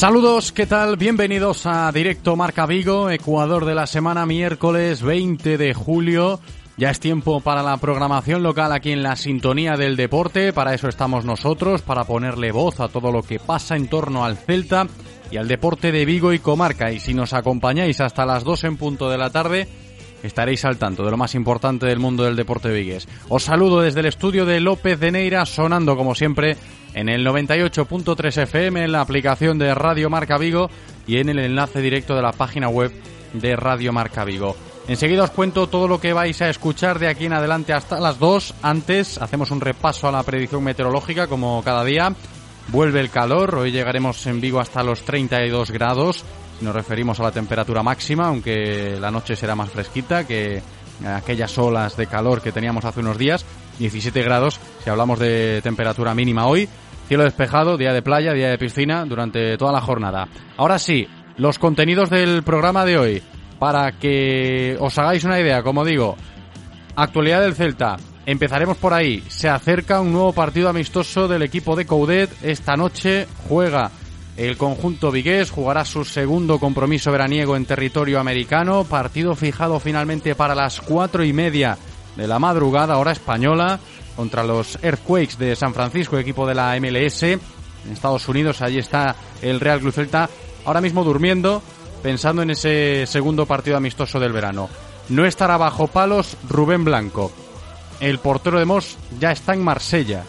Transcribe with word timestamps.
Saludos, 0.00 0.50
¿qué 0.52 0.64
tal? 0.64 0.96
Bienvenidos 0.96 1.66
a 1.66 1.92
Directo 1.92 2.34
Marca 2.34 2.64
Vigo, 2.64 3.10
Ecuador 3.10 3.66
de 3.66 3.74
la 3.74 3.86
semana 3.86 4.24
miércoles 4.24 5.02
20 5.02 5.58
de 5.58 5.74
julio. 5.74 6.40
Ya 6.78 6.88
es 6.88 7.00
tiempo 7.00 7.42
para 7.42 7.62
la 7.62 7.76
programación 7.76 8.42
local 8.42 8.72
aquí 8.72 8.92
en 8.92 9.02
la 9.02 9.14
sintonía 9.14 9.76
del 9.76 9.96
deporte, 9.96 10.54
para 10.54 10.72
eso 10.72 10.88
estamos 10.88 11.26
nosotros, 11.26 11.82
para 11.82 12.04
ponerle 12.04 12.50
voz 12.50 12.80
a 12.80 12.88
todo 12.88 13.12
lo 13.12 13.22
que 13.22 13.38
pasa 13.38 13.76
en 13.76 13.88
torno 13.88 14.24
al 14.24 14.38
Celta 14.38 14.86
y 15.30 15.36
al 15.36 15.48
deporte 15.48 15.92
de 15.92 16.06
Vigo 16.06 16.32
y 16.32 16.38
comarca. 16.38 16.90
Y 16.90 16.98
si 16.98 17.12
nos 17.12 17.34
acompañáis 17.34 18.00
hasta 18.00 18.24
las 18.24 18.42
2 18.42 18.64
en 18.64 18.76
punto 18.78 19.10
de 19.10 19.18
la 19.18 19.28
tarde, 19.28 19.68
estaréis 20.22 20.64
al 20.64 20.78
tanto 20.78 21.04
de 21.04 21.10
lo 21.10 21.16
más 21.16 21.34
importante 21.34 21.86
del 21.86 21.98
mundo 21.98 22.24
del 22.24 22.36
deporte 22.36 22.70
vigués. 22.70 23.08
Os 23.28 23.44
saludo 23.44 23.80
desde 23.80 24.00
el 24.00 24.06
estudio 24.06 24.46
de 24.46 24.60
López 24.60 24.98
de 24.98 25.12
Neira, 25.12 25.46
sonando 25.46 25.96
como 25.96 26.14
siempre 26.14 26.56
en 26.94 27.08
el 27.08 27.24
98.3 27.26 28.42
FM, 28.42 28.84
en 28.84 28.92
la 28.92 29.00
aplicación 29.00 29.58
de 29.58 29.74
Radio 29.74 30.10
Marca 30.10 30.38
Vigo 30.38 30.70
y 31.06 31.18
en 31.18 31.28
el 31.28 31.38
enlace 31.38 31.80
directo 31.80 32.14
de 32.14 32.22
la 32.22 32.32
página 32.32 32.68
web 32.68 32.92
de 33.32 33.56
Radio 33.56 33.92
Marca 33.92 34.24
Vigo. 34.24 34.56
Enseguida 34.88 35.22
os 35.24 35.30
cuento 35.30 35.68
todo 35.68 35.86
lo 35.86 36.00
que 36.00 36.12
vais 36.12 36.40
a 36.42 36.50
escuchar 36.50 36.98
de 36.98 37.08
aquí 37.08 37.26
en 37.26 37.32
adelante 37.32 37.72
hasta 37.72 38.00
las 38.00 38.18
2. 38.18 38.54
Antes 38.62 39.18
hacemos 39.18 39.50
un 39.50 39.60
repaso 39.60 40.08
a 40.08 40.12
la 40.12 40.22
predicción 40.24 40.64
meteorológica 40.64 41.28
como 41.28 41.62
cada 41.62 41.84
día. 41.84 42.12
Vuelve 42.68 43.00
el 43.00 43.10
calor, 43.10 43.54
hoy 43.54 43.70
llegaremos 43.70 44.26
en 44.26 44.40
Vigo 44.40 44.58
hasta 44.58 44.82
los 44.82 45.02
32 45.02 45.70
grados. 45.70 46.24
Nos 46.60 46.74
referimos 46.74 47.18
a 47.20 47.24
la 47.24 47.30
temperatura 47.30 47.82
máxima, 47.82 48.26
aunque 48.26 48.98
la 49.00 49.10
noche 49.10 49.34
será 49.34 49.54
más 49.54 49.70
fresquita 49.70 50.26
que 50.26 50.62
aquellas 51.06 51.56
olas 51.56 51.96
de 51.96 52.06
calor 52.06 52.42
que 52.42 52.52
teníamos 52.52 52.84
hace 52.84 53.00
unos 53.00 53.16
días. 53.16 53.46
17 53.78 54.22
grados 54.22 54.60
si 54.84 54.90
hablamos 54.90 55.18
de 55.18 55.60
temperatura 55.62 56.14
mínima 56.14 56.46
hoy. 56.46 56.68
Cielo 57.08 57.24
despejado, 57.24 57.76
día 57.76 57.92
de 57.92 58.02
playa, 58.02 58.34
día 58.34 58.50
de 58.50 58.58
piscina 58.58 59.04
durante 59.04 59.56
toda 59.56 59.72
la 59.72 59.80
jornada. 59.80 60.28
Ahora 60.58 60.78
sí, 60.78 61.08
los 61.38 61.58
contenidos 61.58 62.10
del 62.10 62.42
programa 62.42 62.84
de 62.84 62.98
hoy. 62.98 63.22
Para 63.58 63.92
que 63.92 64.76
os 64.80 64.96
hagáis 64.98 65.24
una 65.24 65.38
idea, 65.38 65.62
como 65.62 65.84
digo, 65.84 66.16
actualidad 66.96 67.42
del 67.42 67.54
Celta. 67.54 67.96
Empezaremos 68.24 68.76
por 68.76 68.94
ahí. 68.94 69.22
Se 69.28 69.48
acerca 69.48 70.00
un 70.00 70.12
nuevo 70.12 70.32
partido 70.32 70.68
amistoso 70.68 71.26
del 71.26 71.42
equipo 71.42 71.74
de 71.74 71.86
Coudet. 71.86 72.30
Esta 72.42 72.76
noche 72.76 73.26
juega 73.48 73.90
el 74.40 74.56
conjunto 74.56 75.10
vigués, 75.10 75.50
jugará 75.50 75.84
su 75.84 76.02
segundo 76.02 76.58
compromiso 76.58 77.12
veraniego 77.12 77.56
en 77.56 77.66
territorio 77.66 78.18
americano. 78.18 78.84
Partido 78.84 79.36
fijado 79.36 79.78
finalmente 79.80 80.34
para 80.34 80.54
las 80.54 80.80
cuatro 80.80 81.22
y 81.22 81.34
media 81.34 81.76
de 82.16 82.26
la 82.26 82.38
madrugada, 82.38 82.96
hora 82.96 83.12
española, 83.12 83.78
contra 84.16 84.42
los 84.42 84.78
Earthquakes 84.82 85.36
de 85.36 85.54
San 85.54 85.74
Francisco, 85.74 86.16
equipo 86.16 86.46
de 86.46 86.54
la 86.54 86.74
MLS. 86.80 87.22
En 87.24 87.40
Estados 87.92 88.26
Unidos, 88.30 88.62
allí 88.62 88.78
está 88.78 89.14
el 89.42 89.60
Real 89.60 89.78
Club 89.78 89.92
Celta, 89.92 90.30
ahora 90.64 90.80
mismo 90.80 91.04
durmiendo, 91.04 91.62
pensando 92.02 92.40
en 92.40 92.48
ese 92.48 93.04
segundo 93.06 93.44
partido 93.44 93.76
amistoso 93.76 94.18
del 94.18 94.32
verano. 94.32 94.70
No 95.10 95.26
estará 95.26 95.58
bajo 95.58 95.86
palos 95.88 96.38
Rubén 96.48 96.82
Blanco. 96.82 97.30
El 98.00 98.20
portero 98.20 98.58
de 98.58 98.64
Mos 98.64 98.96
ya 99.18 99.32
está 99.32 99.52
en 99.52 99.62
Marsella, 99.62 100.24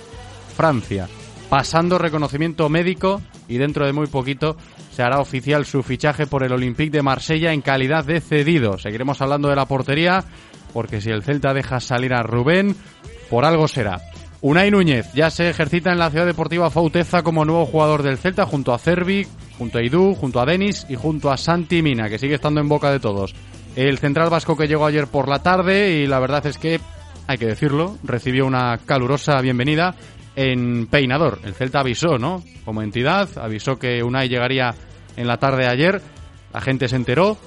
Francia, 0.54 1.08
pasando 1.50 1.98
reconocimiento 1.98 2.68
médico 2.68 3.22
y 3.52 3.58
dentro 3.58 3.86
de 3.86 3.92
muy 3.92 4.08
poquito 4.08 4.56
se 4.92 5.04
hará 5.04 5.20
oficial 5.20 5.66
su 5.66 5.84
fichaje 5.84 6.26
por 6.26 6.44
el 6.44 6.54
Olympique 6.54 6.90
de 6.90 7.02
Marsella 7.02 7.52
en 7.52 7.62
calidad 7.62 8.06
de 8.06 8.22
cedido. 8.22 8.78
Seguiremos 8.78 9.22
hablando 9.22 9.50
de 9.50 9.58
la 9.58 9.66
portería 9.66 10.24
porque 10.74 11.02
si 11.02 11.10
el 11.10 11.22
Celta 11.22 11.54
deja 11.54 11.82
salir 11.82 12.14
a 12.14 12.24
Rubén, 12.24 12.76
por 13.30 13.44
algo 13.44 13.68
será. 13.68 14.00
Unai 14.40 14.72
Núñez 14.72 15.12
ya 15.14 15.30
se 15.30 15.50
ejercita 15.50 15.92
en 15.92 16.00
la 16.00 16.10
Ciudad 16.10 16.26
Deportiva 16.26 16.72
Fauteza 16.72 17.24
como 17.24 17.44
nuevo 17.44 17.66
jugador 17.66 18.04
del 18.04 18.18
Celta 18.18 18.46
junto 18.46 18.74
a 18.74 18.80
Cervi, 18.80 19.28
junto 19.58 19.78
a 19.80 19.84
Idú, 19.84 20.16
junto 20.16 20.40
a 20.40 20.46
Denis 20.46 20.86
y 20.88 20.96
junto 20.96 21.30
a 21.30 21.38
Santi 21.38 21.82
Mina, 21.82 22.10
que 22.10 22.18
sigue 22.18 22.36
estando 22.36 22.62
en 22.62 22.70
boca 22.70 22.90
de 22.90 23.02
todos. 23.02 23.36
El 23.76 24.00
central 24.00 24.30
vasco 24.30 24.56
que 24.58 24.68
llegó 24.68 24.86
ayer 24.86 25.08
por 25.08 25.28
la 25.28 25.44
tarde 25.44 25.92
y 25.92 26.08
la 26.08 26.20
verdad 26.20 26.46
es 26.46 26.58
que, 26.58 26.80
hay 27.28 27.38
que 27.38 27.48
decirlo, 27.48 27.98
recibió 28.04 28.46
una 28.46 28.80
calurosa 28.86 29.40
bienvenida 29.42 29.96
en 30.42 30.88
Peinador. 30.88 31.40
El 31.44 31.54
Celta 31.54 31.80
avisó, 31.80 32.18
¿no? 32.18 32.44
Como 32.66 32.82
entidad, 32.82 33.30
avisó 33.38 33.78
que 33.78 34.04
Unai 34.04 34.30
llegaría 34.30 34.74
en 35.16 35.28
la 35.28 35.38
tarde 35.38 35.64
de 35.64 35.70
ayer. 35.70 36.02
La 36.54 36.62
gente 36.62 36.88
se 36.88 36.96
enteró, 36.96 37.38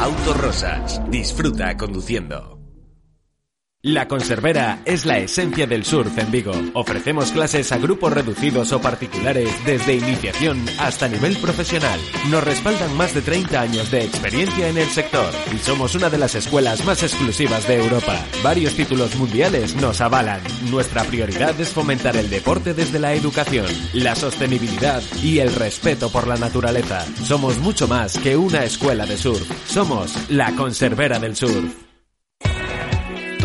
Autorosas. 0.00 0.98
Disfruta 1.10 1.76
conduciendo. 1.76 2.59
La 3.82 4.08
Conservera 4.08 4.82
es 4.84 5.06
la 5.06 5.16
esencia 5.20 5.66
del 5.66 5.86
surf 5.86 6.18
en 6.18 6.30
Vigo. 6.30 6.52
Ofrecemos 6.74 7.32
clases 7.32 7.72
a 7.72 7.78
grupos 7.78 8.12
reducidos 8.12 8.72
o 8.72 8.80
particulares 8.82 9.48
desde 9.64 9.94
iniciación 9.94 10.66
hasta 10.78 11.08
nivel 11.08 11.34
profesional. 11.38 11.98
Nos 12.28 12.44
respaldan 12.44 12.94
más 12.98 13.14
de 13.14 13.22
30 13.22 13.58
años 13.58 13.90
de 13.90 14.04
experiencia 14.04 14.68
en 14.68 14.76
el 14.76 14.86
sector 14.88 15.32
y 15.54 15.56
somos 15.56 15.94
una 15.94 16.10
de 16.10 16.18
las 16.18 16.34
escuelas 16.34 16.84
más 16.84 17.02
exclusivas 17.02 17.66
de 17.66 17.76
Europa. 17.76 18.22
Varios 18.42 18.74
títulos 18.74 19.16
mundiales 19.16 19.74
nos 19.76 20.02
avalan. 20.02 20.42
Nuestra 20.70 21.02
prioridad 21.04 21.58
es 21.58 21.70
fomentar 21.70 22.18
el 22.18 22.28
deporte 22.28 22.74
desde 22.74 22.98
la 22.98 23.14
educación, 23.14 23.64
la 23.94 24.14
sostenibilidad 24.14 25.02
y 25.22 25.38
el 25.38 25.54
respeto 25.54 26.12
por 26.12 26.26
la 26.26 26.36
naturaleza. 26.36 27.06
Somos 27.24 27.56
mucho 27.56 27.88
más 27.88 28.18
que 28.18 28.36
una 28.36 28.62
escuela 28.62 29.06
de 29.06 29.16
surf. 29.16 29.50
Somos 29.66 30.28
la 30.28 30.54
Conservera 30.54 31.18
del 31.18 31.34
Surf 31.34 31.89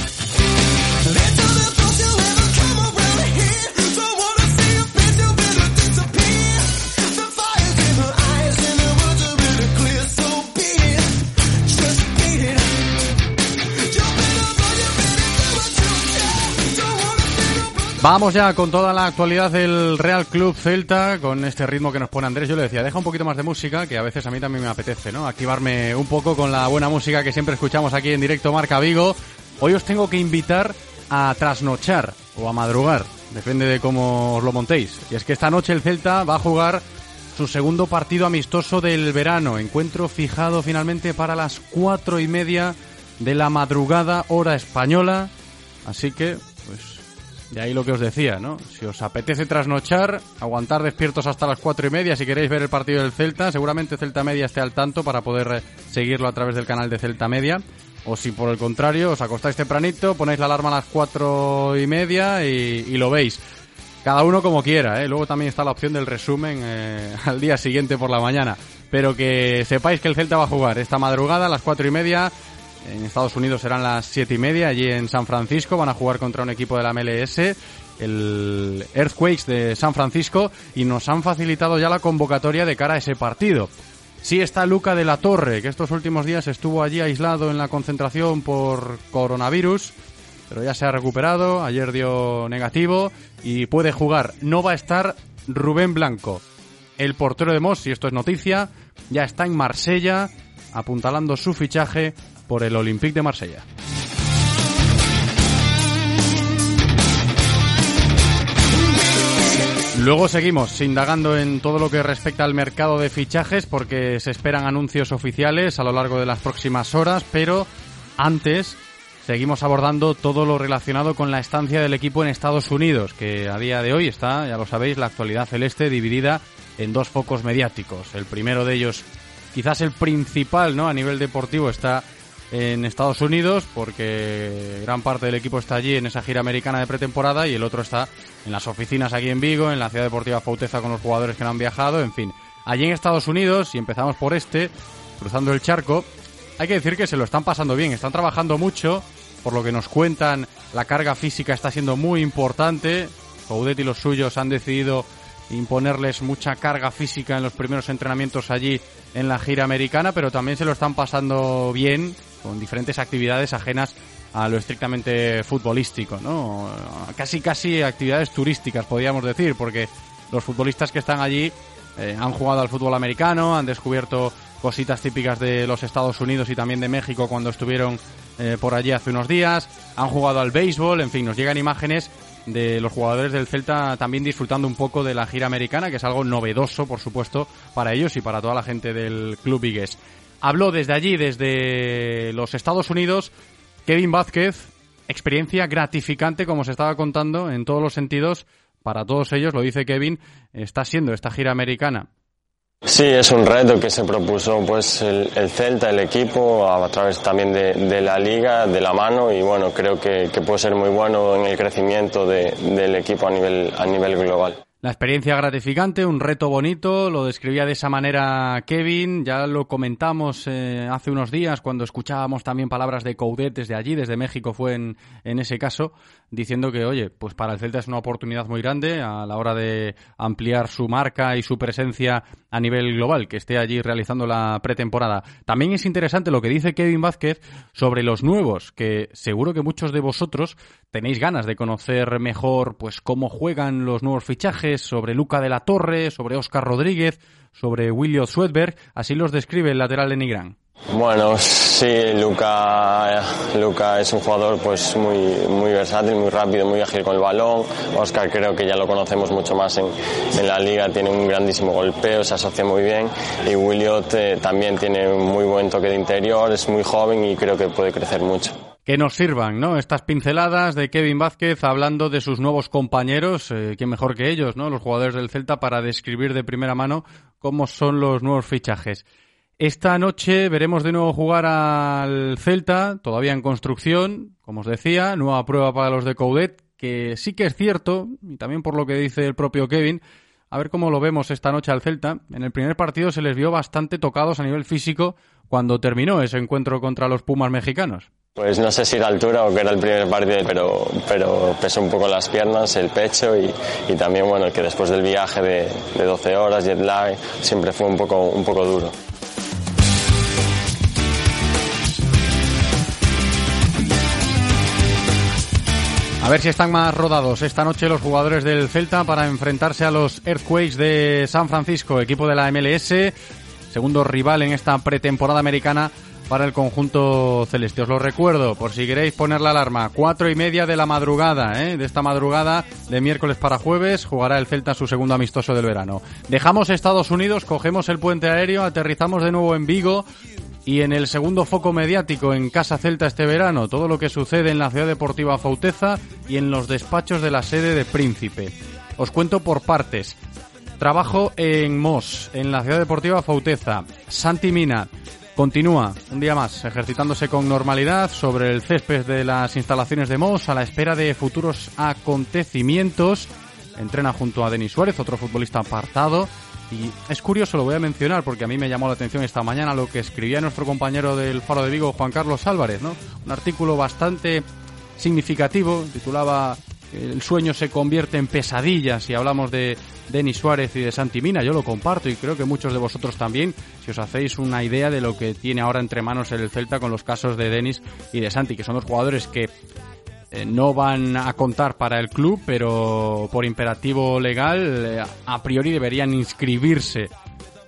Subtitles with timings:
[18.01, 22.09] Vamos ya con toda la actualidad del Real Club Celta, con este ritmo que nos
[22.09, 22.49] pone Andrés.
[22.49, 24.63] Yo le decía, deja un poquito más de música, que a veces a mí también
[24.63, 25.27] me apetece, ¿no?
[25.27, 29.15] Activarme un poco con la buena música que siempre escuchamos aquí en directo Marca Vigo.
[29.59, 30.73] Hoy os tengo que invitar
[31.11, 33.05] a trasnochar o a madrugar,
[33.35, 34.99] depende de cómo os lo montéis.
[35.11, 36.81] Y es que esta noche el Celta va a jugar
[37.37, 39.59] su segundo partido amistoso del verano.
[39.59, 42.73] Encuentro fijado finalmente para las cuatro y media
[43.19, 45.29] de la madrugada, hora española.
[45.85, 46.37] Así que,
[47.51, 48.57] de ahí lo que os decía, ¿no?
[48.59, 52.69] Si os apetece trasnochar, aguantar despiertos hasta las cuatro y media, si queréis ver el
[52.69, 56.55] partido del Celta, seguramente Celta Media esté al tanto para poder eh, seguirlo a través
[56.55, 57.61] del canal de Celta Media.
[58.05, 61.85] O si por el contrario os acostáis tempranito, ponéis la alarma a las cuatro y
[61.85, 63.39] media y, lo veis.
[64.03, 65.07] Cada uno como quiera, ¿eh?
[65.07, 68.57] Luego también está la opción del resumen eh, al día siguiente por la mañana.
[68.89, 71.91] Pero que sepáis que el Celta va a jugar esta madrugada a las cuatro y
[71.91, 72.31] media
[72.89, 76.19] en Estados Unidos serán las siete y media, allí en San Francisco van a jugar
[76.19, 77.55] contra un equipo de la MLS,
[77.99, 82.97] el Earthquakes de San Francisco, y nos han facilitado ya la convocatoria de cara a
[82.97, 83.69] ese partido.
[84.21, 87.67] Sí está Luca de la Torre, que estos últimos días estuvo allí aislado en la
[87.67, 89.93] concentración por coronavirus,
[90.49, 93.11] pero ya se ha recuperado, ayer dio negativo
[93.43, 94.33] y puede jugar.
[94.41, 95.15] No va a estar
[95.47, 96.41] Rubén Blanco,
[96.97, 98.69] el portero de Moss, y esto es noticia,
[99.09, 100.29] ya está en Marsella
[100.73, 102.13] apuntalando su fichaje
[102.51, 103.63] por el Olympique de Marsella.
[109.99, 114.65] Luego seguimos indagando en todo lo que respecta al mercado de fichajes porque se esperan
[114.65, 117.65] anuncios oficiales a lo largo de las próximas horas, pero
[118.17, 118.75] antes
[119.25, 123.57] seguimos abordando todo lo relacionado con la estancia del equipo en Estados Unidos, que a
[123.59, 126.41] día de hoy está, ya lo sabéis, la actualidad celeste dividida
[126.77, 128.13] en dos focos mediáticos.
[128.13, 129.05] El primero de ellos,
[129.55, 130.89] quizás el principal, ¿no?
[130.89, 132.03] A nivel deportivo está
[132.51, 136.87] en Estados Unidos porque gran parte del equipo está allí en esa gira americana de
[136.87, 138.09] pretemporada y el otro está
[138.45, 141.43] en las oficinas aquí en Vigo, en la ciudad deportiva Fauteza con los jugadores que
[141.43, 142.33] no han viajado, en fin.
[142.65, 144.69] Allí en Estados Unidos, y empezamos por este,
[145.19, 146.03] cruzando el charco,
[146.59, 149.01] hay que decir que se lo están pasando bien, están trabajando mucho,
[149.43, 153.09] por lo que nos cuentan, la carga física está siendo muy importante.
[153.47, 155.05] Faudet y los suyos han decidido
[155.49, 158.79] imponerles mucha carga física en los primeros entrenamientos allí
[159.13, 163.95] en la gira americana, pero también se lo están pasando bien con diferentes actividades ajenas
[164.33, 166.69] a lo estrictamente futbolístico, ¿no?
[167.15, 169.87] Casi, casi actividades turísticas, podríamos decir, porque
[170.31, 171.51] los futbolistas que están allí
[171.97, 174.31] eh, han jugado al fútbol americano, han descubierto
[174.61, 177.99] cositas típicas de los Estados Unidos y también de México cuando estuvieron
[178.39, 182.09] eh, por allí hace unos días, han jugado al béisbol, en fin, nos llegan imágenes
[182.45, 186.03] de los jugadores del Celta también disfrutando un poco de la gira americana, que es
[186.03, 189.97] algo novedoso, por supuesto, para ellos y para toda la gente del Club Vigues.
[190.41, 193.31] Habló desde allí, desde los Estados Unidos,
[193.85, 194.67] Kevin Vázquez.
[195.07, 198.45] Experiencia gratificante, como se estaba contando, en todos los sentidos.
[198.81, 200.19] Para todos ellos, lo dice Kevin,
[200.53, 202.09] está siendo esta gira americana
[202.83, 207.53] Sí, es un reto que se propuso pues el, Celta, el equipo, a, través también
[207.53, 211.45] de, la liga, de la mano y bueno, creo que, puede ser muy bueno en
[211.45, 214.65] el crecimiento del equipo a nivel, a nivel global.
[214.83, 220.47] La experiencia gratificante, un reto bonito, lo describía de esa manera Kevin, ya lo comentamos
[220.47, 224.73] eh, hace unos días cuando escuchábamos también palabras de Coudet desde allí, desde México fue
[224.73, 225.93] en, en ese caso,
[226.31, 229.53] diciendo que, oye, pues para el Celta es una oportunidad muy grande a la hora
[229.53, 234.59] de ampliar su marca y su presencia a nivel global, que esté allí realizando la
[234.63, 235.23] pretemporada.
[235.45, 237.41] También es interesante lo que dice Kevin Vázquez
[237.73, 240.57] sobre los nuevos, que seguro que muchos de vosotros
[240.89, 245.61] tenéis ganas de conocer mejor pues cómo juegan los nuevos fichajes, sobre Luca de la
[245.61, 247.19] Torre, sobre Oscar Rodríguez,
[247.51, 250.60] sobre William Swedberg, así los describe el lateral de Nigrán.
[250.93, 253.23] Bueno, sí, Luca,
[253.57, 257.63] Luca es un jugador pues muy, muy versátil, muy rápido, muy ágil con el balón.
[257.95, 259.85] Oscar creo que ya lo conocemos mucho más en,
[260.37, 263.07] en la liga, tiene un grandísimo golpeo, se asocia muy bien.
[263.49, 267.35] Y Williot eh, también tiene un muy buen toque de interior, es muy joven y
[267.35, 268.51] creo que puede crecer mucho
[268.83, 269.77] que nos sirvan, ¿no?
[269.77, 274.57] Estas pinceladas de Kevin Vázquez hablando de sus nuevos compañeros, eh, que mejor que ellos,
[274.57, 274.71] ¿no?
[274.71, 277.05] Los jugadores del Celta para describir de primera mano
[277.37, 279.05] cómo son los nuevos fichajes.
[279.61, 285.45] Esta noche veremos de nuevo jugar al Celta, todavía en construcción, como os decía, nueva
[285.45, 288.95] prueba para los de Coudet, que sí que es cierto, y también por lo que
[288.95, 290.01] dice el propio Kevin,
[290.49, 292.21] a ver cómo lo vemos esta noche al Celta.
[292.33, 295.15] En el primer partido se les vio bastante tocados a nivel físico
[295.47, 298.09] cuando terminó ese encuentro contra los Pumas mexicanos.
[298.33, 301.81] Pues no sé si la altura o que era el primer partido, pero, pero pesó
[301.81, 306.03] un poco las piernas, el pecho y, también bueno, que después del viaje de, de
[306.03, 308.91] 12 horas, jet lag, siempre fue un poco, un poco duro.
[316.23, 319.91] A ver si están más rodados esta noche los jugadores del Celta para enfrentarse a
[319.91, 322.93] los Earthquakes de San Francisco, equipo de la MLS,
[323.71, 325.89] segundo rival en esta pretemporada americana
[326.29, 327.81] para el conjunto celeste.
[327.81, 331.61] Os lo recuerdo, por si queréis poner la alarma, cuatro y media de la madrugada,
[331.63, 331.75] ¿eh?
[331.75, 336.03] de esta madrugada de miércoles para jueves, jugará el Celta su segundo amistoso del verano.
[336.29, 340.05] Dejamos Estados Unidos, cogemos el puente aéreo, aterrizamos de nuevo en Vigo
[340.65, 344.51] y en el segundo foco mediático en Casa Celta este verano, todo lo que sucede
[344.51, 348.51] en la ciudad deportiva Fauteza y en los despachos de la sede de Príncipe.
[348.97, 350.15] Os cuento por partes.
[350.77, 353.83] Trabajo en Mos, en la ciudad deportiva Fauteza.
[354.07, 354.87] Santi Mina,
[355.35, 360.49] Continúa un día más ejercitándose con normalidad sobre el césped de las instalaciones de Mos
[360.49, 363.27] a la espera de futuros acontecimientos.
[363.79, 366.27] Entrena junto a Denis Suárez, otro futbolista apartado.
[366.71, 369.43] Y es curioso, lo voy a mencionar porque a mí me llamó la atención esta
[369.43, 372.95] mañana lo que escribía nuestro compañero del Faro de Vigo, Juan Carlos Álvarez, ¿no?
[373.25, 374.41] Un artículo bastante
[374.97, 376.57] significativo, titulaba
[376.93, 379.77] El sueño se convierte en pesadillas y hablamos de
[380.09, 381.43] Denis Suárez y de Santi Mina.
[381.43, 383.53] Yo lo comparto y creo que muchos de vosotros también,
[383.83, 386.91] si os hacéis una idea de lo que tiene ahora entre manos el Celta con
[386.91, 387.81] los casos de Denis
[388.13, 389.49] y de Santi, que son dos jugadores que
[390.31, 395.71] eh, no van a contar para el club, pero por imperativo legal eh, a priori
[395.71, 397.09] deberían inscribirse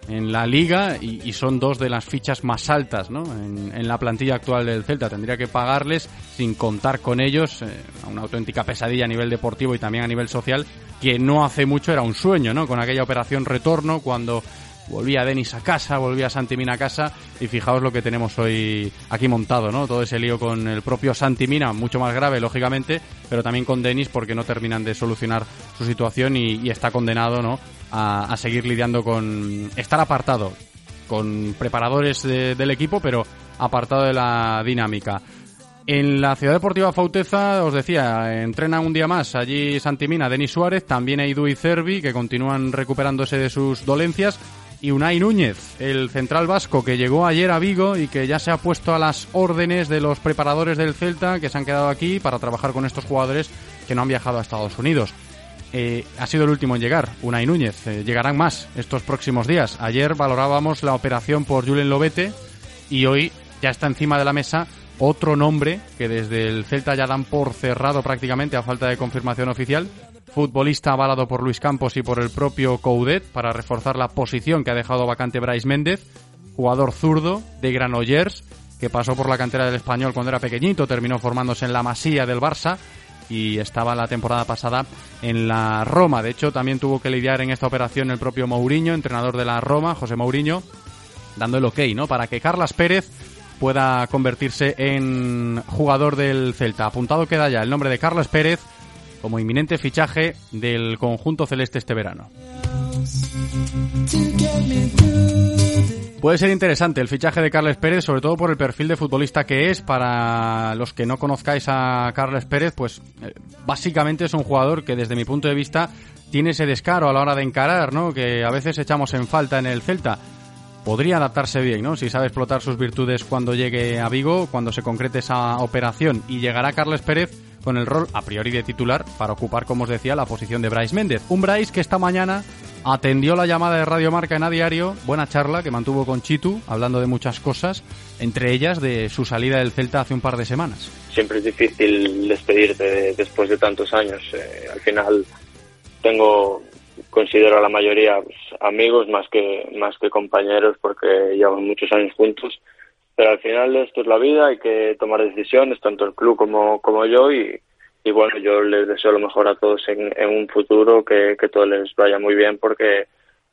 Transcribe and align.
en 0.08 0.32
la 0.32 0.46
liga 0.46 0.98
y, 1.00 1.34
son 1.34 1.60
dos 1.60 1.78
de 1.78 1.90
las 1.90 2.06
fichas 2.06 2.44
más 2.44 2.70
altas 2.70 3.10
¿no? 3.10 3.24
en, 3.24 3.88
la 3.88 3.98
plantilla 3.98 4.36
actual 4.36 4.66
del 4.66 4.84
Celta. 4.84 5.10
Tendría 5.10 5.36
que 5.38 5.48
pagarles 5.48 6.10
sin 6.36 6.56
contar 6.56 7.00
con 7.00 7.20
ellos, 7.20 7.62
eh, 7.62 7.68
una 8.10 8.22
auténtica 8.22 8.64
pesadilla 8.64 9.06
a 9.06 9.10
nivel 9.10 9.30
deportivo 9.30 9.76
y 9.76 9.80
también 9.80 10.06
a 10.06 10.08
nivel 10.08 10.30
social, 10.30 10.66
que 11.02 11.20
no 11.20 11.44
hace 11.44 11.66
mucho 11.66 11.92
era 11.92 12.02
un 12.02 12.14
sueño, 12.14 12.54
¿no? 12.54 12.66
Con 12.66 12.80
aquella 12.80 13.04
operación 13.04 13.44
retorno 13.44 14.00
cuando 14.00 14.42
volvía 14.88 15.26
Denis 15.26 15.54
a 15.54 15.62
casa, 15.62 15.98
volvía 15.98 16.30
Santimina 16.30 16.74
a 16.74 16.78
casa 16.78 17.12
y 17.40 17.48
fijaos 17.48 17.82
lo 17.82 17.92
que 17.92 18.02
tenemos 18.02 18.38
hoy 18.40 18.92
aquí 19.10 19.28
montado, 19.28 19.72
¿no? 19.72 19.88
Todo 19.88 20.04
ese 20.04 20.20
lío 20.20 20.40
con 20.40 20.68
el 20.68 20.82
propio 20.82 21.14
Santimina, 21.14 21.74
mucho 21.74 22.00
más 22.00 22.14
grave, 22.14 22.40
lógicamente, 22.40 23.02
pero 23.30 23.44
también 23.44 23.66
con 23.66 23.82
Denis 23.82 24.10
porque 24.10 24.36
no 24.36 24.44
terminan 24.44 24.84
de 24.84 24.94
solucionar 24.94 25.44
su 25.78 25.86
situación 25.86 26.38
y, 26.38 26.70
está 26.70 26.92
condenado, 26.92 27.42
¿no? 27.42 27.60
A, 27.92 28.36
seguir 28.38 28.66
lidiando 28.66 29.04
con 29.04 29.70
estar 29.76 30.00
apartado 30.00 30.54
con 31.08 31.56
preparadores 31.60 32.24
del 32.24 32.72
equipo, 32.72 33.00
pero 33.00 33.24
apartado 33.60 34.04
de 34.04 34.14
la 34.14 34.64
dinámica. 34.66 35.22
En 35.86 36.22
la 36.22 36.36
Ciudad 36.38 36.54
Deportiva 36.54 36.94
Fauteza, 36.94 37.64
os 37.64 37.74
decía, 37.74 38.42
entrenan 38.42 38.86
un 38.86 38.94
día 38.94 39.06
más 39.06 39.36
allí 39.36 39.82
Santimina, 39.82 40.30
Denis 40.30 40.52
Suárez, 40.52 40.86
también 40.86 41.20
Eidu 41.20 41.46
y 41.46 41.56
Cervi, 41.56 42.02
que 42.02 42.14
continúan 42.14 42.72
recuperándose 42.72 43.38
de 43.38 43.50
sus 43.50 43.86
dolencias, 43.86 44.40
y 44.84 44.92
Unai 44.92 45.18
Núñez, 45.18 45.80
el 45.80 46.10
central 46.10 46.46
vasco 46.46 46.84
que 46.84 46.98
llegó 46.98 47.26
ayer 47.26 47.52
a 47.52 47.60
Vigo 47.60 47.96
y 47.96 48.10
que 48.10 48.28
ya 48.28 48.38
se 48.38 48.52
ha 48.52 48.58
puesto 48.58 48.94
a 48.94 49.00
las 49.00 49.30
órdenes 49.32 49.88
de 49.88 50.02
los 50.02 50.20
preparadores 50.20 50.78
del 50.78 50.94
Celta 50.94 51.40
que 51.40 51.48
se 51.48 51.58
han 51.58 51.64
quedado 51.64 51.88
aquí 51.88 52.20
para 52.20 52.38
trabajar 52.38 52.74
con 52.74 52.86
estos 52.86 53.06
jugadores 53.06 53.50
que 53.88 53.96
no 53.96 54.02
han 54.02 54.10
viajado 54.10 54.40
a 54.40 54.42
Estados 54.42 54.78
Unidos. 54.78 55.14
Eh, 55.72 56.06
ha 56.20 56.28
sido 56.28 56.44
el 56.44 56.50
último 56.50 56.76
en 56.76 56.82
llegar, 56.82 57.08
Unai 57.22 57.46
Núñez. 57.46 57.88
Eh, 57.88 58.04
llegarán 58.04 58.36
más 58.36 58.68
estos 58.76 59.04
próximos 59.04 59.48
días. 59.48 59.78
Ayer 59.80 60.16
valorábamos 60.16 60.84
la 60.84 60.96
operación 60.96 61.46
por 61.46 61.66
Julen 61.66 61.90
Lobete 61.90 62.34
y 62.90 63.06
hoy 63.06 63.32
ya 63.62 63.70
está 63.70 63.88
encima 63.88 64.20
de 64.20 64.26
la 64.26 64.34
mesa 64.34 64.68
otro 65.00 65.38
nombre 65.38 65.80
que 65.98 66.10
desde 66.10 66.50
el 66.50 66.66
Celta 66.66 66.94
ya 66.94 67.08
dan 67.08 67.24
por 67.24 67.54
cerrado 67.54 68.04
prácticamente 68.04 68.58
a 68.58 68.64
falta 68.64 68.90
de 68.90 68.98
confirmación 68.98 69.48
oficial. 69.48 69.88
Futbolista 70.34 70.94
avalado 70.94 71.28
por 71.28 71.44
Luis 71.44 71.60
Campos 71.60 71.96
y 71.96 72.02
por 72.02 72.20
el 72.20 72.30
propio 72.30 72.80
Coudet 72.80 73.24
para 73.24 73.54
reforzar 73.54 73.98
la 73.98 74.08
posición 74.08 74.64
que 74.64 74.72
ha 74.72 74.76
dejado 74.76 75.06
vacante 75.06 75.40
Bryce 75.40 75.68
Méndez. 75.68 76.06
Jugador 76.56 76.92
zurdo 76.92 77.42
de 77.62 77.72
Granollers 77.72 78.44
que 78.84 78.90
pasó 78.90 79.16
por 79.16 79.30
la 79.30 79.38
cantera 79.38 79.66
del 79.66 79.76
español 79.76 80.14
cuando 80.14 80.30
era 80.30 80.40
pequeñito, 80.40 80.86
terminó 80.86 81.18
formándose 81.18 81.64
en 81.64 81.72
la 81.72 81.84
Masía 81.84 82.26
del 82.26 82.42
Barça 82.42 82.78
y 83.30 83.58
estaba 83.58 83.96
la 83.96 84.08
temporada 84.08 84.44
pasada 84.44 84.86
en 85.22 85.48
la 85.48 85.86
Roma. 85.86 86.22
De 86.22 86.32
hecho, 86.32 86.52
también 86.52 86.80
tuvo 86.80 87.02
que 87.02 87.10
lidiar 87.10 87.40
en 87.40 87.52
esta 87.52 87.68
operación 87.68 88.12
el 88.12 88.20
propio 88.20 88.46
Mourinho, 88.46 88.94
entrenador 88.94 89.38
de 89.38 89.46
la 89.46 89.62
Roma, 89.62 89.96
José 89.96 90.18
Mourinho, 90.18 90.64
dando 91.38 91.60
el 91.60 91.66
ok, 91.66 91.80
¿no? 91.96 92.08
Para 92.08 92.28
que 92.28 92.42
Carlas 92.42 92.74
Pérez 92.74 93.10
pueda 93.58 94.06
convertirse 94.08 94.76
en 94.78 95.64
jugador 95.68 96.18
del 96.18 96.54
Celta. 96.54 96.88
Apuntado 96.88 97.26
queda 97.26 97.48
ya 97.48 97.62
el 97.62 97.70
nombre 97.70 97.90
de 97.90 98.00
Carlos 98.00 98.28
Pérez 98.28 98.60
como 99.24 99.40
inminente 99.40 99.78
fichaje 99.78 100.36
del 100.52 100.98
conjunto 101.00 101.46
celeste 101.46 101.80
este 101.80 101.94
verano. 101.94 102.30
Puede 106.20 106.38
ser 106.38 106.50
interesante 106.50 107.00
el 107.00 107.08
fichaje 107.08 107.42
de 107.42 107.50
Carles 107.50 107.78
Pérez, 107.78 108.04
sobre 108.04 108.20
todo 108.20 108.36
por 108.36 108.50
el 108.50 108.58
perfil 108.58 108.90
de 108.90 108.98
futbolista 108.98 109.46
que 109.46 109.70
es. 109.70 109.82
Para 109.82 110.76
los 110.76 110.92
que 110.92 111.06
no 111.06 111.16
conozcáis 111.16 111.66
a 111.70 112.12
Carles 112.14 112.44
Pérez, 112.44 112.74
pues 112.76 113.02
eh, 113.22 113.34
básicamente 113.66 114.26
es 114.26 114.34
un 114.34 114.44
jugador 114.44 114.84
que 114.84 114.98
desde 114.98 115.16
mi 115.16 115.24
punto 115.24 115.48
de 115.48 115.56
vista 115.56 115.90
tiene 116.30 116.50
ese 116.50 116.66
descaro 116.66 117.08
a 117.08 117.14
la 117.14 117.22
hora 117.22 117.34
de 117.34 117.44
encarar, 117.44 117.94
¿no? 117.94 118.14
Que 118.14 118.44
a 118.44 118.52
veces 118.52 118.78
echamos 118.78 119.14
en 119.14 119.26
falta 119.26 119.58
en 119.58 119.68
el 119.68 119.82
Celta. 119.82 120.20
Podría 120.84 121.16
adaptarse 121.16 121.62
bien, 121.62 121.82
¿no? 121.82 121.96
Si 121.96 122.10
sabe 122.10 122.26
explotar 122.26 122.62
sus 122.62 122.78
virtudes 122.78 123.24
cuando 123.24 123.56
llegue 123.56 124.02
a 124.02 124.10
Vigo, 124.10 124.48
cuando 124.52 124.74
se 124.74 124.82
concrete 124.82 125.20
esa 125.20 125.60
operación. 125.60 126.24
Y 126.28 126.40
llegará 126.40 126.74
Carles 126.74 127.02
Pérez 127.02 127.43
con 127.64 127.78
el 127.78 127.86
rol 127.86 128.08
a 128.14 128.22
priori 128.22 128.52
de 128.52 128.64
titular 128.64 129.06
para 129.18 129.34
ocupar, 129.34 129.66
como 129.66 129.84
os 129.84 129.90
decía, 129.90 130.16
la 130.16 130.26
posición 130.26 130.62
de 130.62 130.70
Bryce 130.70 130.96
Méndez. 130.96 131.22
Un 131.30 131.42
Bryce 131.42 131.74
que 131.74 131.80
esta 131.80 131.98
mañana 131.98 132.44
atendió 132.86 133.36
la 133.36 133.46
llamada 133.46 133.78
de 133.78 133.86
Radio 133.86 134.12
Marca 134.12 134.36
en 134.36 134.44
A 134.44 134.50
Diario, 134.50 134.96
buena 135.06 135.28
charla 135.28 135.64
que 135.64 135.72
mantuvo 135.72 136.06
con 136.06 136.22
Chitu, 136.22 136.60
hablando 136.68 137.00
de 137.00 137.08
muchas 137.08 137.40
cosas, 137.40 137.84
entre 138.20 138.52
ellas 138.52 138.82
de 138.82 139.10
su 139.10 139.26
salida 139.26 139.60
del 139.60 139.72
Celta 139.72 140.02
hace 140.02 140.14
un 140.14 140.22
par 140.22 140.38
de 140.38 140.46
semanas. 140.46 140.92
Siempre 141.12 141.38
es 141.38 141.46
difícil 141.46 142.28
despedirte 142.28 143.14
después 143.16 143.50
de 143.50 143.58
tantos 143.58 143.94
años. 143.94 144.22
Eh, 144.34 144.68
al 144.72 144.80
final 144.82 145.26
tengo, 146.02 146.62
considero 147.10 147.58
a 147.58 147.62
la 147.62 147.70
mayoría 147.70 148.22
pues, 148.22 148.38
amigos 148.60 149.08
más 149.08 149.28
que, 149.30 149.70
más 149.78 149.98
que 150.00 150.10
compañeros 150.10 150.78
porque 150.82 151.08
llevamos 151.36 151.62
muchos 151.62 151.92
años 151.92 152.14
juntos. 152.16 152.60
Pero 153.16 153.32
al 153.32 153.40
final 153.40 153.76
esto 153.76 154.02
es 154.02 154.08
la 154.08 154.18
vida, 154.18 154.48
hay 154.48 154.58
que 154.58 154.96
tomar 155.00 155.22
decisiones, 155.22 155.80
tanto 155.80 156.06
el 156.06 156.16
club 156.16 156.36
como, 156.36 156.82
como 156.82 157.06
yo, 157.06 157.32
y, 157.32 157.60
y 158.04 158.12
bueno, 158.12 158.38
yo 158.40 158.62
les 158.62 158.88
deseo 158.88 159.12
lo 159.12 159.20
mejor 159.20 159.48
a 159.48 159.56
todos 159.56 159.88
en, 159.88 160.12
en 160.18 160.30
un 160.30 160.48
futuro, 160.48 161.06
que, 161.06 161.38
que 161.40 161.50
todo 161.50 161.66
les 161.66 161.94
vaya 161.96 162.18
muy 162.18 162.34
bien, 162.36 162.58
porque, 162.58 163.08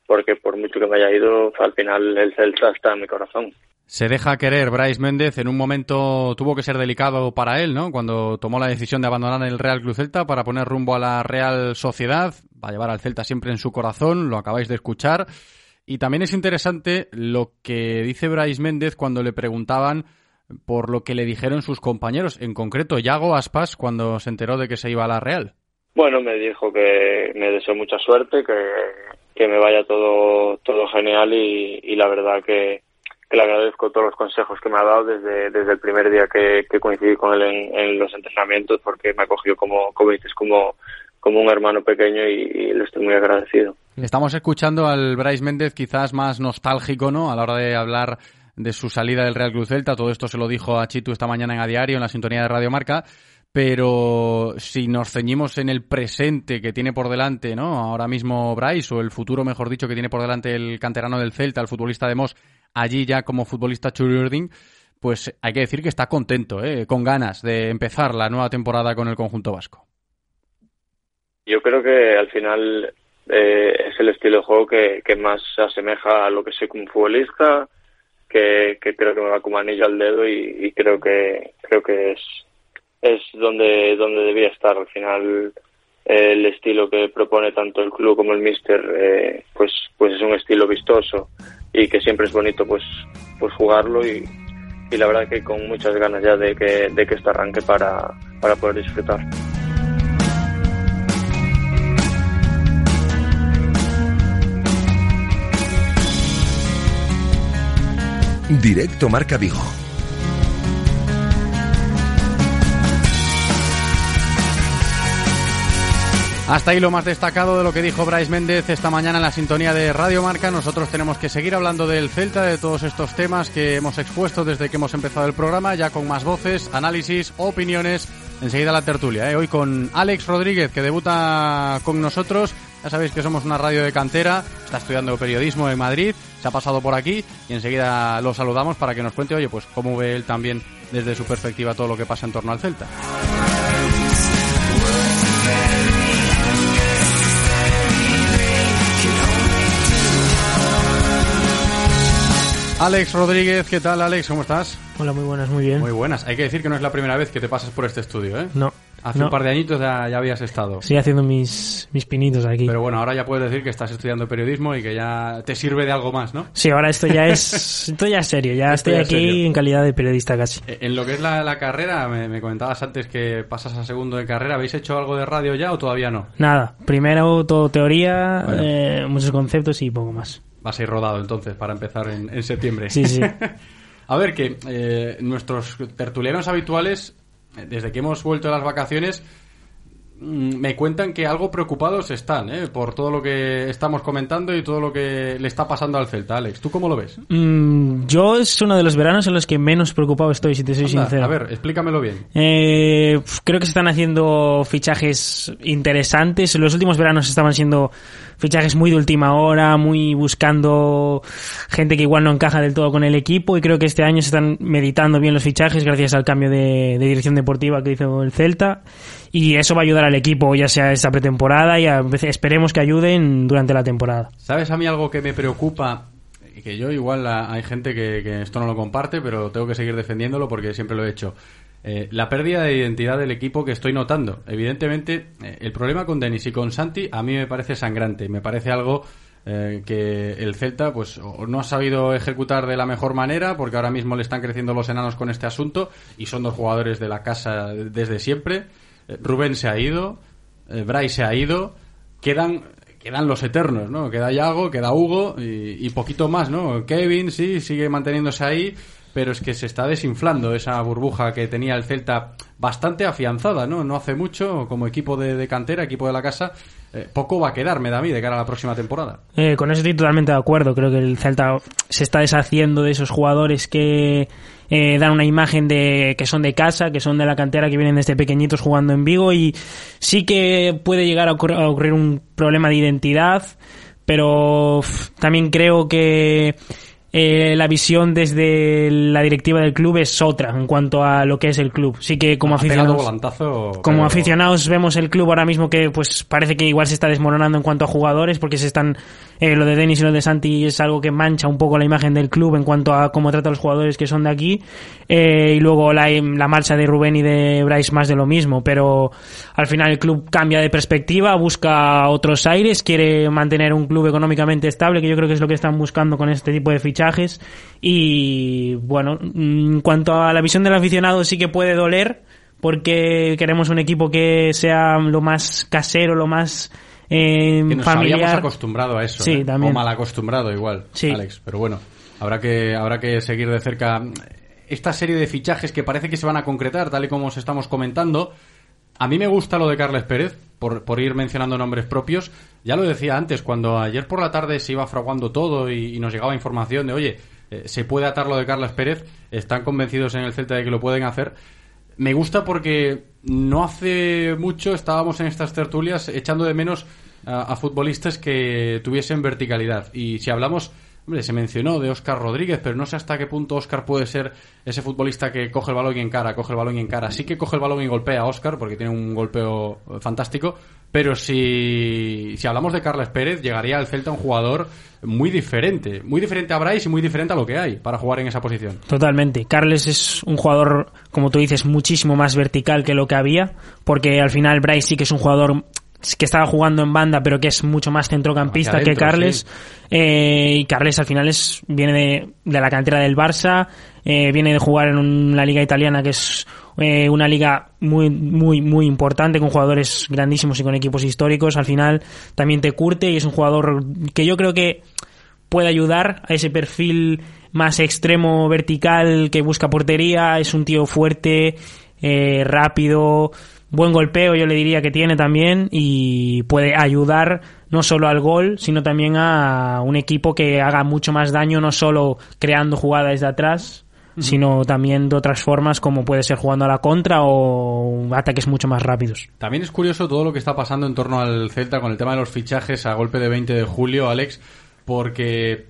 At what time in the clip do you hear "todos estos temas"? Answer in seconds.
122.57-123.49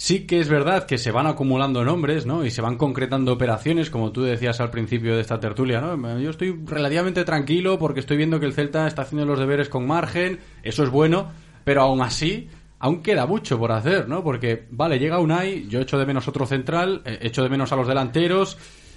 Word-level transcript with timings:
sí 0.00 0.26
que 0.26 0.40
es 0.40 0.48
verdad 0.48 0.86
que 0.86 0.96
se 0.96 1.10
van 1.10 1.26
acumulando 1.26 1.84
nombres, 1.84 2.24
¿no? 2.24 2.42
Y 2.42 2.50
se 2.50 2.62
van 2.62 2.78
concretando 2.78 3.34
operaciones, 3.34 3.90
como 3.90 4.12
tú 4.12 4.22
decías 4.22 4.58
al 4.58 4.70
principio 4.70 5.14
de 5.14 5.20
esta 5.20 5.38
tertulia, 5.38 5.82
¿no? 5.82 6.18
Yo 6.18 6.30
estoy 6.30 6.58
relativamente 6.64 7.22
tranquilo 7.22 7.78
porque 7.78 8.00
estoy 8.00 8.16
viendo 8.16 8.40
que 8.40 8.46
el 8.46 8.54
Celta 8.54 8.86
está 8.86 9.02
haciendo 9.02 9.26
los 9.26 9.38
deberes 9.38 9.68
con 9.68 9.86
margen, 9.86 10.40
eso 10.62 10.84
es 10.84 10.88
bueno, 10.88 11.30
pero 11.64 11.82
aún 11.82 12.00
así 12.00 12.48
aún 12.78 13.02
queda 13.02 13.26
mucho 13.26 13.58
por 13.58 13.72
hacer, 13.72 14.08
¿no? 14.08 14.24
Porque, 14.24 14.64
vale, 14.70 14.98
llega 14.98 15.18
Unai, 15.18 15.68
yo 15.68 15.80
echo 15.80 15.98
de 15.98 16.06
menos 16.06 16.26
otro 16.26 16.46
central, 16.46 17.02
eh, 17.04 17.18
echo 17.20 17.42
de 17.42 17.50
menos 17.50 17.70
a 17.70 17.76
los 17.76 17.86
delanteros, 17.86 18.56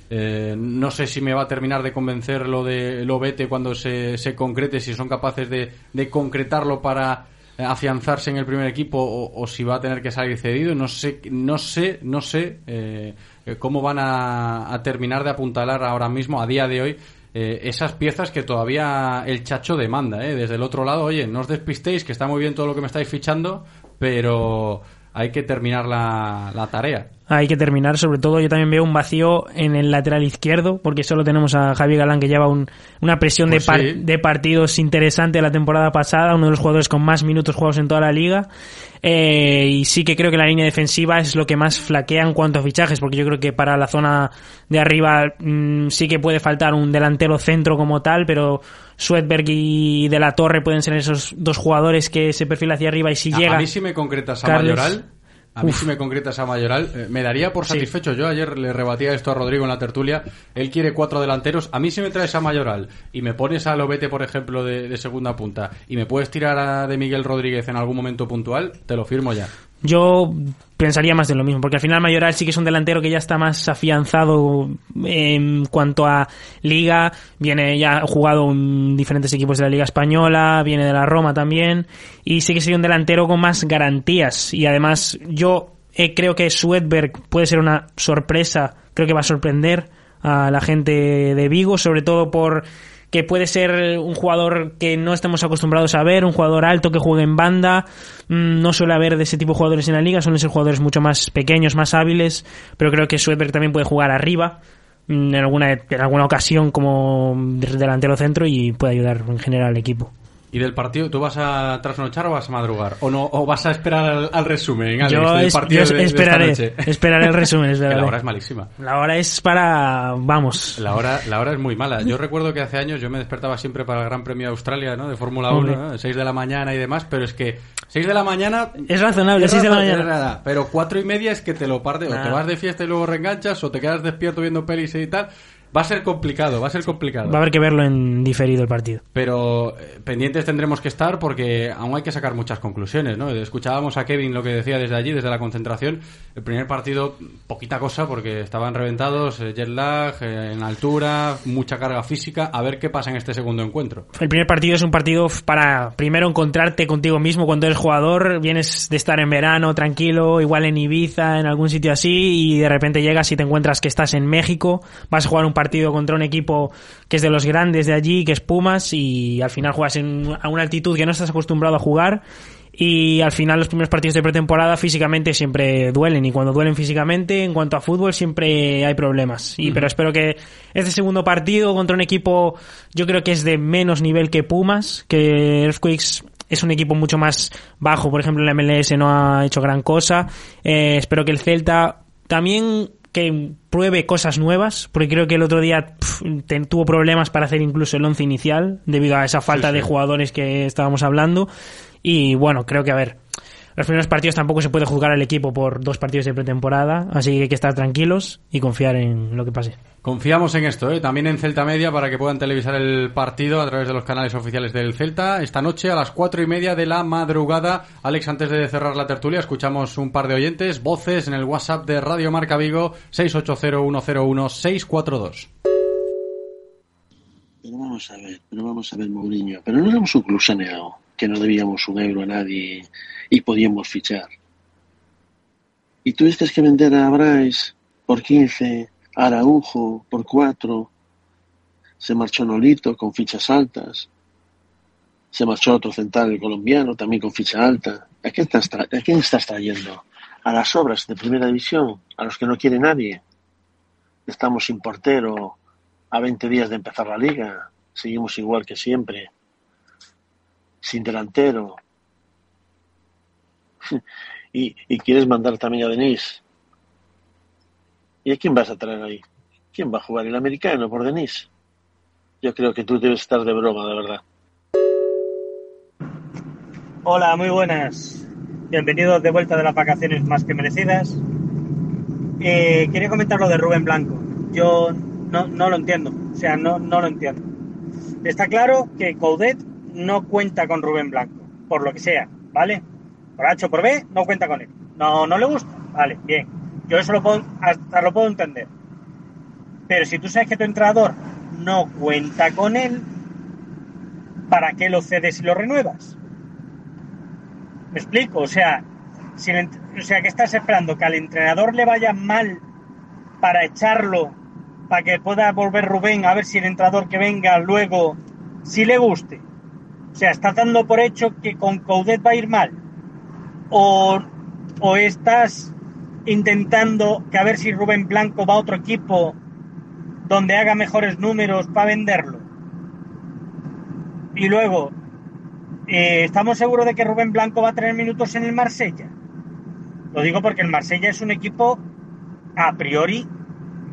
eh, 0.09 0.55
no 0.57 0.89
sé 0.89 1.05
si 1.05 1.19
me 1.19 1.33
va 1.33 1.41
a 1.41 1.47
terminar 1.49 1.83
de 1.83 1.91
convencer 1.91 2.47
lo 2.47 2.63
de 2.63 3.03
Lobete 3.03 3.49
cuando 3.49 3.75
se, 3.75 4.17
se 4.17 4.35
concrete, 4.35 4.79
si 4.79 4.93
son 4.93 5.09
capaces 5.09 5.49
de, 5.49 5.69
de 5.91 6.09
concretarlo 6.09 6.81
para 6.81 7.25
eh, 7.25 7.32
afianzarse 7.57 8.31
en 8.31 8.37
el 8.37 8.45
primer 8.45 8.67
equipo 8.67 8.97
o, 8.99 9.45
si 9.47 9.63
va 9.63 9.75
a 9.75 9.79
tener 9.79 10.01
que 10.01 10.11
salir 10.11 10.37
cedido. 10.37 10.73
No 10.75 10.87
sé, 10.87 11.21
no 11.29 11.57
sé, 11.57 11.99
no 12.01 12.21
sé 12.21 12.59
eh, 12.65 13.13
eh, 13.45 13.55
cómo 13.57 13.81
van 13.81 13.97
a, 13.99 14.81
terminar 14.83 15.23
de 15.23 15.29
apuntalar 15.29 15.83
ahora 15.83 16.09
mismo, 16.09 16.41
a 16.41 16.47
día 16.47 16.67
de 16.67 16.81
hoy, 16.81 16.97
eh, 17.33 17.59
esas 17.63 17.93
piezas 17.93 18.31
que 18.31 18.43
todavía 18.43 19.23
el 19.25 19.43
Chacho 19.43 19.75
demanda. 19.75 20.25
¿eh? 20.25 20.35
Desde 20.35 20.55
el 20.55 20.63
otro 20.63 20.83
lado, 20.83 21.03
oye, 21.03 21.27
no 21.27 21.41
os 21.41 21.47
despistéis, 21.47 22.03
que 22.03 22.11
está 22.11 22.27
muy 22.27 22.39
bien 22.39 22.55
todo 22.55 22.67
lo 22.67 22.75
que 22.75 22.81
me 22.81 22.87
estáis 22.87 23.07
fichando, 23.07 23.65
pero 23.99 24.81
hay 25.13 25.31
que 25.31 25.43
terminar 25.43 25.85
la, 25.85 26.51
la 26.55 26.67
tarea. 26.67 27.09
Hay 27.25 27.47
que 27.47 27.55
terminar, 27.55 27.97
sobre 27.97 28.19
todo 28.19 28.41
yo 28.41 28.49
también 28.49 28.69
veo 28.69 28.83
un 28.83 28.91
vacío 28.91 29.45
en 29.55 29.75
el 29.77 29.89
lateral 29.91 30.23
izquierdo, 30.23 30.79
porque 30.83 31.03
solo 31.03 31.23
tenemos 31.23 31.55
a 31.55 31.73
Javier 31.73 31.99
Galán 31.99 32.19
que 32.19 32.27
lleva 32.27 32.47
un- 32.49 32.67
una 32.99 33.17
presión 33.17 33.49
Pues 33.49 33.65
de, 33.65 33.71
par- 33.71 33.79
sí. 33.79 33.93
de 33.95 34.19
partidos 34.19 34.77
interesante 34.77 35.41
la 35.41 35.49
temporada 35.49 35.89
pasada, 35.91 36.35
uno 36.35 36.45
de 36.47 36.51
los 36.51 36.59
jugadores 36.59 36.89
con 36.89 37.01
más 37.01 37.23
minutos 37.23 37.55
jugados 37.55 37.77
en 37.77 37.87
toda 37.87 38.01
la 38.01 38.11
liga. 38.11 38.49
Eh, 39.01 39.67
y 39.67 39.85
sí 39.85 40.03
que 40.03 40.15
creo 40.15 40.31
que 40.31 40.37
la 40.37 40.45
línea 40.45 40.65
defensiva 40.65 41.19
es 41.19 41.35
lo 41.35 41.45
que 41.45 41.55
más 41.57 41.79
flaquea 41.79 42.23
en 42.23 42.33
cuanto 42.33 42.59
a 42.59 42.63
fichajes, 42.63 42.99
porque 42.99 43.17
yo 43.17 43.25
creo 43.25 43.39
que 43.39 43.51
para 43.53 43.77
la 43.77 43.87
zona 43.87 44.29
de 44.69 44.79
arriba 44.79 45.25
mm, 45.39 45.87
sí 45.89 46.07
que 46.07 46.19
puede 46.19 46.39
faltar 46.39 46.73
un 46.73 46.91
delantero 46.91 47.37
centro 47.37 47.75
como 47.77 48.01
tal, 48.01 48.25
pero 48.25 48.61
Swedberg 48.97 49.45
y 49.47 50.07
De 50.09 50.19
la 50.19 50.33
Torre 50.33 50.61
pueden 50.61 50.81
ser 50.81 50.95
esos 50.95 51.33
dos 51.37 51.57
jugadores 51.57 52.09
que 52.09 52.31
se 52.33 52.45
perfilan 52.45 52.75
hacia 52.75 52.89
arriba 52.89 53.11
y 53.11 53.15
si 53.15 53.33
A- 53.33 53.37
llega... 53.37 53.55
A 53.55 53.59
mí 53.59 53.67
si 53.67 53.81
me 53.81 53.93
concretas 53.93 54.43
a 54.43 54.47
Carles- 54.47 54.75
Mayoral, 54.75 55.05
a 55.55 55.63
mí 55.63 55.69
Uf. 55.69 55.79
si 55.81 55.85
me 55.85 55.97
concretas 55.97 56.39
a 56.39 56.45
Mayoral, 56.45 56.89
eh, 56.95 57.07
me 57.09 57.21
daría 57.23 57.53
por 57.53 57.65
Sí. 57.65 57.73
satisfecho. 57.73 58.13
Yo 58.13 58.27
ayer 58.27 58.57
le 58.57 58.73
rebatía 58.73 59.13
esto 59.13 59.31
a 59.31 59.33
Rodrigo 59.35 59.63
en 59.65 59.69
la 59.69 59.77
tertulia. 59.77 60.23
Él 60.55 60.69
quiere 60.71 60.93
cuatro 60.93 61.21
delanteros. 61.21 61.69
A 61.71 61.79
mí 61.79 61.91
si 61.91 62.01
me 62.01 62.09
traes 62.09 62.33
a 62.35 62.41
Mayoral 62.41 62.89
y 63.11 63.21
me 63.21 63.33
pones 63.33 63.67
a 63.67 63.75
Lobete, 63.75 64.09
por 64.09 64.23
ejemplo, 64.23 64.63
de, 64.63 64.87
de 64.89 64.97
segunda 64.97 65.35
punta 65.35 65.69
y 65.87 65.95
me 65.95 66.05
puedes 66.05 66.29
tirar 66.31 66.57
a 66.57 66.87
de 66.87 66.97
Miguel 66.97 67.23
Rodríguez 67.23 67.67
en 67.67 67.75
algún 67.77 67.95
momento 67.95 68.27
puntual, 68.27 68.71
te 68.85 68.95
lo 68.95 69.05
firmo 69.05 69.33
ya. 69.33 69.47
Yo 69.83 70.33
pensaría 70.77 71.13
más 71.13 71.27
de 71.27 71.35
lo 71.35 71.43
mismo, 71.43 71.61
porque 71.61 71.77
al 71.77 71.81
final 71.81 72.01
Mayoral 72.01 72.33
sí 72.33 72.45
que 72.45 72.51
es 72.51 72.57
un 72.57 72.65
delantero 72.65 73.01
que 73.01 73.09
ya 73.09 73.17
está 73.17 73.37
más 73.37 73.69
afianzado 73.69 74.69
en 75.03 75.65
cuanto 75.65 76.05
a 76.05 76.27
liga, 76.61 77.11
viene 77.39 77.77
ya 77.77 77.99
ha 77.99 78.07
jugado 78.07 78.51
en 78.51 78.97
diferentes 78.97 79.31
equipos 79.33 79.57
de 79.57 79.65
la 79.65 79.69
liga 79.69 79.83
española, 79.83 80.61
viene 80.63 80.85
de 80.85 80.93
la 80.93 81.05
Roma 81.05 81.33
también, 81.33 81.87
y 82.25 82.41
sí 82.41 82.53
que 82.53 82.61
sería 82.61 82.75
un 82.75 82.81
delantero 82.81 83.27
con 83.27 83.39
más 83.39 83.63
garantías, 83.65 84.53
y 84.53 84.65
además 84.65 85.17
yo 85.27 85.73
eh, 85.93 86.13
creo 86.13 86.35
que 86.35 86.49
Swedberg 86.49 87.13
puede 87.29 87.45
ser 87.45 87.59
una 87.59 87.87
sorpresa, 87.95 88.75
creo 88.93 89.07
que 89.07 89.13
va 89.13 89.21
a 89.21 89.23
sorprender 89.23 89.89
a 90.21 90.49
la 90.49 90.61
gente 90.61 90.91
de 91.35 91.49
Vigo, 91.49 91.77
sobre 91.77 92.01
todo 92.01 92.31
por 92.31 92.63
que 93.13 93.23
puede 93.23 93.45
ser 93.45 93.99
un 93.99 94.15
jugador 94.15 94.73
que 94.79 94.97
no 94.97 95.13
estemos 95.13 95.43
acostumbrados 95.43 95.93
a 95.93 96.03
ver, 96.03 96.25
un 96.25 96.31
jugador 96.31 96.65
alto 96.65 96.89
que 96.89 96.97
juegue 96.97 97.21
en 97.21 97.35
banda. 97.35 97.85
Mm, 98.27 98.59
No 98.59 98.73
suele 98.73 98.95
haber 98.95 99.17
de 99.17 99.23
ese 99.23 99.37
tipo 99.37 99.53
de 99.53 99.57
jugadores 99.59 99.87
en 99.87 99.93
la 99.93 100.01
liga, 100.01 100.19
suelen 100.19 100.39
ser 100.39 100.49
jugadores 100.49 100.81
mucho 100.81 100.99
más 100.99 101.29
pequeños, 101.29 101.75
más 101.75 101.93
hábiles, 101.93 102.43
pero 102.75 102.89
creo 102.89 103.07
que 103.07 103.19
Swedberg 103.19 103.51
también 103.51 103.71
puede 103.71 103.85
jugar 103.85 104.09
arriba 104.09 104.61
mm, 105.07 105.27
en 105.27 105.35
alguna, 105.35 105.73
en 105.73 106.01
alguna 106.01 106.25
ocasión 106.25 106.71
como 106.71 107.35
delantero 107.37 108.17
centro 108.17 108.47
y 108.47 108.71
puede 108.71 108.93
ayudar 108.93 109.21
en 109.27 109.37
general 109.37 109.67
al 109.67 109.77
equipo. 109.77 110.11
¿Y 110.53 110.59
del 110.59 110.73
partido, 110.73 111.09
tú 111.09 111.19
vas 111.19 111.35
a 111.37 111.79
trasnochar 111.81 112.27
o 112.27 112.31
vas 112.31 112.47
a 112.47 112.51
madrugar? 112.51 112.95
¿O 112.99 113.09
no 113.09 113.27
o 113.31 113.45
vas 113.45 113.65
a 113.65 113.71
esperar 113.71 114.05
al, 114.05 114.29
al 114.31 114.45
resumen, 114.45 115.01
Alex, 115.01 115.11
Yo, 115.11 115.33
del 115.35 115.47
es- 115.47 115.53
partido 115.53 115.83
yo 115.83 115.95
de- 115.97 116.03
esperaré, 116.03 116.47
noche? 116.49 116.73
esperaré 116.85 117.25
el 117.25 117.33
resumen, 117.33 117.71
Que 117.73 117.77
la 117.79 117.85
esperaré. 117.87 118.07
hora 118.07 118.17
es 118.17 118.23
malísima. 118.23 118.67
La 118.77 118.99
hora 118.99 119.17
es 119.17 119.41
para... 119.41 120.13
vamos. 120.15 120.77
La 120.79 120.95
hora, 120.95 121.19
la 121.27 121.39
hora 121.39 121.53
es 121.53 121.59
muy 121.59 121.75
mala. 121.75 122.01
Yo 122.03 122.17
recuerdo 122.17 122.53
que 122.53 122.61
hace 122.61 122.77
años 122.77 123.01
yo 123.01 123.09
me 123.09 123.17
despertaba 123.17 123.57
siempre 123.57 123.83
para 123.83 124.01
el 124.01 124.05
Gran 124.05 124.23
Premio 124.23 124.47
de 124.47 124.51
Australia, 124.51 124.95
¿no? 124.95 125.09
De 125.09 125.17
Fórmula 125.17 125.49
1, 125.49 125.57
Hombre. 125.57 125.75
¿no? 125.75 125.97
6 125.97 126.15
de 126.15 126.23
la 126.23 126.33
mañana 126.33 126.73
y 126.73 126.77
demás, 126.77 127.07
pero 127.09 127.25
es 127.25 127.33
que 127.33 127.59
6 127.87 128.05
de 128.05 128.13
la 128.13 128.23
mañana... 128.23 128.69
Es 128.87 129.01
razonable, 129.01 129.45
es 129.45 129.51
6 129.51 129.63
de 129.63 129.69
la 129.69 129.75
mañana. 129.75 129.99
es 130.01 130.05
nada, 130.07 130.41
pero 130.43 130.67
4 130.71 130.99
y 130.99 131.03
media 131.03 131.31
es 131.31 131.41
que 131.41 131.55
te 131.55 131.65
lo 131.67 131.81
parte, 131.81 132.05
o 132.05 132.09
te 132.09 132.29
vas 132.29 132.45
de 132.45 132.57
fiesta 132.57 132.83
y 132.83 132.87
luego 132.87 133.07
reenganchas, 133.07 133.63
o 133.63 133.71
te 133.71 133.81
quedas 133.81 134.03
despierto 134.03 134.41
viendo 134.41 134.65
pelis 134.67 134.93
y 134.93 135.07
tal. 135.07 135.29
Va 135.75 135.81
a 135.81 135.83
ser 135.83 136.03
complicado, 136.03 136.61
va 136.61 136.67
a 136.67 136.69
ser 136.69 136.83
complicado. 136.83 137.31
Va 137.31 137.39
a 137.39 137.41
haber 137.41 137.51
que 137.51 137.59
verlo 137.59 137.83
en 137.83 138.23
diferido 138.23 138.61
el 138.61 138.67
partido. 138.67 139.01
Pero 139.11 139.75
eh, 139.79 139.99
pendientes 140.03 140.45
tendremos 140.45 140.79
que 140.81 140.87
estar 140.87 141.17
porque 141.17 141.71
aún 141.71 141.95
hay 141.95 142.03
que 142.03 142.11
sacar 142.11 142.35
muchas 142.35 142.59
conclusiones, 142.59 143.17
¿no? 143.17 143.31
Escuchábamos 143.31 143.97
a 143.97 144.05
Kevin 144.05 144.33
lo 144.33 144.43
que 144.43 144.49
decía 144.49 144.77
desde 144.77 144.95
allí, 144.95 145.11
desde 145.11 145.29
la 145.31 145.39
concentración. 145.39 146.01
El 146.35 146.43
primer 146.43 146.67
partido, 146.67 147.15
poquita 147.47 147.79
cosa 147.79 148.07
porque 148.07 148.41
estaban 148.41 148.75
reventados, 148.75 149.39
eh, 149.39 149.53
jet 149.55 149.67
lag, 149.67 150.13
eh, 150.21 150.51
en 150.53 150.61
altura, 150.61 151.37
mucha 151.45 151.79
carga 151.79 152.03
física. 152.03 152.51
A 152.53 152.61
ver 152.61 152.77
qué 152.77 152.91
pasa 152.91 153.09
en 153.09 153.17
este 153.17 153.33
segundo 153.33 153.63
encuentro. 153.63 154.05
El 154.19 154.29
primer 154.29 154.45
partido 154.45 154.75
es 154.75 154.83
un 154.83 154.91
partido 154.91 155.27
para 155.43 155.91
primero 155.95 156.29
encontrarte 156.29 156.85
contigo 156.85 157.17
mismo 157.17 157.47
cuando 157.47 157.65
eres 157.65 157.79
jugador, 157.79 158.39
vienes 158.41 158.89
de 158.89 158.97
estar 158.97 159.19
en 159.19 159.29
verano 159.29 159.73
tranquilo, 159.73 160.39
igual 160.39 160.65
en 160.65 160.77
Ibiza, 160.77 161.39
en 161.39 161.47
algún 161.47 161.69
sitio 161.69 161.91
así, 161.91 162.53
y 162.53 162.59
de 162.59 162.69
repente 162.69 163.01
llegas 163.01 163.31
y 163.31 163.35
te 163.35 163.43
encuentras 163.43 163.81
que 163.81 163.87
estás 163.87 164.13
en 164.13 164.27
México, 164.27 164.81
vas 165.09 165.25
a 165.25 165.29
jugar 165.29 165.45
un 165.45 165.53
partido 165.53 165.62
contra 165.91 166.15
un 166.15 166.21
equipo 166.21 166.71
que 167.07 167.17
es 167.17 167.21
de 167.21 167.29
los 167.29 167.45
grandes 167.45 167.87
de 167.87 167.93
allí, 167.93 168.23
que 168.23 168.31
es 168.31 168.39
Pumas, 168.39 168.93
y 168.93 169.41
al 169.41 169.49
final 169.49 169.73
juegas 169.73 169.95
en, 169.95 170.37
a 170.41 170.49
una 170.49 170.63
altitud 170.63 170.95
que 170.95 171.05
no 171.05 171.11
estás 171.11 171.29
acostumbrado 171.29 171.75
a 171.75 171.79
jugar. 171.79 172.21
Y 172.75 173.21
al 173.21 173.31
final 173.31 173.59
los 173.59 173.67
primeros 173.67 173.89
partidos 173.89 174.15
de 174.15 174.23
pretemporada 174.23 174.75
físicamente 174.77 175.35
siempre 175.35 175.91
duelen 175.91 176.25
y 176.25 176.31
cuando 176.31 176.51
duelen 176.51 176.75
físicamente 176.75 177.43
en 177.43 177.53
cuanto 177.53 177.77
a 177.77 177.81
fútbol 177.81 178.13
siempre 178.13 178.83
hay 178.83 178.95
problemas. 178.95 179.53
Y 179.59 179.67
Ujú. 179.67 179.75
pero 179.75 179.87
espero 179.87 180.11
que 180.11 180.37
este 180.73 180.89
segundo 180.89 181.23
partido 181.23 181.75
contra 181.75 181.93
un 181.93 182.01
equipo 182.01 182.55
yo 182.95 183.05
creo 183.05 183.23
que 183.23 183.31
es 183.31 183.43
de 183.43 183.59
menos 183.59 184.01
nivel 184.01 184.31
que 184.31 184.41
Pumas, 184.41 185.05
que 185.07 185.65
Earthquakes 185.65 186.23
es 186.49 186.63
un 186.63 186.71
equipo 186.71 186.95
mucho 186.95 187.19
más 187.19 187.51
bajo, 187.77 188.09
por 188.09 188.21
ejemplo 188.21 188.43
la 188.43 188.55
MLS 188.55 188.97
no 188.97 189.07
ha 189.07 189.45
hecho 189.45 189.61
gran 189.61 189.83
cosa. 189.83 190.27
Eh, 190.63 190.97
espero 190.97 191.23
que 191.25 191.31
el 191.31 191.37
Celta 191.37 192.01
también 192.27 192.89
que 193.13 193.51
pruebe 193.69 194.05
cosas 194.05 194.37
nuevas, 194.39 194.89
porque 194.91 195.07
creo 195.07 195.27
que 195.27 195.35
el 195.35 195.43
otro 195.43 195.61
día 195.61 195.95
tuvo 196.67 196.83
problemas 196.83 197.29
para 197.29 197.45
hacer 197.45 197.61
incluso 197.61 197.95
el 197.95 198.03
once 198.03 198.23
inicial 198.23 198.81
debido 198.85 199.15
a 199.15 199.23
esa 199.23 199.39
falta 199.39 199.69
Sí, 199.69 199.73
sí. 199.73 199.75
de 199.77 199.81
jugadores 199.83 200.31
que 200.33 200.65
estábamos 200.65 201.03
hablando. 201.03 201.47
Y 202.01 202.35
bueno, 202.35 202.65
creo 202.65 202.83
que 202.83 202.91
a 202.91 202.95
ver, 202.95 203.17
los 203.75 203.87
primeros 203.87 204.07
partidos 204.07 204.35
tampoco 204.35 204.61
se 204.61 204.69
puede 204.69 204.85
juzgar 204.85 205.11
al 205.11 205.21
equipo 205.21 205.53
por 205.53 205.83
dos 205.83 205.97
partidos 205.97 206.25
de 206.25 206.33
pretemporada, 206.33 207.07
así 207.11 207.31
que 207.31 207.43
hay 207.43 207.49
que 207.49 207.55
estar 207.55 207.73
tranquilos 207.73 208.41
y 208.51 208.59
confiar 208.59 208.95
en 208.95 209.35
lo 209.35 209.45
que 209.45 209.51
pase. 209.51 209.75
Confiamos 210.01 210.53
en 210.55 210.65
esto, 210.65 210.91
¿eh? 210.91 210.99
también 210.99 211.27
en 211.27 211.37
Celta 211.37 211.63
Media 211.63 211.89
para 211.91 212.09
que 212.09 212.17
puedan 212.17 212.37
televisar 212.37 212.75
el 212.75 213.13
partido 213.13 213.61
a 213.61 213.69
través 213.69 213.87
de 213.87 213.93
los 213.93 214.03
canales 214.03 214.35
oficiales 214.35 214.73
del 214.73 214.93
Celta. 214.93 215.41
Esta 215.41 215.61
noche 215.61 215.89
a 215.89 215.95
las 215.95 216.11
cuatro 216.11 216.41
y 216.41 216.47
media 216.47 216.75
de 216.75 216.85
la 216.85 217.03
madrugada. 217.03 217.85
Alex, 218.03 218.27
antes 218.27 218.49
de 218.49 218.67
cerrar 218.67 218.97
la 218.97 219.07
tertulia, 219.07 219.39
escuchamos 219.39 219.97
un 219.97 220.11
par 220.11 220.27
de 220.27 220.35
oyentes, 220.35 220.83
voces 220.83 221.27
en 221.27 221.33
el 221.33 221.45
WhatsApp 221.45 221.85
de 221.85 222.01
Radio 222.01 222.31
Marca 222.31 222.57
Vigo, 222.57 222.93
680-101-642. 223.11 225.47
Pero 227.63 227.77
vamos 227.77 228.11
a 228.11 228.17
ver, 228.17 228.41
pero 228.49 228.65
vamos 228.65 228.91
a 228.91 228.97
ver, 228.97 229.09
Mourinho. 229.09 229.61
Pero 229.63 229.77
no 229.77 229.89
éramos 229.89 230.13
un 230.15 230.21
club 230.23 230.41
saneado, 230.41 230.95
que 231.15 231.27
no 231.27 231.39
debíamos 231.39 231.87
un 231.87 231.99
euro 231.99 232.23
a 232.23 232.25
nadie 232.25 232.87
y 233.29 233.41
podíamos 233.41 233.87
fichar. 233.87 234.27
Y 236.03 236.13
tuviste 236.13 236.49
que 236.49 236.61
vender 236.61 236.93
a 236.95 237.09
Bryce 237.09 237.73
por 238.05 238.21
15, 238.21 238.89
a 239.15 239.25
Araujo 239.27 240.05
por 240.09 240.25
4, 240.25 240.91
se 241.97 242.15
marchó 242.15 242.43
Nolito 242.43 242.97
con 242.97 243.13
fichas 243.13 243.49
altas, 243.49 244.09
se 245.31 245.45
marchó 245.45 245.75
otro 245.75 245.91
central, 245.91 246.37
colombiano, 246.39 246.95
también 246.95 247.21
con 247.21 247.31
ficha 247.31 247.65
alta. 247.65 248.07
¿A 248.23 248.29
quién 248.29 248.45
estás, 248.45 248.69
a 248.73 249.01
quién 249.01 249.19
estás 249.19 249.45
trayendo? 249.45 250.03
¿A 250.43 250.53
las 250.53 250.75
obras 250.75 251.07
de 251.07 251.15
primera 251.15 251.47
división? 251.47 252.01
¿A 252.17 252.25
los 252.25 252.37
que 252.37 252.45
no 252.45 252.57
quiere 252.57 252.77
nadie? 252.77 253.21
Estamos 254.27 254.65
sin 254.65 254.79
portero, 254.79 255.57
a 256.09 256.19
20 256.19 256.49
días 256.49 256.69
de 256.69 256.75
empezar 256.75 257.07
la 257.07 257.17
liga, 257.17 257.71
seguimos 257.93 258.37
igual 258.37 258.65
que 258.65 258.75
siempre, 258.75 259.31
sin 260.83 261.01
delantero. 261.01 261.77
y, 264.51 264.75
quieres 264.99 265.25
mandar 265.25 265.57
también 265.57 265.85
a 265.85 265.87
Denis. 265.89 266.43
¿Y 268.25 268.33
a 268.33 268.37
quién 268.37 268.53
vas 268.53 268.69
a 268.69 268.75
traer 268.75 269.01
ahí? 269.01 269.21
¿Quién 269.73 269.91
va 269.91 269.99
a 269.99 270.03
jugar 270.03 270.27
el 270.27 270.35
americano 270.35 270.89
por 270.89 271.03
Denis? 271.03 271.49
Yo 272.41 272.53
creo 272.53 272.73
que 272.73 272.83
tú 272.83 272.99
debes 272.99 273.21
estar 273.21 273.43
de 273.43 273.53
broma, 273.53 273.87
de 273.87 273.95
verdad. 273.95 274.21
Hola, 277.05 277.35
muy 277.37 277.49
buenas. 277.49 278.27
Bienvenidos 278.69 279.23
de 279.23 279.31
vuelta 279.31 279.55
de 279.55 279.63
las 279.63 279.73
vacaciones 279.73 280.25
más 280.25 280.43
que 280.43 280.53
merecidas. 280.53 281.17
Eh, 282.41 282.89
quería 282.91 283.09
comentar 283.09 283.39
lo 283.39 283.47
de 283.47 283.57
Rubén 283.57 283.85
Blanco. 283.85 284.19
Yo 284.51 284.91
no, 284.91 285.47
no 285.47 285.69
lo 285.69 285.77
entiendo. 285.77 286.11
O 286.33 286.35
sea, 286.35 286.57
no, 286.57 286.77
no 286.77 286.99
lo 286.99 287.07
entiendo. 287.07 287.41
Está 288.25 288.47
claro 288.47 288.89
que 288.97 289.15
Coudet 289.15 289.72
no 289.93 290.27
cuenta 290.27 290.67
con 290.67 290.81
Rubén 290.81 291.09
Blanco, 291.09 291.43
por 291.67 291.83
lo 291.83 291.93
que 291.93 291.99
sea, 291.99 292.27
¿vale? 292.51 292.83
Por 293.35 293.45
H 293.47 293.65
o 293.65 293.69
por 293.69 293.81
B, 293.81 294.05
no 294.13 294.25
cuenta 294.25 294.47
con 294.47 294.61
él. 294.61 294.69
No, 294.97 295.25
no 295.27 295.37
le 295.37 295.45
gusta. 295.45 295.69
Vale, 295.93 296.17
bien. 296.23 296.47
Yo 296.87 296.97
eso 296.97 297.13
lo 297.13 297.23
puedo, 297.23 297.43
hasta 297.61 298.01
lo 298.01 298.13
puedo 298.13 298.27
entender. 298.27 298.67
Pero 299.87 300.05
si 300.05 300.19
tú 300.19 300.27
sabes 300.27 300.49
que 300.49 300.57
tu 300.57 300.63
entrenador 300.63 301.13
no 301.59 301.89
cuenta 301.99 302.51
con 302.51 302.75
él, 302.75 303.01
¿para 304.49 304.73
qué 304.73 304.89
lo 304.89 305.01
cedes 305.01 305.39
y 305.39 305.43
lo 305.43 305.53
renuevas? 305.53 306.17
¿Me 307.91 307.99
explico? 307.99 308.39
O 308.39 308.47
sea, 308.47 308.83
si 309.35 309.51
o 309.51 310.01
sea, 310.01 310.21
que 310.21 310.27
estás 310.27 310.53
esperando 310.53 310.97
que 310.97 311.05
al 311.05 311.13
entrenador 311.13 311.75
le 311.75 311.85
vaya 311.85 312.13
mal 312.13 312.59
para 313.39 313.65
echarlo, 313.65 314.33
para 314.89 315.03
que 315.03 315.19
pueda 315.19 315.51
volver 315.51 315.85
Rubén 315.85 316.25
a 316.25 316.33
ver 316.33 316.45
si 316.45 316.57
el 316.57 316.65
entrenador 316.65 317.07
que 317.07 317.17
venga 317.17 317.59
luego 317.59 318.17
sí 318.63 318.85
le 318.85 318.97
guste. 318.97 319.41
O 320.13 320.15
sea, 320.15 320.29
estás 320.29 320.55
dando 320.55 320.85
por 320.85 320.99
hecho 320.99 321.35
que 321.41 321.57
con 321.57 321.79
Coudet 321.79 322.23
va 322.25 322.31
a 322.31 322.35
ir 322.35 322.47
mal. 322.47 322.71
O, 323.71 324.19
o 324.79 324.95
estás 324.95 325.73
intentando 326.25 327.23
que 327.31 327.39
a 327.39 327.43
ver 327.43 327.57
si 327.57 327.73
Rubén 327.73 328.07
Blanco 328.07 328.45
va 328.45 328.53
a 328.53 328.57
otro 328.57 328.75
equipo 328.75 329.35
donde 330.27 330.55
haga 330.55 330.75
mejores 330.75 331.17
números 331.17 331.67
para 331.67 331.87
venderlo. 331.87 332.39
Y 334.35 334.49
luego, 334.49 334.91
eh, 335.87 336.23
¿estamos 336.23 336.59
seguros 336.59 336.85
de 336.85 336.93
que 336.93 337.03
Rubén 337.03 337.31
Blanco 337.31 337.63
va 337.63 337.69
a 337.69 337.73
tener 337.73 337.95
minutos 337.95 338.35
en 338.35 338.43
el 338.43 338.53
Marsella? 338.53 339.09
Lo 340.13 340.21
digo 340.21 340.43
porque 340.43 340.61
el 340.61 340.69
Marsella 340.69 341.09
es 341.09 341.21
un 341.21 341.31
equipo 341.31 341.79
a 342.55 342.73
priori 342.73 343.27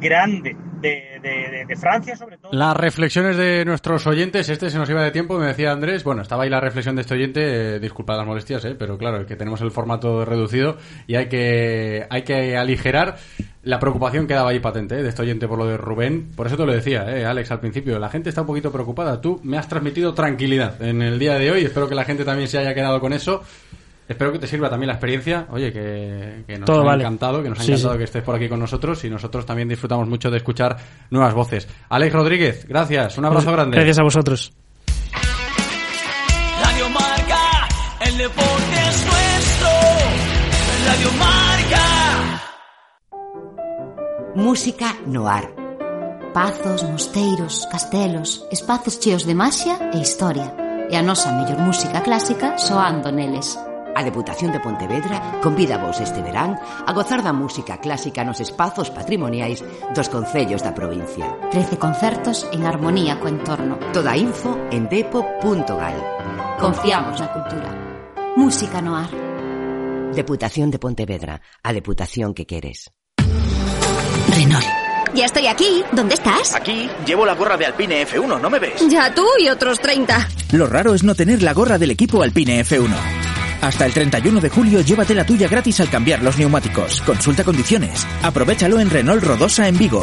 grande 0.01 0.57
de, 0.81 1.19
de- 1.23 1.65
de- 1.67 1.77
Francia, 1.77 2.17
sobre 2.17 2.37
todo. 2.39 2.53
Las 2.53 2.77
reflexiones 2.77 3.37
de 3.37 3.65
nuestros 3.65 4.07
oyentes, 4.07 4.49
este 4.49 4.71
se 4.71 4.79
nos 4.79 4.89
iba 4.91 5.03
de 5.03 5.11
tiempo, 5.11 5.39
me 5.39 5.47
decía 5.47 5.73
Andrés, 5.73 6.05
bueno, 6.05 6.23
estaba 6.23 6.43
ahí 6.45 6.51
la 6.51 6.61
reflexión 6.61 6.97
de 6.97 7.03
este 7.03 7.15
oyente, 7.15 7.77
eh, 7.77 7.79
disculpad 7.81 8.17
las 8.17 8.27
molestias, 8.27 8.65
eh, 8.65 8.75
pero 8.79 8.99
claro, 8.99 9.25
que 9.27 9.37
tenemos 9.37 9.61
el 9.61 9.71
formato 9.71 10.25
reducido 10.25 10.77
y 11.07 11.15
hay 11.15 11.29
que, 11.29 12.07
hay 12.11 12.23
que 12.23 12.57
aligerar 12.57 13.17
la 13.63 13.79
preocupación 13.79 14.27
que 14.27 14.35
daba 14.35 14.51
ahí 14.51 14.59
patente 14.61 14.99
eh, 14.99 15.03
de 15.03 15.09
este 15.09 15.23
oyente 15.23 15.47
por 15.49 15.59
lo 15.59 15.67
de 15.67 15.77
Rubén. 15.77 16.31
Por 16.35 16.47
eso 16.47 16.57
te 16.57 16.67
lo 16.67 16.73
decía, 16.73 17.05
eh, 17.17 17.25
Alex, 17.25 17.51
al 17.51 17.61
principio, 17.61 17.99
la 17.99 18.09
gente 18.09 18.29
está 18.29 18.41
un 18.43 18.47
poquito 18.47 18.73
preocupada. 18.73 19.21
Tú 19.21 19.41
me 19.43 19.59
has 19.59 19.69
transmitido 19.69 20.13
tranquilidad 20.15 20.83
en 20.83 21.03
el 21.03 21.19
día 21.19 21.35
de 21.39 21.51
hoy, 21.51 21.65
espero 21.65 21.89
que 21.89 21.95
la 21.95 22.05
gente 22.05 22.25
también 22.25 22.49
se 22.49 22.59
haya 22.59 22.75
quedado 22.75 23.01
con 23.01 23.13
eso. 23.13 23.43
Espero 24.11 24.33
que 24.33 24.41
te 24.41 24.49
sirva 24.49 24.69
también 24.69 24.89
la 24.89 24.95
experiencia. 24.95 25.47
Oye, 25.51 25.73
que, 25.73 26.43
que 26.45 26.59
nos 26.59 26.67
Todo 26.67 26.81
ha 26.81 26.85
vale. 26.85 27.05
encantado, 27.05 27.45
que 27.45 27.49
nos 27.49 27.61
ha 27.61 27.63
Sí, 27.63 27.71
encantado 27.71 27.95
sí. 27.95 27.99
que 27.99 28.05
estés 28.05 28.23
por 28.25 28.35
aquí 28.35 28.49
con 28.49 28.59
nosotros 28.59 29.05
y 29.05 29.09
nosotros 29.09 29.47
también 29.47 29.69
disfrutamos 29.69 30.09
mucho 30.09 30.33
de 30.33 30.39
escuchar 30.39 30.77
nuevas 31.11 31.33
voces. 31.33 31.69
Alex 31.89 32.13
Rodríguez, 32.13 32.67
gracias, 32.69 33.17
un 33.19 33.27
abrazo 33.27 33.53
grande. 33.53 33.77
Gracias 33.77 34.01
a 34.01 34.03
vosotros. 34.03 34.53
Radio 36.61 36.89
Marca, 36.91 37.69
el 38.05 38.19
deporte 38.19 38.77
es 38.89 39.07
nuestro. 39.07 39.69
Radio 40.89 41.11
Marca. 41.21 42.43
Música 44.35 44.97
noir. 45.07 45.55
Pazos, 46.35 46.83
mosteiros, 46.83 47.69
castelos, 47.71 48.45
espazos 48.51 48.99
cheos 48.99 49.25
de 49.25 49.35
maxia 49.37 49.91
e 49.95 49.99
historia. 49.99 50.53
E 50.91 50.97
a 50.99 51.03
nosa 51.07 51.31
mellor 51.31 51.59
música 51.63 52.03
clásica 52.03 52.59
soando 52.59 53.13
neles. 53.15 53.55
A 53.95 54.03
Deputación 54.03 54.53
de 54.53 54.61
Pontevedra 54.61 55.41
convida 55.43 55.79
vos 55.79 56.01
este 56.01 56.23
verán 56.23 56.59
a 56.87 56.93
gozar 56.93 57.23
da 57.23 57.33
música 57.33 57.79
clásica 57.79 58.25
nos 58.25 58.41
espazos 58.41 58.91
patrimoniais 58.91 59.61
dos 59.95 60.09
concellos 60.09 60.63
da 60.63 60.73
provincia. 60.73 61.27
Trece 61.51 61.77
concertos 61.77 62.47
en 62.53 62.65
armonía 62.65 63.19
co 63.19 63.29
entorno. 63.29 63.79
Toda 63.93 64.17
info 64.17 64.57
en 64.71 64.89
depo.gal. 64.89 65.99
Confiamos 66.61 67.19
na 67.19 67.29
cultura. 67.35 67.71
Música 68.37 68.81
no 68.81 68.97
ar. 68.97 69.11
Deputación 70.15 70.71
de 70.71 70.79
Pontevedra, 70.79 71.41
a 71.63 71.71
deputación 71.73 72.35
que 72.35 72.47
queres. 72.47 72.91
Renault. 74.31 74.67
Ya 75.15 75.27
estoy 75.27 75.47
aquí. 75.47 75.83
¿Dónde 75.93 76.15
estás? 76.15 76.55
Aquí 76.55 76.89
llevo 77.05 77.27
la 77.27 77.35
gorra 77.35 77.57
de 77.57 77.67
Alpine 77.67 78.07
F1, 78.07 78.41
¿no 78.41 78.49
me 78.49 78.59
ves? 78.59 78.81
Ya 78.89 79.13
tú 79.13 79.27
y 79.39 79.49
otros 79.49 79.81
30. 79.81 80.29
Lo 80.53 80.67
raro 80.67 80.95
es 80.95 81.03
no 81.03 81.15
tener 81.15 81.43
la 81.43 81.53
gorra 81.53 81.79
del 81.79 81.91
equipo 81.91 82.23
Alpine 82.23 82.65
F1. 82.65 83.20
Hasta 83.61 83.87
el 83.87 83.93
31 83.93 84.41
de 84.41 84.49
julio 84.49 84.81
llévate 84.81 85.15
la 85.15 85.25
tuya 85.25 85.49
gratis 85.49 85.81
al 85.81 85.91
cambiar 85.91 86.23
los 86.23 86.39
neumáticos. 86.39 87.01
Consulta 87.03 87.45
condiciones. 87.45 88.07
Aprovechalo 88.23 88.81
en 88.81 88.91
Renault 88.91 89.23
Rodosa 89.23 89.69
en 89.69 89.77
Vigo. 89.77 90.03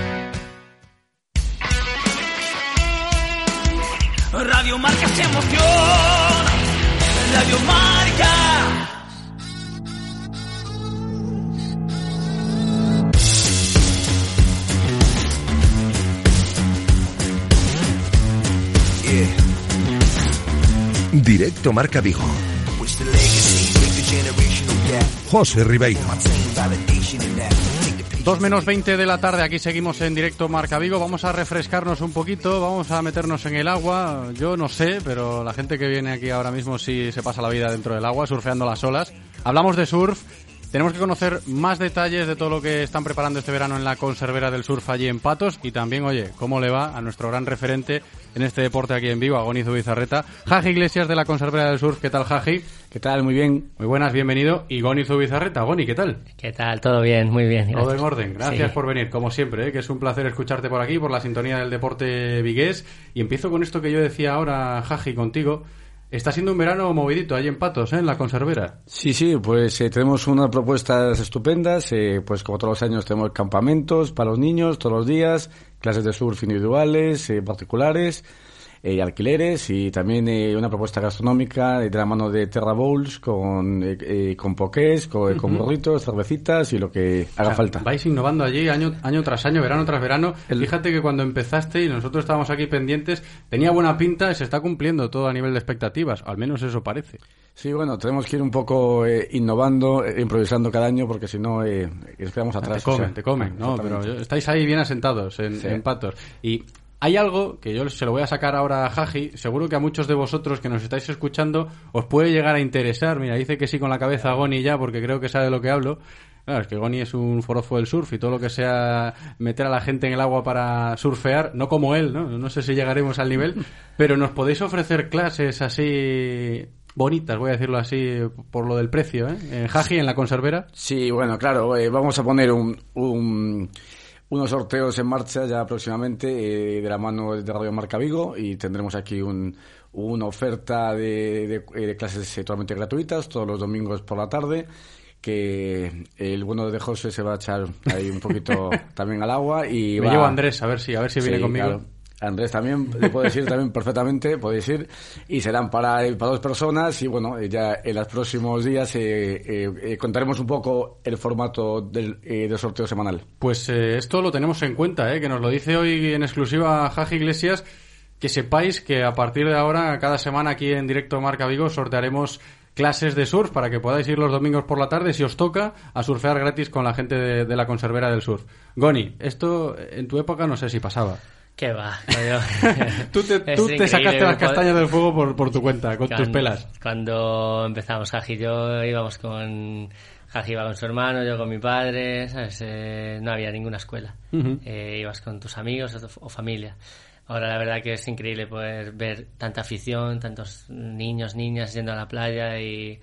Radio 4.71 4.83
Marca 4.83 5.07
se 5.09 5.21
emoción. 5.21 5.61
Radio 7.33 7.59
Marca. 7.67 8.29
Directo 21.11 21.73
Marca 21.73 21.99
Vigo. 21.99 22.21
José 25.29 25.65
Ribeiro. 25.65 25.99
Dos 28.23 28.39
menos 28.39 28.65
20 28.65 28.97
de 28.97 29.05
la 29.07 29.17
tarde, 29.17 29.41
aquí 29.41 29.57
seguimos 29.57 29.99
en 30.01 30.13
directo 30.13 30.47
Marca 30.47 30.77
Vigo. 30.77 30.99
Vamos 30.99 31.25
a 31.25 31.31
refrescarnos 31.31 32.01
un 32.01 32.13
poquito, 32.13 32.61
vamos 32.61 32.91
a 32.91 33.01
meternos 33.01 33.43
en 33.47 33.55
el 33.55 33.67
agua. 33.67 34.29
Yo 34.35 34.55
no 34.55 34.69
sé, 34.69 34.99
pero 35.03 35.43
la 35.43 35.53
gente 35.53 35.79
que 35.79 35.87
viene 35.87 36.11
aquí 36.11 36.29
ahora 36.29 36.51
mismo 36.51 36.77
sí 36.77 37.11
se 37.11 37.23
pasa 37.23 37.41
la 37.41 37.49
vida 37.49 37.71
dentro 37.71 37.95
del 37.95 38.05
agua, 38.05 38.27
surfeando 38.27 38.63
las 38.63 38.83
olas. 38.83 39.11
Hablamos 39.43 39.75
de 39.75 39.87
surf. 39.87 40.21
Tenemos 40.71 40.93
que 40.93 40.99
conocer 40.99 41.41
más 41.47 41.79
detalles 41.79 42.27
de 42.27 42.37
todo 42.37 42.49
lo 42.49 42.61
que 42.61 42.81
están 42.83 43.03
preparando 43.03 43.39
este 43.39 43.51
verano 43.51 43.75
en 43.75 43.83
la 43.83 43.97
conservera 43.97 44.49
del 44.51 44.63
surf 44.63 44.89
allí 44.89 45.07
en 45.09 45.19
Patos 45.19 45.59
y 45.63 45.73
también, 45.73 46.05
oye, 46.05 46.29
cómo 46.37 46.61
le 46.61 46.69
va 46.69 46.95
a 46.97 47.01
nuestro 47.01 47.27
gran 47.29 47.45
referente 47.45 48.01
en 48.35 48.41
este 48.41 48.61
deporte 48.61 48.93
aquí 48.93 49.09
en 49.09 49.19
vivo, 49.19 49.35
a 49.35 49.43
Gonizo 49.43 49.73
Bizarreta. 49.73 50.23
Jaji 50.47 50.69
Iglesias 50.69 51.09
de 51.09 51.15
la 51.17 51.25
conservera 51.25 51.69
del 51.69 51.77
surf, 51.77 51.99
¿qué 51.99 52.09
tal 52.09 52.23
Jaji? 52.23 52.61
¿Qué 52.89 52.99
tal? 53.01 53.21
Muy 53.21 53.33
bien. 53.33 53.71
Muy 53.79 53.87
buenas, 53.87 54.13
bienvenido. 54.13 54.63
Y 54.69 54.79
Gonizo 54.79 55.17
Bizarreta, 55.17 55.63
Goni, 55.63 55.85
¿qué 55.85 55.93
tal? 55.95 56.19
¿Qué 56.37 56.53
tal? 56.53 56.79
Todo 56.79 57.01
bien, 57.01 57.29
muy 57.29 57.47
bien. 57.49 57.69
Todo 57.73 57.93
en 57.93 57.99
orden. 57.99 58.33
Gracias 58.35 58.69
Sí. 58.69 58.73
por 58.73 58.85
venir, 58.87 59.09
como 59.09 59.29
siempre, 59.29 59.67
¿eh? 59.67 59.71
que 59.73 59.79
es 59.79 59.89
un 59.89 59.99
placer 59.99 60.25
escucharte 60.25 60.69
por 60.69 60.79
aquí, 60.79 60.97
por 60.99 61.11
la 61.11 61.19
sintonía 61.19 61.57
del 61.57 61.69
deporte 61.69 62.41
vigués. 62.43 62.85
Y 63.13 63.19
empiezo 63.19 63.51
con 63.51 63.61
esto 63.61 63.81
que 63.81 63.91
yo 63.91 63.99
decía 63.99 64.35
ahora, 64.35 64.81
Jaji, 64.83 65.15
contigo. 65.15 65.63
Está 66.11 66.33
siendo 66.33 66.51
un 66.51 66.57
verano 66.57 66.93
movidito 66.93 67.35
allí 67.35 67.47
en 67.47 67.57
Patos, 67.57 67.93
¿eh? 67.93 67.99
en 67.99 68.05
la 68.05 68.17
conservera. 68.17 68.81
Sí, 68.85 69.13
sí, 69.13 69.37
pues 69.41 69.79
eh, 69.79 69.89
tenemos 69.89 70.27
unas 70.27 70.49
propuestas 70.49 71.17
estupendas. 71.21 71.89
eh, 71.93 72.21
pues 72.25 72.43
como 72.43 72.57
todos 72.57 72.71
los 72.71 72.83
años 72.83 73.05
tenemos 73.05 73.31
campamentos 73.31 74.11
para 74.11 74.31
los 74.31 74.37
niños 74.37 74.77
todos 74.77 74.97
los 74.97 75.07
días, 75.07 75.49
clases 75.79 76.03
de 76.03 76.11
surf 76.11 76.43
individuales, 76.43 77.29
eh, 77.29 77.41
particulares, 77.41 78.25
eh, 78.83 79.01
alquileres 79.01 79.69
y 79.69 79.91
también 79.91 80.27
eh, 80.27 80.55
una 80.55 80.69
propuesta 80.69 80.99
gastronómica 80.99 81.79
de 81.79 81.89
la 81.89 82.05
mano 82.05 82.29
de 82.29 82.47
Terra 82.47 82.73
Bowls 82.73 83.19
con, 83.19 83.83
eh, 83.83 83.97
eh, 84.01 84.35
con 84.35 84.55
poqués, 84.55 85.07
con, 85.07 85.35
con 85.37 85.53
Ujú. 85.55 85.63
gorritos, 85.65 86.03
cervecitas 86.03 86.73
y 86.73 86.79
lo 86.79 86.91
que 86.91 87.27
haga 87.35 87.43
O 87.43 87.51
sea, 87.51 87.55
falta. 87.55 87.79
Vais 87.83 88.05
innovando 88.05 88.43
allí 88.43 88.67
año, 88.69 88.93
año 89.03 89.21
tras 89.23 89.45
año, 89.45 89.61
verano 89.61 89.85
tras 89.85 90.01
verano. 90.01 90.33
Fíjate 90.47 90.91
que 90.91 91.01
cuando 91.01 91.21
empezaste 91.23 91.83
y 91.83 91.89
nosotros 91.89 92.23
estábamos 92.23 92.49
aquí 92.49 92.67
pendientes, 92.67 93.23
tenía 93.49 93.71
buena 93.71 93.97
pinta 93.97 94.31
y 94.31 94.35
se 94.35 94.43
está 94.45 94.59
cumpliendo 94.61 95.09
todo 95.09 95.27
a 95.27 95.33
nivel 95.33 95.51
de 95.53 95.59
expectativas. 95.59 96.23
Al 96.25 96.37
menos 96.37 96.63
eso 96.63 96.81
parece. 96.81 97.19
Sí, 97.53 97.73
bueno, 97.73 97.97
tenemos 97.97 98.25
que 98.25 98.37
ir 98.37 98.41
un 98.41 98.49
poco 98.49 99.05
eh, 99.05 99.27
innovando, 99.31 100.05
eh, 100.05 100.21
improvisando 100.21 100.71
cada 100.71 100.85
año 100.87 101.05
porque 101.05 101.27
si 101.27 101.37
no 101.37 101.63
eh, 101.65 101.87
nos 102.17 102.31
quedamos 102.31 102.55
atrás. 102.55 102.77
Te 102.77 102.83
comen, 102.83 103.01
o 103.01 103.05
sea, 103.05 103.13
te 103.13 103.23
comen, 103.23 103.53
¿no? 103.59 103.75
Pero 103.75 104.01
estáis 104.21 104.47
ahí 104.49 104.65
bien 104.65 104.79
asentados 104.79 105.37
en, 105.39 105.59
Sí. 105.59 105.67
en 105.67 105.81
patos. 105.81 106.15
Y 106.41 106.63
hay 107.01 107.17
algo 107.17 107.59
que 107.59 107.73
yo 107.73 107.89
se 107.89 108.05
lo 108.05 108.11
voy 108.11 108.21
a 108.21 108.27
sacar 108.27 108.55
ahora 108.55 108.85
a 108.85 108.89
Jaji. 108.91 109.31
Seguro 109.35 109.67
que 109.67 109.75
a 109.75 109.79
muchos 109.79 110.07
de 110.07 110.13
vosotros 110.13 110.59
que 110.61 110.69
nos 110.69 110.83
estáis 110.83 111.09
escuchando 111.09 111.67
os 111.91 112.05
puede 112.05 112.31
llegar 112.31 112.55
a 112.55 112.59
interesar. 112.61 113.19
Mira, 113.19 113.35
dice 113.35 113.57
que 113.57 113.67
sí 113.67 113.79
con 113.79 113.89
la 113.89 113.97
cabeza 113.99 114.31
Goni 114.33 114.61
ya 114.61 114.77
porque 114.77 115.01
creo 115.01 115.19
que 115.19 115.27
sabe 115.27 115.45
de 115.45 115.51
lo 115.51 115.59
que 115.61 115.71
hablo. 115.71 115.97
Claro, 116.45 116.61
es 116.61 116.67
que 116.67 116.75
Goni 116.77 117.01
es 117.01 117.13
un 117.13 117.43
forofo 117.43 117.77
del 117.77 117.85
surf 117.87 118.13
y 118.13 118.17
todo 118.19 118.31
lo 118.31 118.39
que 118.39 118.49
sea 118.49 119.13
meter 119.39 119.65
a 119.65 119.69
la 119.69 119.81
gente 119.81 120.07
en 120.07 120.13
el 120.13 120.21
agua 120.21 120.43
para 120.43 120.95
surfear, 120.97 121.51
no 121.55 121.67
como 121.67 121.95
él, 121.95 122.13
¿no? 122.13 122.29
No 122.37 122.49
sé 122.49 122.61
si 122.61 122.73
llegaremos 122.75 123.19
al 123.19 123.29
nivel, 123.29 123.55
pero 123.97 124.15
nos 124.17 124.31
podéis 124.31 124.61
ofrecer 124.61 125.09
clases 125.09 125.61
así 125.61 126.65
bonitas, 126.95 127.37
voy 127.37 127.49
a 127.49 127.53
decirlo 127.53 127.77
así, 127.77 128.17
por 128.49 128.67
lo 128.67 128.75
del 128.75 128.89
precio, 128.89 129.27
¿eh? 129.27 129.37
En 129.51 129.67
Jaji, 129.67 129.97
en 129.99 130.05
la 130.05 130.15
conservera. 130.15 130.67
Sí, 130.73 131.09
bueno, 131.11 131.37
claro, 131.37 131.75
eh, 131.77 131.89
vamos 131.89 132.17
a 132.19 132.23
poner 132.23 132.51
un, 132.51 132.75
un- 132.95 133.69
unos 134.31 134.49
sorteos 134.49 134.97
en 134.97 135.05
marcha 135.07 135.45
ya 135.45 135.65
próximamente 135.65 136.27
eh, 136.77 136.81
de 136.81 136.89
la 136.89 136.97
mano 136.97 137.39
de 137.39 137.53
Radio 137.53 137.71
Marca 137.71 137.97
Vigo 137.97 138.35
y 138.35 138.55
tendremos 138.55 138.95
aquí 138.95 139.21
un- 139.21 139.55
una 139.93 140.25
oferta 140.25 140.93
de, 140.95 141.47
de- 141.47 141.65
eh, 141.75 141.85
de 141.87 141.95
clases 141.95 142.37
eh, 142.37 142.43
totalmente 142.43 142.73
gratuitas 142.73 143.29
todos 143.29 143.45
los 143.45 143.59
domingos 143.59 144.01
por 144.01 144.17
la 144.17 144.27
tarde 144.29 144.65
que 145.19 146.05
el 146.17 146.43
bueno 146.43 146.71
de 146.71 146.79
José 146.79 147.11
se 147.11 147.21
va 147.21 147.33
a 147.33 147.35
echar 147.35 147.67
ahí 147.93 148.09
un 148.09 148.19
poquito 148.19 148.69
también 148.95 149.21
al 149.21 149.29
agua 149.31 149.67
y 149.67 149.99
Me 149.99 150.07
va- 150.07 150.11
llevo 150.13 150.23
a 150.25 150.29
Andrés, 150.29 150.61
a 150.63 150.67
ver 150.67 150.79
si, 150.79 150.95
a 150.95 151.01
ver 151.01 151.11
si 151.11 151.19
viene 151.19 151.37
Sí, 151.37 151.41
conmigo. 151.43 151.65
claro. 151.67 151.83
Andrés 152.21 152.51
también, 152.51 152.89
le 152.99 153.09
puedes 153.09 153.35
ir 153.35 153.45
también 153.45 153.71
perfectamente, 153.73 154.37
podéis 154.37 154.67
ir, 154.69 154.87
y 155.27 155.41
serán 155.41 155.69
para, 155.69 155.97
para 156.17 156.31
dos 156.31 156.39
personas, 156.39 157.01
y 157.01 157.07
bueno, 157.07 157.37
eh, 157.37 157.49
ya 157.49 157.79
en 157.83 157.95
los 157.95 158.07
próximos 158.07 158.63
días 158.63 158.95
eh, 158.95 159.41
eh, 159.45 159.73
eh, 159.81 159.97
contaremos 159.97 160.39
un 160.39 160.47
poco 160.47 160.99
el 161.03 161.17
formato 161.17 161.81
del, 161.81 162.19
eh, 162.23 162.47
del 162.47 162.57
sorteo 162.57 162.85
semanal. 162.85 163.21
Pues 163.39 163.67
esto 163.69 164.21
lo 164.21 164.31
tenemos 164.31 164.61
en 164.61 164.75
cuenta, 164.75 165.19
que 165.19 165.27
nos 165.27 165.41
lo 165.41 165.49
dice 165.49 165.75
hoy 165.75 166.13
en 166.13 166.23
exclusiva 166.23 166.89
Jaji 166.89 167.15
Iglesias. 167.15 167.63
Que 168.19 168.29
sepáis 168.29 168.81
que 168.81 169.03
a 169.03 169.13
partir 169.13 169.47
de 169.47 169.57
ahora, 169.57 169.97
cada 169.97 170.19
semana 170.19 170.51
aquí 170.51 170.71
en 170.71 170.85
directo 170.85 171.19
Marca 171.19 171.47
Vigo, 171.47 171.69
sortearemos 171.69 172.39
clases 172.75 173.15
de 173.15 173.25
surf 173.25 173.49
para 173.49 173.71
que 173.71 173.79
podáis 173.79 174.07
ir 174.07 174.19
los 174.19 174.31
domingos 174.31 174.65
por 174.65 174.77
la 174.77 174.89
tarde, 174.89 175.13
si 175.13 175.23
os 175.23 175.37
toca, 175.37 175.73
a 175.91 176.03
surfear 176.03 176.37
gratis 176.37 176.69
con 176.69 176.83
la 176.83 176.93
gente 176.93 177.15
de, 177.15 177.45
de 177.45 177.55
la 177.55 177.65
conservera 177.65 178.11
del 178.11 178.21
surf. 178.21 178.43
Goni, 178.75 179.15
esto 179.17 179.75
en 179.75 180.07
tu 180.07 180.19
época 180.19 180.45
no 180.45 180.55
sé 180.55 180.69
si 180.69 180.79
pasaba. 180.79 181.17
¿Qué 181.61 181.73
va? 181.73 181.99
yo- 182.09 183.05
Tú 183.11 183.21
te, 183.21 183.39
tú 183.55 183.67
te 183.67 183.87
sacaste 183.87 184.19
las 184.21 184.35
castañas 184.37 184.73
del 184.73 184.87
fuego 184.87 185.13
por, 185.13 185.35
por 185.35 185.51
tu 185.51 185.61
cuenta, 185.61 185.95
con 185.95 186.09
tus 186.09 186.27
pelas. 186.29 186.67
Cuando 186.81 187.65
empezamos 187.67 188.09
Jaji 188.09 188.33
y 188.33 188.37
yo 188.39 188.83
íbamos 188.83 189.19
con... 189.19 189.87
Jaji 190.29 190.53
iba 190.53 190.63
con 190.63 190.75
su 190.75 190.85
hermano, 190.87 191.23
yo 191.23 191.37
con 191.37 191.47
mi 191.49 191.59
padre, 191.59 192.27
¿sabes? 192.29 192.63
Eh, 192.65 193.19
no 193.21 193.31
había 193.31 193.51
ninguna 193.51 193.77
escuela. 193.77 194.15
Eh, 194.65 194.97
ibas 195.01 195.21
con 195.21 195.39
tus 195.39 195.55
amigos 195.59 195.93
o, 195.93 196.25
o 196.25 196.29
familia. 196.29 196.75
Ahora 197.27 197.49
la 197.49 197.59
verdad 197.59 197.83
que 197.83 197.93
es 197.93 198.07
increíble 198.07 198.47
poder 198.47 198.91
ver 198.93 199.27
tanta 199.37 199.61
afición, 199.61 200.19
tantos 200.19 200.65
niños, 200.67 201.35
niñas 201.35 201.75
yendo 201.75 201.91
a 201.91 201.95
la 201.95 202.07
playa 202.07 202.59
y, 202.59 202.99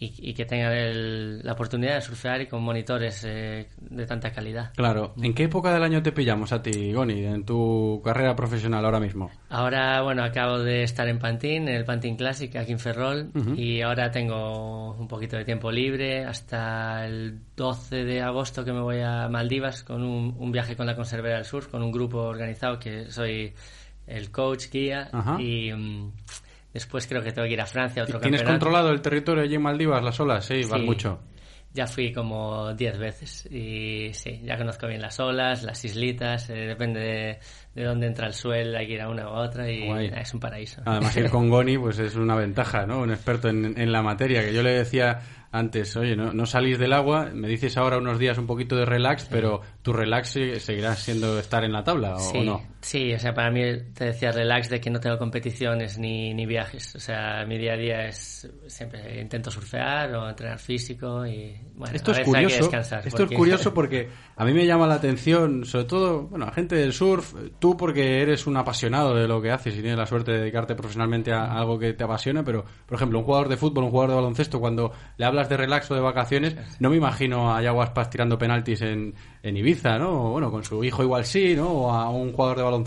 y, 0.00 0.14
y 0.30 0.34
que 0.34 0.44
tengan 0.44 0.72
el- 0.72 1.40
la 1.44 1.52
oportunidad 1.54 1.96
de 1.96 2.00
surfear 2.02 2.40
y 2.40 2.46
con 2.46 2.62
monitores 2.62 3.24
eh, 3.26 3.68
de 3.80 4.06
tanta 4.06 4.30
calidad. 4.32 4.72
Claro. 4.76 5.12
¿En 5.20 5.34
qué 5.34 5.44
época 5.44 5.72
del 5.72 5.82
año 5.82 6.02
te 6.02 6.12
pillamos 6.12 6.52
a 6.52 6.62
ti, 6.62 6.92
Goni, 6.92 7.24
en 7.24 7.44
tu 7.44 8.00
carrera 8.04 8.36
profesional 8.36 8.84
ahora 8.84 9.00
mismo? 9.00 9.30
Ahora, 9.50 10.00
bueno, 10.02 10.22
acabo 10.22 10.58
de 10.60 10.84
estar 10.84 11.08
en 11.08 11.18
Pantín, 11.18 11.68
en 11.68 11.74
el 11.74 11.84
Pantín 11.84 12.16
Classic, 12.16 12.54
aquí 12.56 12.70
en 12.72 12.78
Ferrol, 12.78 13.30
Ujú. 13.34 13.54
y 13.54 13.82
ahora 13.82 14.10
tengo 14.10 14.92
un 14.92 15.08
poquito 15.08 15.36
de 15.36 15.44
tiempo 15.44 15.70
libre 15.72 16.24
hasta 16.24 17.04
el 17.04 17.40
12 17.56 18.04
de 18.04 18.22
agosto 18.22 18.64
que 18.64 18.72
me 18.72 18.80
voy 18.80 19.00
a 19.00 19.28
Maldivas 19.28 19.82
con 19.82 20.04
un, 20.04 20.36
un 20.38 20.52
viaje 20.52 20.76
con 20.76 20.86
la 20.86 20.94
Conservera 20.94 21.36
del 21.36 21.44
Sur, 21.44 21.68
con 21.68 21.82
un 21.82 21.90
grupo 21.90 22.18
organizado 22.18 22.78
que 22.78 23.10
soy 23.10 23.52
el 24.06 24.30
coach, 24.30 24.70
guía, 24.72 25.08
Ajá. 25.12 25.40
y 25.40 25.72
mm, 25.72 26.12
después 26.72 27.06
creo 27.06 27.22
que 27.22 27.32
tengo 27.32 27.46
que 27.48 27.54
ir 27.54 27.60
a 27.60 27.66
Francia, 27.66 28.02
a 28.02 28.04
otro 28.04 28.20
¿Tienes 28.20 28.40
campeonato. 28.42 28.64
controlado 28.66 28.90
el 28.92 29.00
territorio 29.00 29.42
allí 29.42 29.54
en 29.56 29.62
Maldivas, 29.62 30.02
las 30.02 30.18
olas? 30.20 30.44
Sí, 30.44 30.60
vas 30.70 30.80
Sí. 30.80 30.86
mucho. 30.86 31.20
Ya 31.74 31.86
fui 31.86 32.12
como 32.14 32.72
10 32.72 32.98
veces 32.98 33.46
y 33.52 34.08
sí, 34.14 34.40
ya 34.42 34.56
conozco 34.56 34.86
bien 34.86 35.02
las 35.02 35.20
olas, 35.20 35.62
las 35.62 35.84
islitas, 35.84 36.48
eh, 36.48 36.54
depende 36.54 36.98
de, 37.00 37.38
de 37.74 37.84
dónde 37.84 38.06
entra 38.06 38.26
el 38.26 38.32
suelo, 38.32 38.78
hay 38.78 38.86
que 38.86 38.94
ir 38.94 39.02
a 39.02 39.08
una 39.10 39.28
u 39.28 39.32
otra 39.34 39.70
y 39.70 39.84
Guay. 39.86 40.10
es 40.16 40.32
un 40.32 40.40
paraíso. 40.40 40.80
Además, 40.86 41.14
ir 41.18 41.28
con 41.28 41.48
Goni 41.50 41.76
pues 41.76 41.98
es 41.98 42.16
una 42.16 42.36
ventaja, 42.36 42.86
¿no? 42.86 43.00
Un 43.00 43.10
experto 43.10 43.50
en, 43.50 43.78
en 43.78 43.92
la 43.92 44.00
materia. 44.02 44.42
Que 44.42 44.54
yo 44.54 44.62
le 44.62 44.72
decía 44.72 45.20
antes, 45.52 45.94
oye, 45.96 46.16
no, 46.16 46.32
no 46.32 46.46
salís 46.46 46.78
del 46.78 46.94
agua, 46.94 47.28
me 47.34 47.48
dices 47.48 47.76
ahora 47.76 47.98
unos 47.98 48.18
días 48.18 48.38
un 48.38 48.46
poquito 48.46 48.74
de 48.74 48.86
relax, 48.86 49.26
pero 49.30 49.60
tu 49.82 49.92
relax 49.92 50.30
se- 50.30 50.60
seguirá 50.60 50.94
siendo 50.96 51.38
estar 51.38 51.64
en 51.64 51.72
la 51.72 51.84
tabla, 51.84 52.14
¿o, 52.16 52.18
Sí, 52.18 52.38
o 52.38 52.44
no? 52.44 52.62
Sí, 52.80 53.12
o 53.12 53.18
sea, 53.18 53.34
para 53.34 53.50
mí 53.50 53.60
te 53.94 54.06
decía 54.06 54.30
relax 54.32 54.68
de 54.70 54.80
que 54.80 54.90
no 54.90 55.00
tengo 55.00 55.18
competiciones 55.18 55.98
ni, 55.98 56.32
ni 56.34 56.46
viajes. 56.46 56.94
O 56.94 57.00
sea, 57.00 57.44
mi 57.46 57.58
día 57.58 57.74
a 57.74 57.76
día 57.76 58.04
es 58.06 58.50
siempre 58.66 59.20
intento 59.20 59.50
surfear 59.50 60.14
o 60.14 60.28
entrenar 60.28 60.58
físico 60.58 61.26
y 61.26 61.56
bueno, 61.74 61.94
Esto 61.94 62.12
a 62.12 62.14
es 62.14 62.18
veces 62.20 62.34
hay 62.34 62.40
que 62.40 62.44
curioso. 62.46 62.64
descansar. 62.64 62.98
Esto 63.06 63.16
porque- 63.18 63.34
es 63.34 63.38
curioso 63.38 63.74
porque 63.74 64.08
a 64.36 64.44
mí 64.44 64.52
me 64.52 64.66
llama 64.66 64.86
la 64.86 64.94
atención, 64.94 65.64
sobre 65.64 65.84
todo, 65.86 66.22
bueno, 66.28 66.46
a 66.46 66.52
gente 66.52 66.76
del 66.76 66.92
surf, 66.92 67.34
tú 67.58 67.76
porque 67.76 68.22
eres 68.22 68.46
un 68.46 68.56
apasionado 68.56 69.14
de 69.14 69.26
lo 69.28 69.42
que 69.42 69.50
haces 69.50 69.74
y 69.76 69.80
tienes 69.80 69.98
la 69.98 70.06
suerte 70.06 70.32
de 70.32 70.38
dedicarte 70.38 70.74
profesionalmente 70.74 71.32
a 71.32 71.52
algo 71.58 71.78
que 71.78 71.92
te 71.94 72.04
apasiona, 72.04 72.44
pero, 72.44 72.64
por 72.86 72.96
ejemplo, 72.96 73.18
un 73.18 73.24
jugador 73.24 73.48
de 73.48 73.56
fútbol, 73.56 73.84
un 73.84 73.90
jugador 73.90 74.10
de 74.10 74.16
baloncesto, 74.16 74.60
cuando 74.60 74.92
le 75.16 75.24
hablas 75.24 75.48
de 75.48 75.56
relax 75.56 75.90
o 75.90 75.94
de 75.94 76.00
vacaciones, 76.00 76.56
no 76.80 76.90
me 76.90 76.96
imagino 76.96 77.52
a 77.54 77.60
Yaguaspas 77.62 78.08
tirando 78.10 78.38
penaltis 78.38 78.82
en, 78.82 79.14
en 79.42 79.56
Ibiza, 79.56 79.98
¿no? 79.98 80.28
O, 80.28 80.30
bueno, 80.32 80.50
con 80.50 80.62
su 80.64 80.82
hijo 80.84 81.02
igual 81.02 81.24
sí, 81.24 81.54
¿no? 81.56 81.68
O 81.70 81.90
a 81.92 82.08
un 82.10 82.32
jugador 82.32 82.56
de 82.58 82.62
baloncesto 82.62 82.77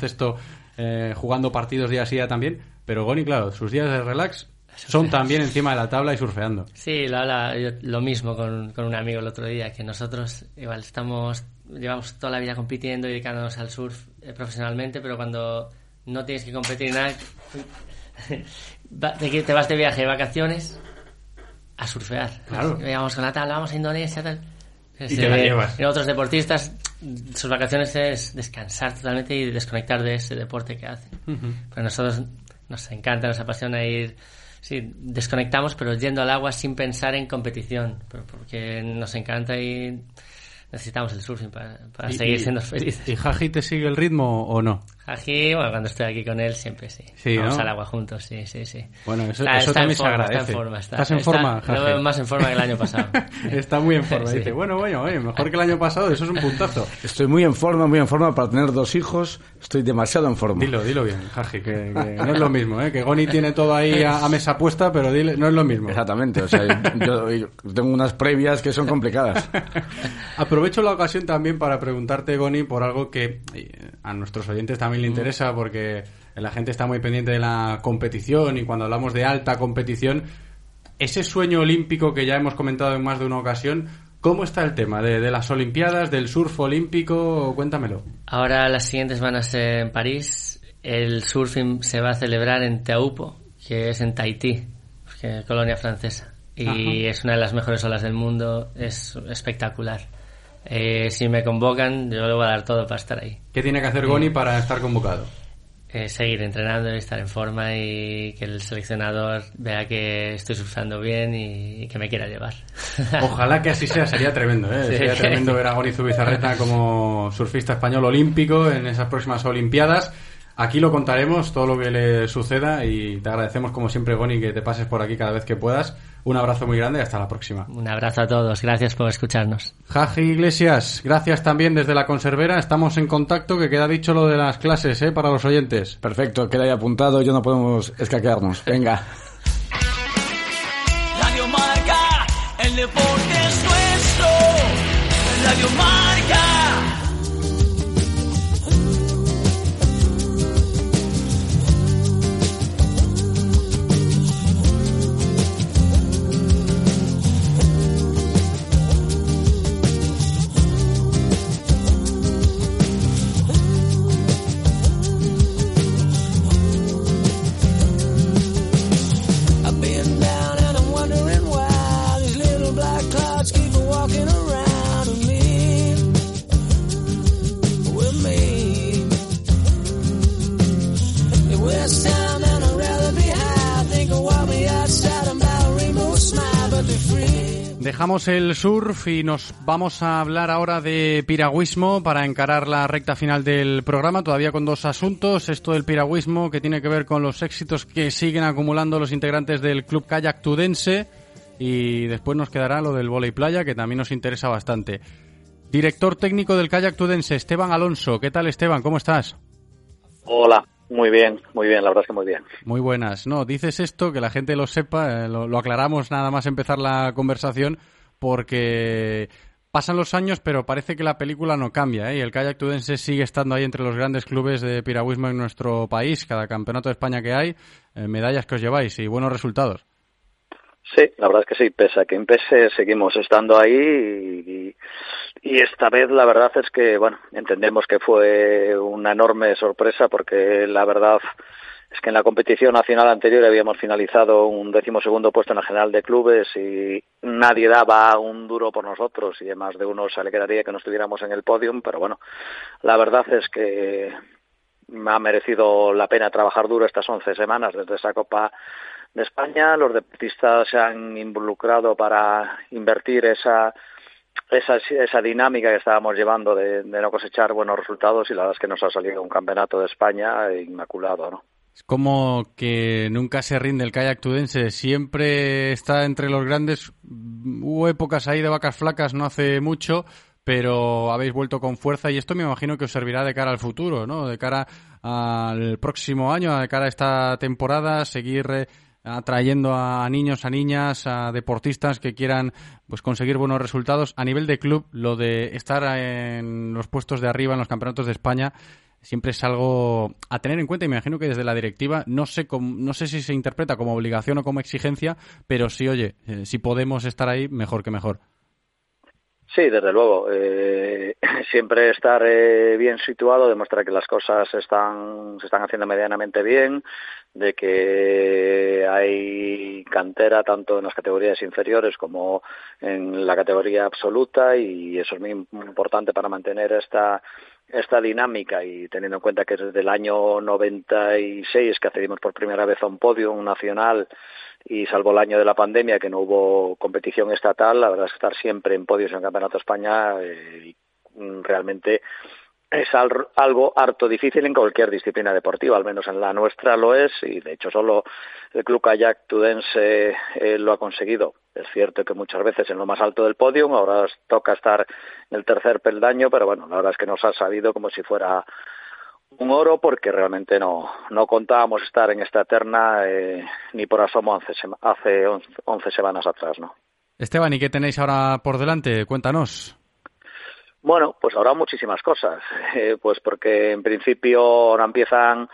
eh, 0.78 1.14
jugando 1.16 1.52
partidos 1.52 1.90
día 1.90 2.04
a 2.04 2.06
día 2.06 2.28
también. 2.28 2.62
Pero 2.86 3.06
Goni, 3.06 3.24
claro, 3.24 3.52
sus 3.52 3.72
días 3.72 3.90
de 3.90 4.02
relax 4.02 4.48
son 4.76 5.10
también 5.10 5.42
encima 5.42 5.72
de 5.72 5.76
la 5.78 5.90
tabla 5.90 6.14
y 6.14 6.18
surfeando. 6.18 6.66
Sí, 6.74 7.08
lo, 7.08 7.18
habla, 7.18 7.58
yo- 7.58 7.72
lo 7.82 8.02
mismo 8.02 8.36
con, 8.36 8.72
con 8.72 8.86
un 8.86 8.96
amigo 8.96 9.20
el 9.20 9.28
otro 9.28 9.46
día, 9.46 9.72
que 9.72 9.84
nosotros 9.84 10.46
igual 10.58 10.80
estamos, 10.80 11.44
llevamos 11.70 12.14
toda 12.16 12.32
la 12.32 12.40
vida 12.40 12.56
compitiendo 12.56 13.08
y 13.08 13.12
dedicándonos 13.12 13.58
al 13.58 13.70
surf 13.70 14.08
eh, 14.22 14.34
profesionalmente, 14.34 15.02
pero 15.02 15.18
cuando 15.18 15.70
no 16.06 16.26
tienes 16.26 16.44
que 16.46 16.52
competir 16.54 16.88
en 16.88 16.94
nada, 16.96 17.14
te, 19.20 19.44
te 19.44 19.54
vas 19.54 19.68
de 19.68 19.76
viaje 19.76 20.02
de 20.02 20.08
vacaciones 20.08 20.80
a 21.78 21.88
surfear. 21.88 22.30
Claro. 22.48 22.78
Vamos 22.82 23.16
con 23.16 23.24
la 23.24 23.34
tabla, 23.34 23.56
vamos 23.56 23.72
a 23.72 23.76
Indonesia, 23.76 24.24
tal. 24.24 24.40
Y 25.00 25.16
te 25.16 25.28
la 25.30 25.38
llevas. 25.38 25.80
y 25.80 25.84
otros 25.84 26.06
deportistas, 26.06 26.72
sus 27.36 27.50
vacaciones 27.50 27.96
es 27.96 28.36
descansar 28.36 28.94
totalmente 28.94 29.36
y 29.36 29.52
desconectar 29.52 30.02
de 30.04 30.16
ese 30.16 30.36
deporte 30.36 30.78
que 30.78 30.86
hacen. 30.88 31.10
Pero 31.26 31.42
a 31.76 31.82
nosotros 31.84 32.22
nos 32.70 32.92
encanta, 32.92 33.28
nos 33.28 33.40
apasiona 33.40 33.84
ir. 33.84 34.16
Sí, 34.62 34.94
desconectamos, 34.96 35.74
pero 35.76 35.96
yendo 35.96 36.22
al 36.22 36.30
agua 36.30 36.52
sin 36.52 36.76
pensar 36.76 37.16
en 37.16 37.26
competición, 37.26 37.98
pero 38.10 38.24
porque 38.26 38.82
nos 38.84 39.16
encanta 39.16 39.58
y 39.58 40.04
necesitamos 40.72 41.12
el 41.14 41.22
surfing 41.22 41.50
para, 41.50 41.80
para 41.98 42.12
seguir 42.12 42.36
y- 42.36 42.40
siendo 42.40 42.62
felices. 42.62 43.10
¿Y 43.10 43.16
Jaji 43.16 43.50
te 43.50 43.62
sigue 43.62 43.88
el 43.88 43.96
ritmo 43.98 44.44
o 44.44 44.62
no? 44.62 44.86
Aquí, 45.12 45.54
bueno, 45.54 45.70
cuando 45.72 45.90
estoy 45.90 46.06
aquí 46.08 46.24
con 46.26 46.40
él, 46.40 46.54
siempre 46.56 46.90
sí. 46.90 47.04
Sí, 47.16 47.38
Vamos 47.38 47.56
¿no? 47.56 47.62
al 47.62 47.68
agua 47.70 47.86
juntos, 47.86 48.24
sí, 48.24 48.46
sí, 48.48 48.66
sí. 48.66 48.86
Bueno, 49.06 49.24
eso, 49.24 49.44
Está- 49.44 49.58
eso 49.58 49.70
está 49.70 49.70
en 49.70 49.74
también 49.74 49.96
se 49.98 50.04
forma, 50.04 50.14
agradece. 50.16 50.40
Está 50.40 50.52
en 50.52 50.58
forma, 50.58 50.80
está, 50.80 50.96
¿Estás 50.96 51.12
en 51.12 51.18
está- 51.18 51.32
forma, 51.32 51.56
lo 51.56 51.62
Jaji? 51.62 51.84
veo 51.86 52.02
más 52.02 52.20
en 52.20 52.26
forma 52.28 52.48
que 52.48 52.54
el 52.54 52.60
año 52.62 52.78
pasado. 52.78 53.08
Está 53.52 53.80
muy 53.80 53.96
en 53.96 54.04
forma. 54.04 54.28
Sí. 54.32 54.38
Dice, 54.38 54.52
bueno, 54.52 54.78
bueno, 54.78 55.02
oye, 55.04 55.20
mejor 55.20 55.50
que 55.50 55.56
el 55.56 55.62
año 55.62 55.78
pasado, 55.80 56.12
eso 56.12 56.24
es 56.24 56.30
un 56.30 56.38
puntazo. 56.38 56.88
Estoy 57.04 57.28
muy 57.28 57.44
en 57.44 57.54
forma, 57.54 57.88
muy 57.88 58.00
en 58.00 58.08
forma 58.08 58.34
para 58.36 58.50
tener 58.50 58.72
dos 58.72 58.96
hijos. 58.96 59.40
Estoy 59.62 59.82
demasiado 59.82 60.28
en 60.28 60.36
forma. 60.38 60.64
Dilo, 60.64 60.84
dilo 60.84 61.04
bien, 61.04 61.20
Jaji, 61.34 61.62
que, 61.62 61.72
que 61.94 62.16
no 62.18 62.34
es 62.34 62.40
lo 62.40 62.50
mismo, 62.50 62.82
¿eh? 62.82 62.92
Que 62.92 63.02
Goni 63.04 63.28
tiene 63.28 63.52
todo 63.52 63.76
ahí 63.76 64.04
a, 64.04 64.20
a 64.26 64.30
mesa 64.30 64.58
puesta, 64.58 64.92
pero 64.92 65.12
dile, 65.12 65.36
no 65.38 65.48
es 65.48 65.54
lo 65.54 65.64
mismo. 65.64 65.90
Exactamente, 65.90 66.42
o 66.44 66.48
sea, 66.48 66.66
yo, 67.00 67.30
yo 67.32 67.48
tengo 67.74 67.90
unas 67.94 68.14
previas 68.14 68.62
que 68.62 68.72
son 68.74 68.88
complicadas. 68.88 69.50
Aprovecho 70.38 70.82
la 70.82 70.92
ocasión 70.92 71.26
también 71.26 71.58
para 71.60 71.80
preguntarte, 71.80 72.38
Goni, 72.38 72.64
por 72.64 72.84
algo 72.84 73.12
que 73.12 73.42
eh, 73.54 73.72
a 74.04 74.14
nuestros 74.14 74.48
oyentes 74.50 74.78
también 74.78 75.01
le 75.02 75.08
interesa, 75.08 75.54
porque 75.54 76.04
la 76.36 76.52
gente 76.52 76.72
está 76.72 76.88
muy 76.88 77.00
pendiente 77.00 77.32
de 77.32 77.40
la 77.40 77.80
competición 77.82 78.58
y 78.58 78.64
cuando 78.64 78.86
hablamos 78.86 79.14
de 79.14 79.26
alta 79.26 79.58
competición, 79.58 80.24
ese 81.00 81.24
sueño 81.24 81.60
olímpico 81.62 82.14
que 82.14 82.26
ya 82.26 82.36
hemos 82.36 82.54
comentado 82.56 82.96
en 82.96 83.04
más 83.04 83.20
de 83.20 83.26
una 83.26 83.40
ocasión, 83.40 83.88
¿cómo 84.22 84.44
está 84.44 84.64
el 84.64 84.76
tema 84.76 85.02
de, 85.02 85.20
de 85.20 85.32
las 85.32 85.50
Olimpiadas, 85.52 86.12
del 86.12 86.28
surf 86.28 86.60
olímpico? 86.60 87.54
Cuéntamelo. 87.56 88.04
Ahora 88.28 88.70
las 88.70 88.86
siguientes 88.86 89.20
van 89.20 89.36
a 89.36 89.42
ser 89.42 89.80
en 89.80 89.92
París. 89.92 90.62
El 90.84 91.24
surfing 91.24 91.84
se 91.84 92.02
va 92.02 92.10
a 92.12 92.14
celebrar 92.14 92.64
en 92.64 92.84
Teupo, 92.84 93.36
que 93.68 93.90
es 93.90 94.02
en 94.02 94.14
Tahití, 94.16 94.68
que- 95.20 95.44
colonia 95.48 95.76
francesa. 95.76 96.34
Y 96.56 96.68
Ajá. 96.68 97.10
es 97.10 97.24
una 97.24 97.34
de 97.34 97.40
las 97.40 97.54
mejores 97.54 97.84
olas 97.84 98.02
del 98.02 98.14
mundo. 98.14 98.72
Es 98.76 99.16
espectacular. 99.30 100.02
Eh, 100.66 101.10
si 101.10 101.28
me 101.28 101.44
convocan, 101.44 102.10
yo 102.12 102.26
le 102.26 102.34
voy 102.34 102.46
a 102.46 102.50
dar 102.50 102.64
todo 102.64 102.86
para 102.86 103.00
estar 103.00 103.20
ahí. 103.24 103.40
¿Qué 103.52 103.62
tiene 103.62 103.82
que 103.82 103.88
hacer 103.88 104.06
Goni 104.06 104.30
para 104.30 104.58
estar 104.58 104.80
convocado? 104.80 105.26
Eh, 105.94 106.08
seguir 106.08 106.42
entrenando 106.42 106.94
y 106.94 106.98
estar 106.98 107.20
en 107.20 107.28
forma 107.28 107.76
y 107.76 108.34
que 108.34 108.46
el 108.46 108.62
seleccionador 108.62 109.44
vea 109.58 109.86
que 109.90 110.36
estoy 110.36 110.56
surfeando 110.56 111.02
bien 111.02 111.36
y, 111.36 111.84
y 111.84 111.88
que 111.90 112.00
me 112.00 112.08
quiera 112.08 112.28
llevar. 112.28 112.54
Ojalá 113.22 113.62
que 113.62 113.72
así 113.72 113.88
sea, 113.88 114.06
sería 114.06 114.32
tremendo, 114.32 114.72
¿eh? 114.72 114.86
Sí. 114.86 114.98
Sería 114.98 115.16
tremendo 115.16 115.54
ver 115.54 115.68
a 115.68 115.74
Goni 115.74 115.92
Zubizarreta 115.92 116.56
como 116.56 117.30
surfista 117.34 117.74
español 117.74 118.06
olímpico 118.06 118.72
en 118.72 118.88
esas 118.88 119.08
próximas 119.10 119.44
Olimpiadas. 119.44 120.14
Aquí 120.56 120.80
lo 120.80 120.92
contaremos, 120.92 121.52
todo 121.52 121.68
lo 121.68 121.78
que 121.78 121.92
le 121.92 122.28
suceda 122.30 122.86
y 122.86 123.18
te 123.18 123.30
agradecemos 123.30 123.72
como 123.72 123.90
siempre, 123.90 124.16
Goni, 124.16 124.40
que 124.40 124.54
te 124.54 124.62
pases 124.62 124.86
por 124.86 125.02
aquí 125.02 125.18
cada 125.18 125.32
vez 125.32 125.44
que 125.44 125.58
puedas. 125.58 125.98
Un 126.24 126.38
abrazo 126.38 126.68
muy 126.68 126.78
grande 126.78 127.00
y 127.00 127.02
hasta 127.02 127.18
la 127.20 127.28
próxima. 127.28 127.66
Un 127.70 127.88
abrazo 127.88 128.22
a 128.22 128.28
todos, 128.28 128.62
gracias 128.62 128.96
por 128.96 129.10
escucharnos. 129.10 129.74
Jaji 129.88 130.22
Iglesias, 130.22 131.02
gracias 131.04 131.44
también 131.44 131.74
desde 131.74 131.96
la 131.96 132.06
conservera. 132.06 132.60
Estamos 132.60 132.98
en 132.98 133.08
contacto, 133.08 133.58
que 133.58 133.70
queda 133.70 133.88
dicho 133.88 134.14
lo 134.14 134.28
de 134.28 134.38
las 134.38 134.58
clases, 134.58 135.02
¿eh? 135.02 135.12
Para 135.12 135.30
los 135.30 135.44
oyentes. 135.46 135.96
Perfecto, 135.96 136.50
queda 136.50 136.64
ahí 136.64 136.70
apuntado, 136.70 137.22
ya 137.22 137.32
no 137.32 137.42
podemos 137.42 137.94
escaquearnos. 137.98 138.64
Venga. 138.66 139.04
Radio 141.22 141.48
Marca, 141.48 142.26
el 142.64 142.76
deporte 142.76 143.48
es 143.48 143.64
nuestro. 143.64 144.28
Radio 145.44 145.70
Marca. 145.78 146.01
Dejamos 188.12 188.28
el 188.28 188.56
surf 188.56 189.08
y 189.08 189.24
nos 189.24 189.56
vamos 189.64 190.04
a 190.04 190.20
hablar 190.20 190.52
ahora 190.52 190.82
de 190.82 191.24
piragüismo 191.26 192.04
para 192.04 192.26
encarar 192.26 192.68
la 192.68 192.86
recta 192.86 193.16
final 193.16 193.46
del 193.46 193.84
programa, 193.84 194.22
todavía 194.22 194.52
con 194.52 194.66
dos 194.66 194.84
asuntos. 194.84 195.48
Esto 195.48 195.72
del 195.72 195.86
piragüismo 195.86 196.52
que 196.52 196.60
tiene 196.60 196.82
que 196.82 196.90
ver 196.90 197.06
con 197.06 197.24
los 197.24 197.42
éxitos 197.42 197.86
que 197.86 198.12
siguen 198.12 198.44
acumulando 198.44 199.00
los 199.00 199.14
integrantes 199.14 199.62
del 199.62 199.86
Club 199.86 200.08
Kayak 200.08 200.42
Tudense 200.42 201.08
y 201.58 202.08
después 202.08 202.38
nos 202.38 202.50
quedará 202.50 202.82
lo 202.82 202.92
del 202.92 203.08
volei 203.08 203.32
playa 203.32 203.64
que 203.64 203.76
también 203.76 204.00
nos 204.00 204.12
interesa 204.12 204.50
bastante. 204.50 205.00
Director 205.72 206.18
técnico 206.18 206.58
del 206.58 206.68
Kayak 206.68 206.98
Tudense, 206.98 207.36
Esteban 207.38 207.72
Alonso. 207.72 208.20
¿Qué 208.20 208.30
tal 208.30 208.46
Esteban? 208.48 208.82
¿Cómo 208.82 208.98
estás? 208.98 209.38
Hola, 210.26 210.66
Muy 210.90 211.10
bien, 211.10 211.40
muy 211.54 211.70
bien, 211.70 211.82
la 211.82 211.92
verdad 211.92 212.04
es 212.04 212.08
que 212.08 212.14
muy 212.14 212.26
bien. 212.26 212.44
Muy 212.66 212.82
buenas. 212.82 213.26
No, 213.26 213.46
dices 213.46 213.80
esto, 213.80 214.12
que 214.12 214.20
la 214.20 214.30
gente 214.30 214.58
lo 214.58 214.68
sepa, 214.68 215.24
eh, 215.24 215.30
lo, 215.30 215.48
lo 215.48 215.58
aclaramos 215.58 216.12
nada 216.12 216.30
más 216.30 216.46
empezar 216.46 216.78
la 216.78 217.14
conversación, 217.16 217.80
porque 218.22 219.30
pasan 219.72 219.98
los 219.98 220.14
años, 220.14 220.40
pero 220.40 220.64
parece 220.64 220.96
que 220.96 221.04
la 221.04 221.18
película 221.18 221.58
no 221.58 221.72
cambia, 221.72 222.12
¿eh? 222.12 222.18
y 222.18 222.22
el 222.22 222.32
kayak 222.32 222.58
tudense 222.58 222.98
sigue 222.98 223.24
estando 223.24 223.56
ahí 223.56 223.64
entre 223.64 223.84
los 223.84 223.96
grandes 223.96 224.26
clubes 224.26 224.62
de 224.62 224.84
piragüismo 224.84 225.28
en 225.30 225.38
nuestro 225.38 225.88
país. 225.88 226.28
Cada 226.28 226.48
campeonato 226.48 226.88
de 226.88 226.94
España 226.94 227.24
que 227.24 227.34
hay, 227.34 227.56
eh, 227.96 228.08
medallas 228.08 228.46
que 228.46 228.56
os 228.56 228.62
lleváis 228.62 229.00
y 229.00 229.08
buenos 229.08 229.34
resultados. 229.34 229.84
Sí, 230.96 231.10
la 231.18 231.28
verdad 231.28 231.46
es 231.48 231.58
que 231.58 231.64
sí, 231.64 231.70
pese 231.72 232.00
a 232.00 232.06
que 232.06 232.20
PESE 232.20 232.70
seguimos 232.76 233.16
estando 233.16 233.58
ahí 233.58 233.74
y, 233.74 234.76
y, 235.42 235.62
esta 235.62 235.90
vez 235.90 236.12
la 236.12 236.26
verdad 236.26 236.52
es 236.56 236.70
que, 236.70 236.98
bueno, 236.98 237.18
entendemos 237.32 237.86
que 237.88 238.00
fue 238.00 238.78
una 238.78 239.14
enorme 239.14 239.56
sorpresa 239.56 240.10
porque 240.10 240.68
la 240.68 240.86
verdad 240.86 241.20
es 241.92 242.00
que 242.00 242.10
en 242.10 242.14
la 242.14 242.24
competición 242.24 242.74
nacional 242.74 243.10
anterior 243.10 243.44
habíamos 243.44 243.78
finalizado 243.78 244.46
un 244.48 244.72
décimo 244.72 245.02
segundo 245.02 245.32
puesto 245.32 245.52
en 245.52 245.58
la 245.58 245.64
general 245.64 245.92
de 245.92 246.02
clubes 246.02 246.48
y 246.56 247.04
nadie 247.22 247.68
daba 247.68 248.18
un 248.18 248.48
duro 248.48 248.72
por 248.72 248.86
nosotros 248.86 249.42
y 249.42 249.46
además 249.46 249.78
de 249.78 249.86
uno 249.86 250.08
se 250.08 250.24
le 250.24 250.32
quedaría 250.32 250.64
que 250.64 250.72
no 250.72 250.78
estuviéramos 250.78 251.22
en 251.22 251.34
el 251.34 251.44
podium, 251.44 251.82
pero 251.82 252.00
bueno, 252.00 252.20
la 252.84 252.96
verdad 252.96 253.26
es 253.34 253.50
que 253.50 254.14
me 254.88 255.12
ha 255.12 255.20
merecido 255.20 255.94
la 255.94 256.08
pena 256.08 256.30
trabajar 256.30 256.70
duro 256.70 256.86
estas 256.86 257.08
once 257.10 257.36
semanas 257.36 257.74
desde 257.74 257.96
esa 257.96 258.14
Copa 258.14 258.52
de 259.14 259.24
España. 259.24 259.76
Los 259.76 259.94
deportistas 259.94 260.70
se 260.70 260.78
han 260.78 261.18
involucrado 261.18 261.96
para 261.96 262.60
invertir 262.72 263.26
esa 263.26 263.74
esa, 264.50 264.78
esa 264.78 265.22
dinámica 265.22 265.70
que 265.70 265.78
estábamos 265.78 266.16
llevando 266.16 266.56
de, 266.56 266.84
no 266.84 267.12
cosechar 267.12 267.52
buenos 267.52 267.78
resultados 267.78 268.30
y 268.30 268.34
la 268.34 268.44
verdad 268.44 268.56
es 268.56 268.60
que 268.60 268.68
nos 268.68 268.82
ha 268.84 268.90
salido 268.90 269.22
un 269.22 269.30
campeonato 269.30 269.80
de 269.80 269.88
España 269.88 270.54
inmaculado, 270.54 271.30
¿no? 271.30 271.44
Es 271.74 271.84
como 271.84 272.54
que 272.56 273.10
nunca 273.12 273.42
se 273.42 273.58
rinde 273.58 273.84
el 273.84 273.92
kayak 273.92 274.20
tudense, 274.20 274.72
siempre 274.72 275.72
está 275.72 276.04
entre 276.06 276.30
los 276.30 276.46
grandes. 276.46 276.92
Hubo 277.04 277.88
épocas 277.88 278.28
ahí 278.28 278.42
de 278.42 278.50
vacas 278.50 278.76
flacas 278.76 279.14
no 279.14 279.26
hace 279.26 279.62
mucho, 279.62 280.06
pero 280.44 281.12
habéis 281.12 281.34
vuelto 281.34 281.60
con 281.60 281.78
fuerza 281.78 282.12
y 282.12 282.18
esto 282.18 282.36
me 282.36 282.44
imagino 282.44 282.78
que 282.78 282.86
os 282.86 282.92
servirá 282.92 283.24
de 283.24 283.34
cara 283.34 283.52
al 283.52 283.60
futuro, 283.60 284.06
¿no? 284.06 284.28
De 284.28 284.38
cara 284.38 284.68
al 285.02 285.80
próximo 285.80 286.34
año, 286.34 286.58
de 286.58 286.68
cara 286.68 286.86
a 286.86 286.90
esta 286.90 287.38
temporada, 287.38 288.04
seguir 288.04 288.46
eh, 288.50 288.68
atrayendo 289.04 289.74
a 289.74 290.08
niños, 290.10 290.44
a 290.46 290.50
niñas, 290.50 291.08
a 291.08 291.32
deportistas 291.32 292.00
que 292.00 292.14
quieran 292.14 292.54
pues 292.88 293.02
conseguir 293.02 293.38
buenos 293.38 293.62
resultados 293.62 294.14
a 294.18 294.26
nivel 294.26 294.46
de 294.46 294.60
club, 294.60 294.88
lo 294.92 295.16
de 295.16 295.56
estar 295.56 295.84
en 295.98 296.74
los 296.74 296.88
puestos 296.88 297.22
de 297.22 297.30
arriba 297.30 297.54
en 297.54 297.60
los 297.60 297.68
campeonatos 297.68 298.08
de 298.08 298.12
España 298.12 298.54
siempre 299.02 299.32
es 299.32 299.44
algo 299.44 300.16
a 300.30 300.40
tener 300.40 300.60
en 300.60 300.68
cuenta 300.68 300.86
y 300.86 300.90
me 300.90 300.96
imagino 300.96 301.20
que 301.20 301.28
desde 301.28 301.44
la 301.44 301.56
directiva 301.56 302.04
no 302.08 302.26
sé 302.26 302.48
cómo, 302.48 302.76
no 302.78 302.94
sé 302.94 303.08
si 303.08 303.22
se 303.22 303.34
interpreta 303.34 303.76
como 303.76 303.96
obligación 303.96 304.38
o 304.38 304.44
como 304.44 304.60
exigencia, 304.60 305.18
pero 305.48 305.70
sí, 305.70 305.88
oye, 305.88 306.16
eh, 306.28 306.46
si 306.46 306.58
podemos 306.60 307.06
estar 307.06 307.30
ahí, 307.30 307.48
mejor 307.48 307.84
que 307.84 307.92
mejor. 307.92 308.20
Sí, 309.54 309.70
desde 309.70 309.92
luego. 309.92 310.28
Eh, 310.32 311.16
siempre 311.52 311.90
estar 311.90 312.24
eh, 312.26 312.78
bien 312.78 312.98
situado 313.00 313.50
demuestra 313.50 313.84
que 313.84 313.92
las 313.92 314.08
cosas 314.08 314.48
están, 314.54 315.38
se 315.40 315.48
están 315.48 315.64
haciendo 315.64 315.86
medianamente 315.86 316.42
bien, 316.42 316.82
de 317.34 317.54
que 317.54 318.88
hay 318.90 319.84
cantera 319.86 320.44
tanto 320.44 320.78
en 320.78 320.86
las 320.86 320.94
categorías 320.94 321.42
inferiores 321.42 321.98
como 321.98 322.42
en 322.80 323.26
la 323.26 323.36
categoría 323.36 323.86
absoluta 323.86 324.56
y 324.56 324.98
eso 324.98 325.16
es 325.16 325.22
muy 325.22 325.32
importante 325.32 326.14
para 326.14 326.30
mantener 326.30 326.72
esta 326.74 327.22
esta 327.74 328.02
dinámica 328.02 328.64
y 328.64 328.88
teniendo 328.88 329.18
en 329.18 329.22
cuenta 329.22 329.46
que 329.46 329.58
desde 329.58 329.80
el 329.80 329.90
año 329.90 330.42
96 330.42 331.80
que 331.80 331.88
accedimos 331.88 332.20
por 332.20 332.34
primera 332.34 332.66
vez 332.66 332.82
a 332.82 332.88
un 332.88 332.98
podio 332.98 333.34
nacional 333.42 334.08
y 334.66 334.86
salvo 334.86 335.12
el 335.12 335.18
año 335.18 335.38
de 335.40 335.46
la 335.46 335.56
pandemia 335.56 336.00
que 336.00 336.10
no 336.10 336.20
hubo 336.20 336.76
competición 336.76 337.32
estatal, 337.32 337.82
la 337.82 337.90
verdad 337.90 338.06
es 338.06 338.12
que 338.12 338.18
estar 338.18 338.36
siempre 338.36 338.76
en 338.76 338.86
podios 338.86 339.12
en 339.12 339.18
el 339.18 339.24
Campeonato 339.24 339.54
de 339.54 339.60
España 339.60 340.22
eh, 340.22 340.76
realmente 341.44 342.02
es 342.72 342.88
algo 342.94 343.74
harto 343.76 344.08
difícil 344.08 344.46
en 344.46 344.54
cualquier 344.54 344.90
disciplina 344.90 345.34
deportiva, 345.34 345.76
al 345.76 345.84
menos 345.84 346.08
en 346.08 346.22
la 346.22 346.32
nuestra 346.32 346.78
lo 346.78 346.96
es, 346.96 347.12
y 347.22 347.42
de 347.42 347.54
hecho 347.54 347.70
solo 347.70 348.06
el 348.54 348.64
Club 348.64 348.82
Kayak 348.82 349.28
Tudense 349.28 350.16
eh, 350.36 350.58
lo 350.58 350.72
ha 350.72 350.78
conseguido. 350.78 351.34
Es 351.54 351.68
cierto 351.74 352.06
que 352.06 352.14
muchas 352.14 352.42
veces 352.44 352.70
en 352.70 352.78
lo 352.78 352.86
más 352.86 353.02
alto 353.02 353.26
del 353.26 353.36
podio, 353.36 353.68
ahora 353.76 354.08
toca 354.28 354.54
estar 354.54 354.88
en 355.30 355.38
el 355.38 355.44
tercer 355.44 355.82
peldaño, 355.82 356.30
pero 356.30 356.46
bueno, 356.46 356.66
la 356.68 356.78
verdad 356.78 356.92
es 356.92 356.98
que 356.98 357.06
nos 357.06 357.24
ha 357.26 357.34
salido 357.34 357.74
como 357.74 357.90
si 357.90 358.04
fuera 358.04 358.46
un 359.38 359.52
oro 359.52 359.80
porque 359.80 360.12
realmente 360.12 360.58
no, 360.58 360.90
no 361.10 361.28
contábamos 361.28 361.82
estar 361.84 362.10
en 362.12 362.22
esta 362.22 362.46
terna 362.46 363.06
eh, 363.06 363.46
ni 363.74 363.86
por 363.86 364.00
asomo 364.00 364.36
hace, 364.36 364.54
hace 364.82 365.28
11 365.66 365.92
semanas 365.92 366.26
atrás, 366.26 366.58
¿no? 366.58 366.74
Esteban, 367.18 367.52
¿y 367.52 367.60
qué 367.60 367.70
tenéis 367.70 368.00
ahora 368.00 368.40
por 368.42 368.58
delante? 368.58 369.06
Cuéntanos. 369.06 369.81
Bueno, 370.84 371.16
pues 371.22 371.36
ahora 371.36 371.54
muchísimas 371.54 372.02
cosas, 372.02 372.42
eh, 372.76 372.98
pues 373.02 373.20
porque 373.20 373.72
en 373.72 373.84
principio 373.84 374.42
ahora 374.42 374.86
empiezan 374.86 375.48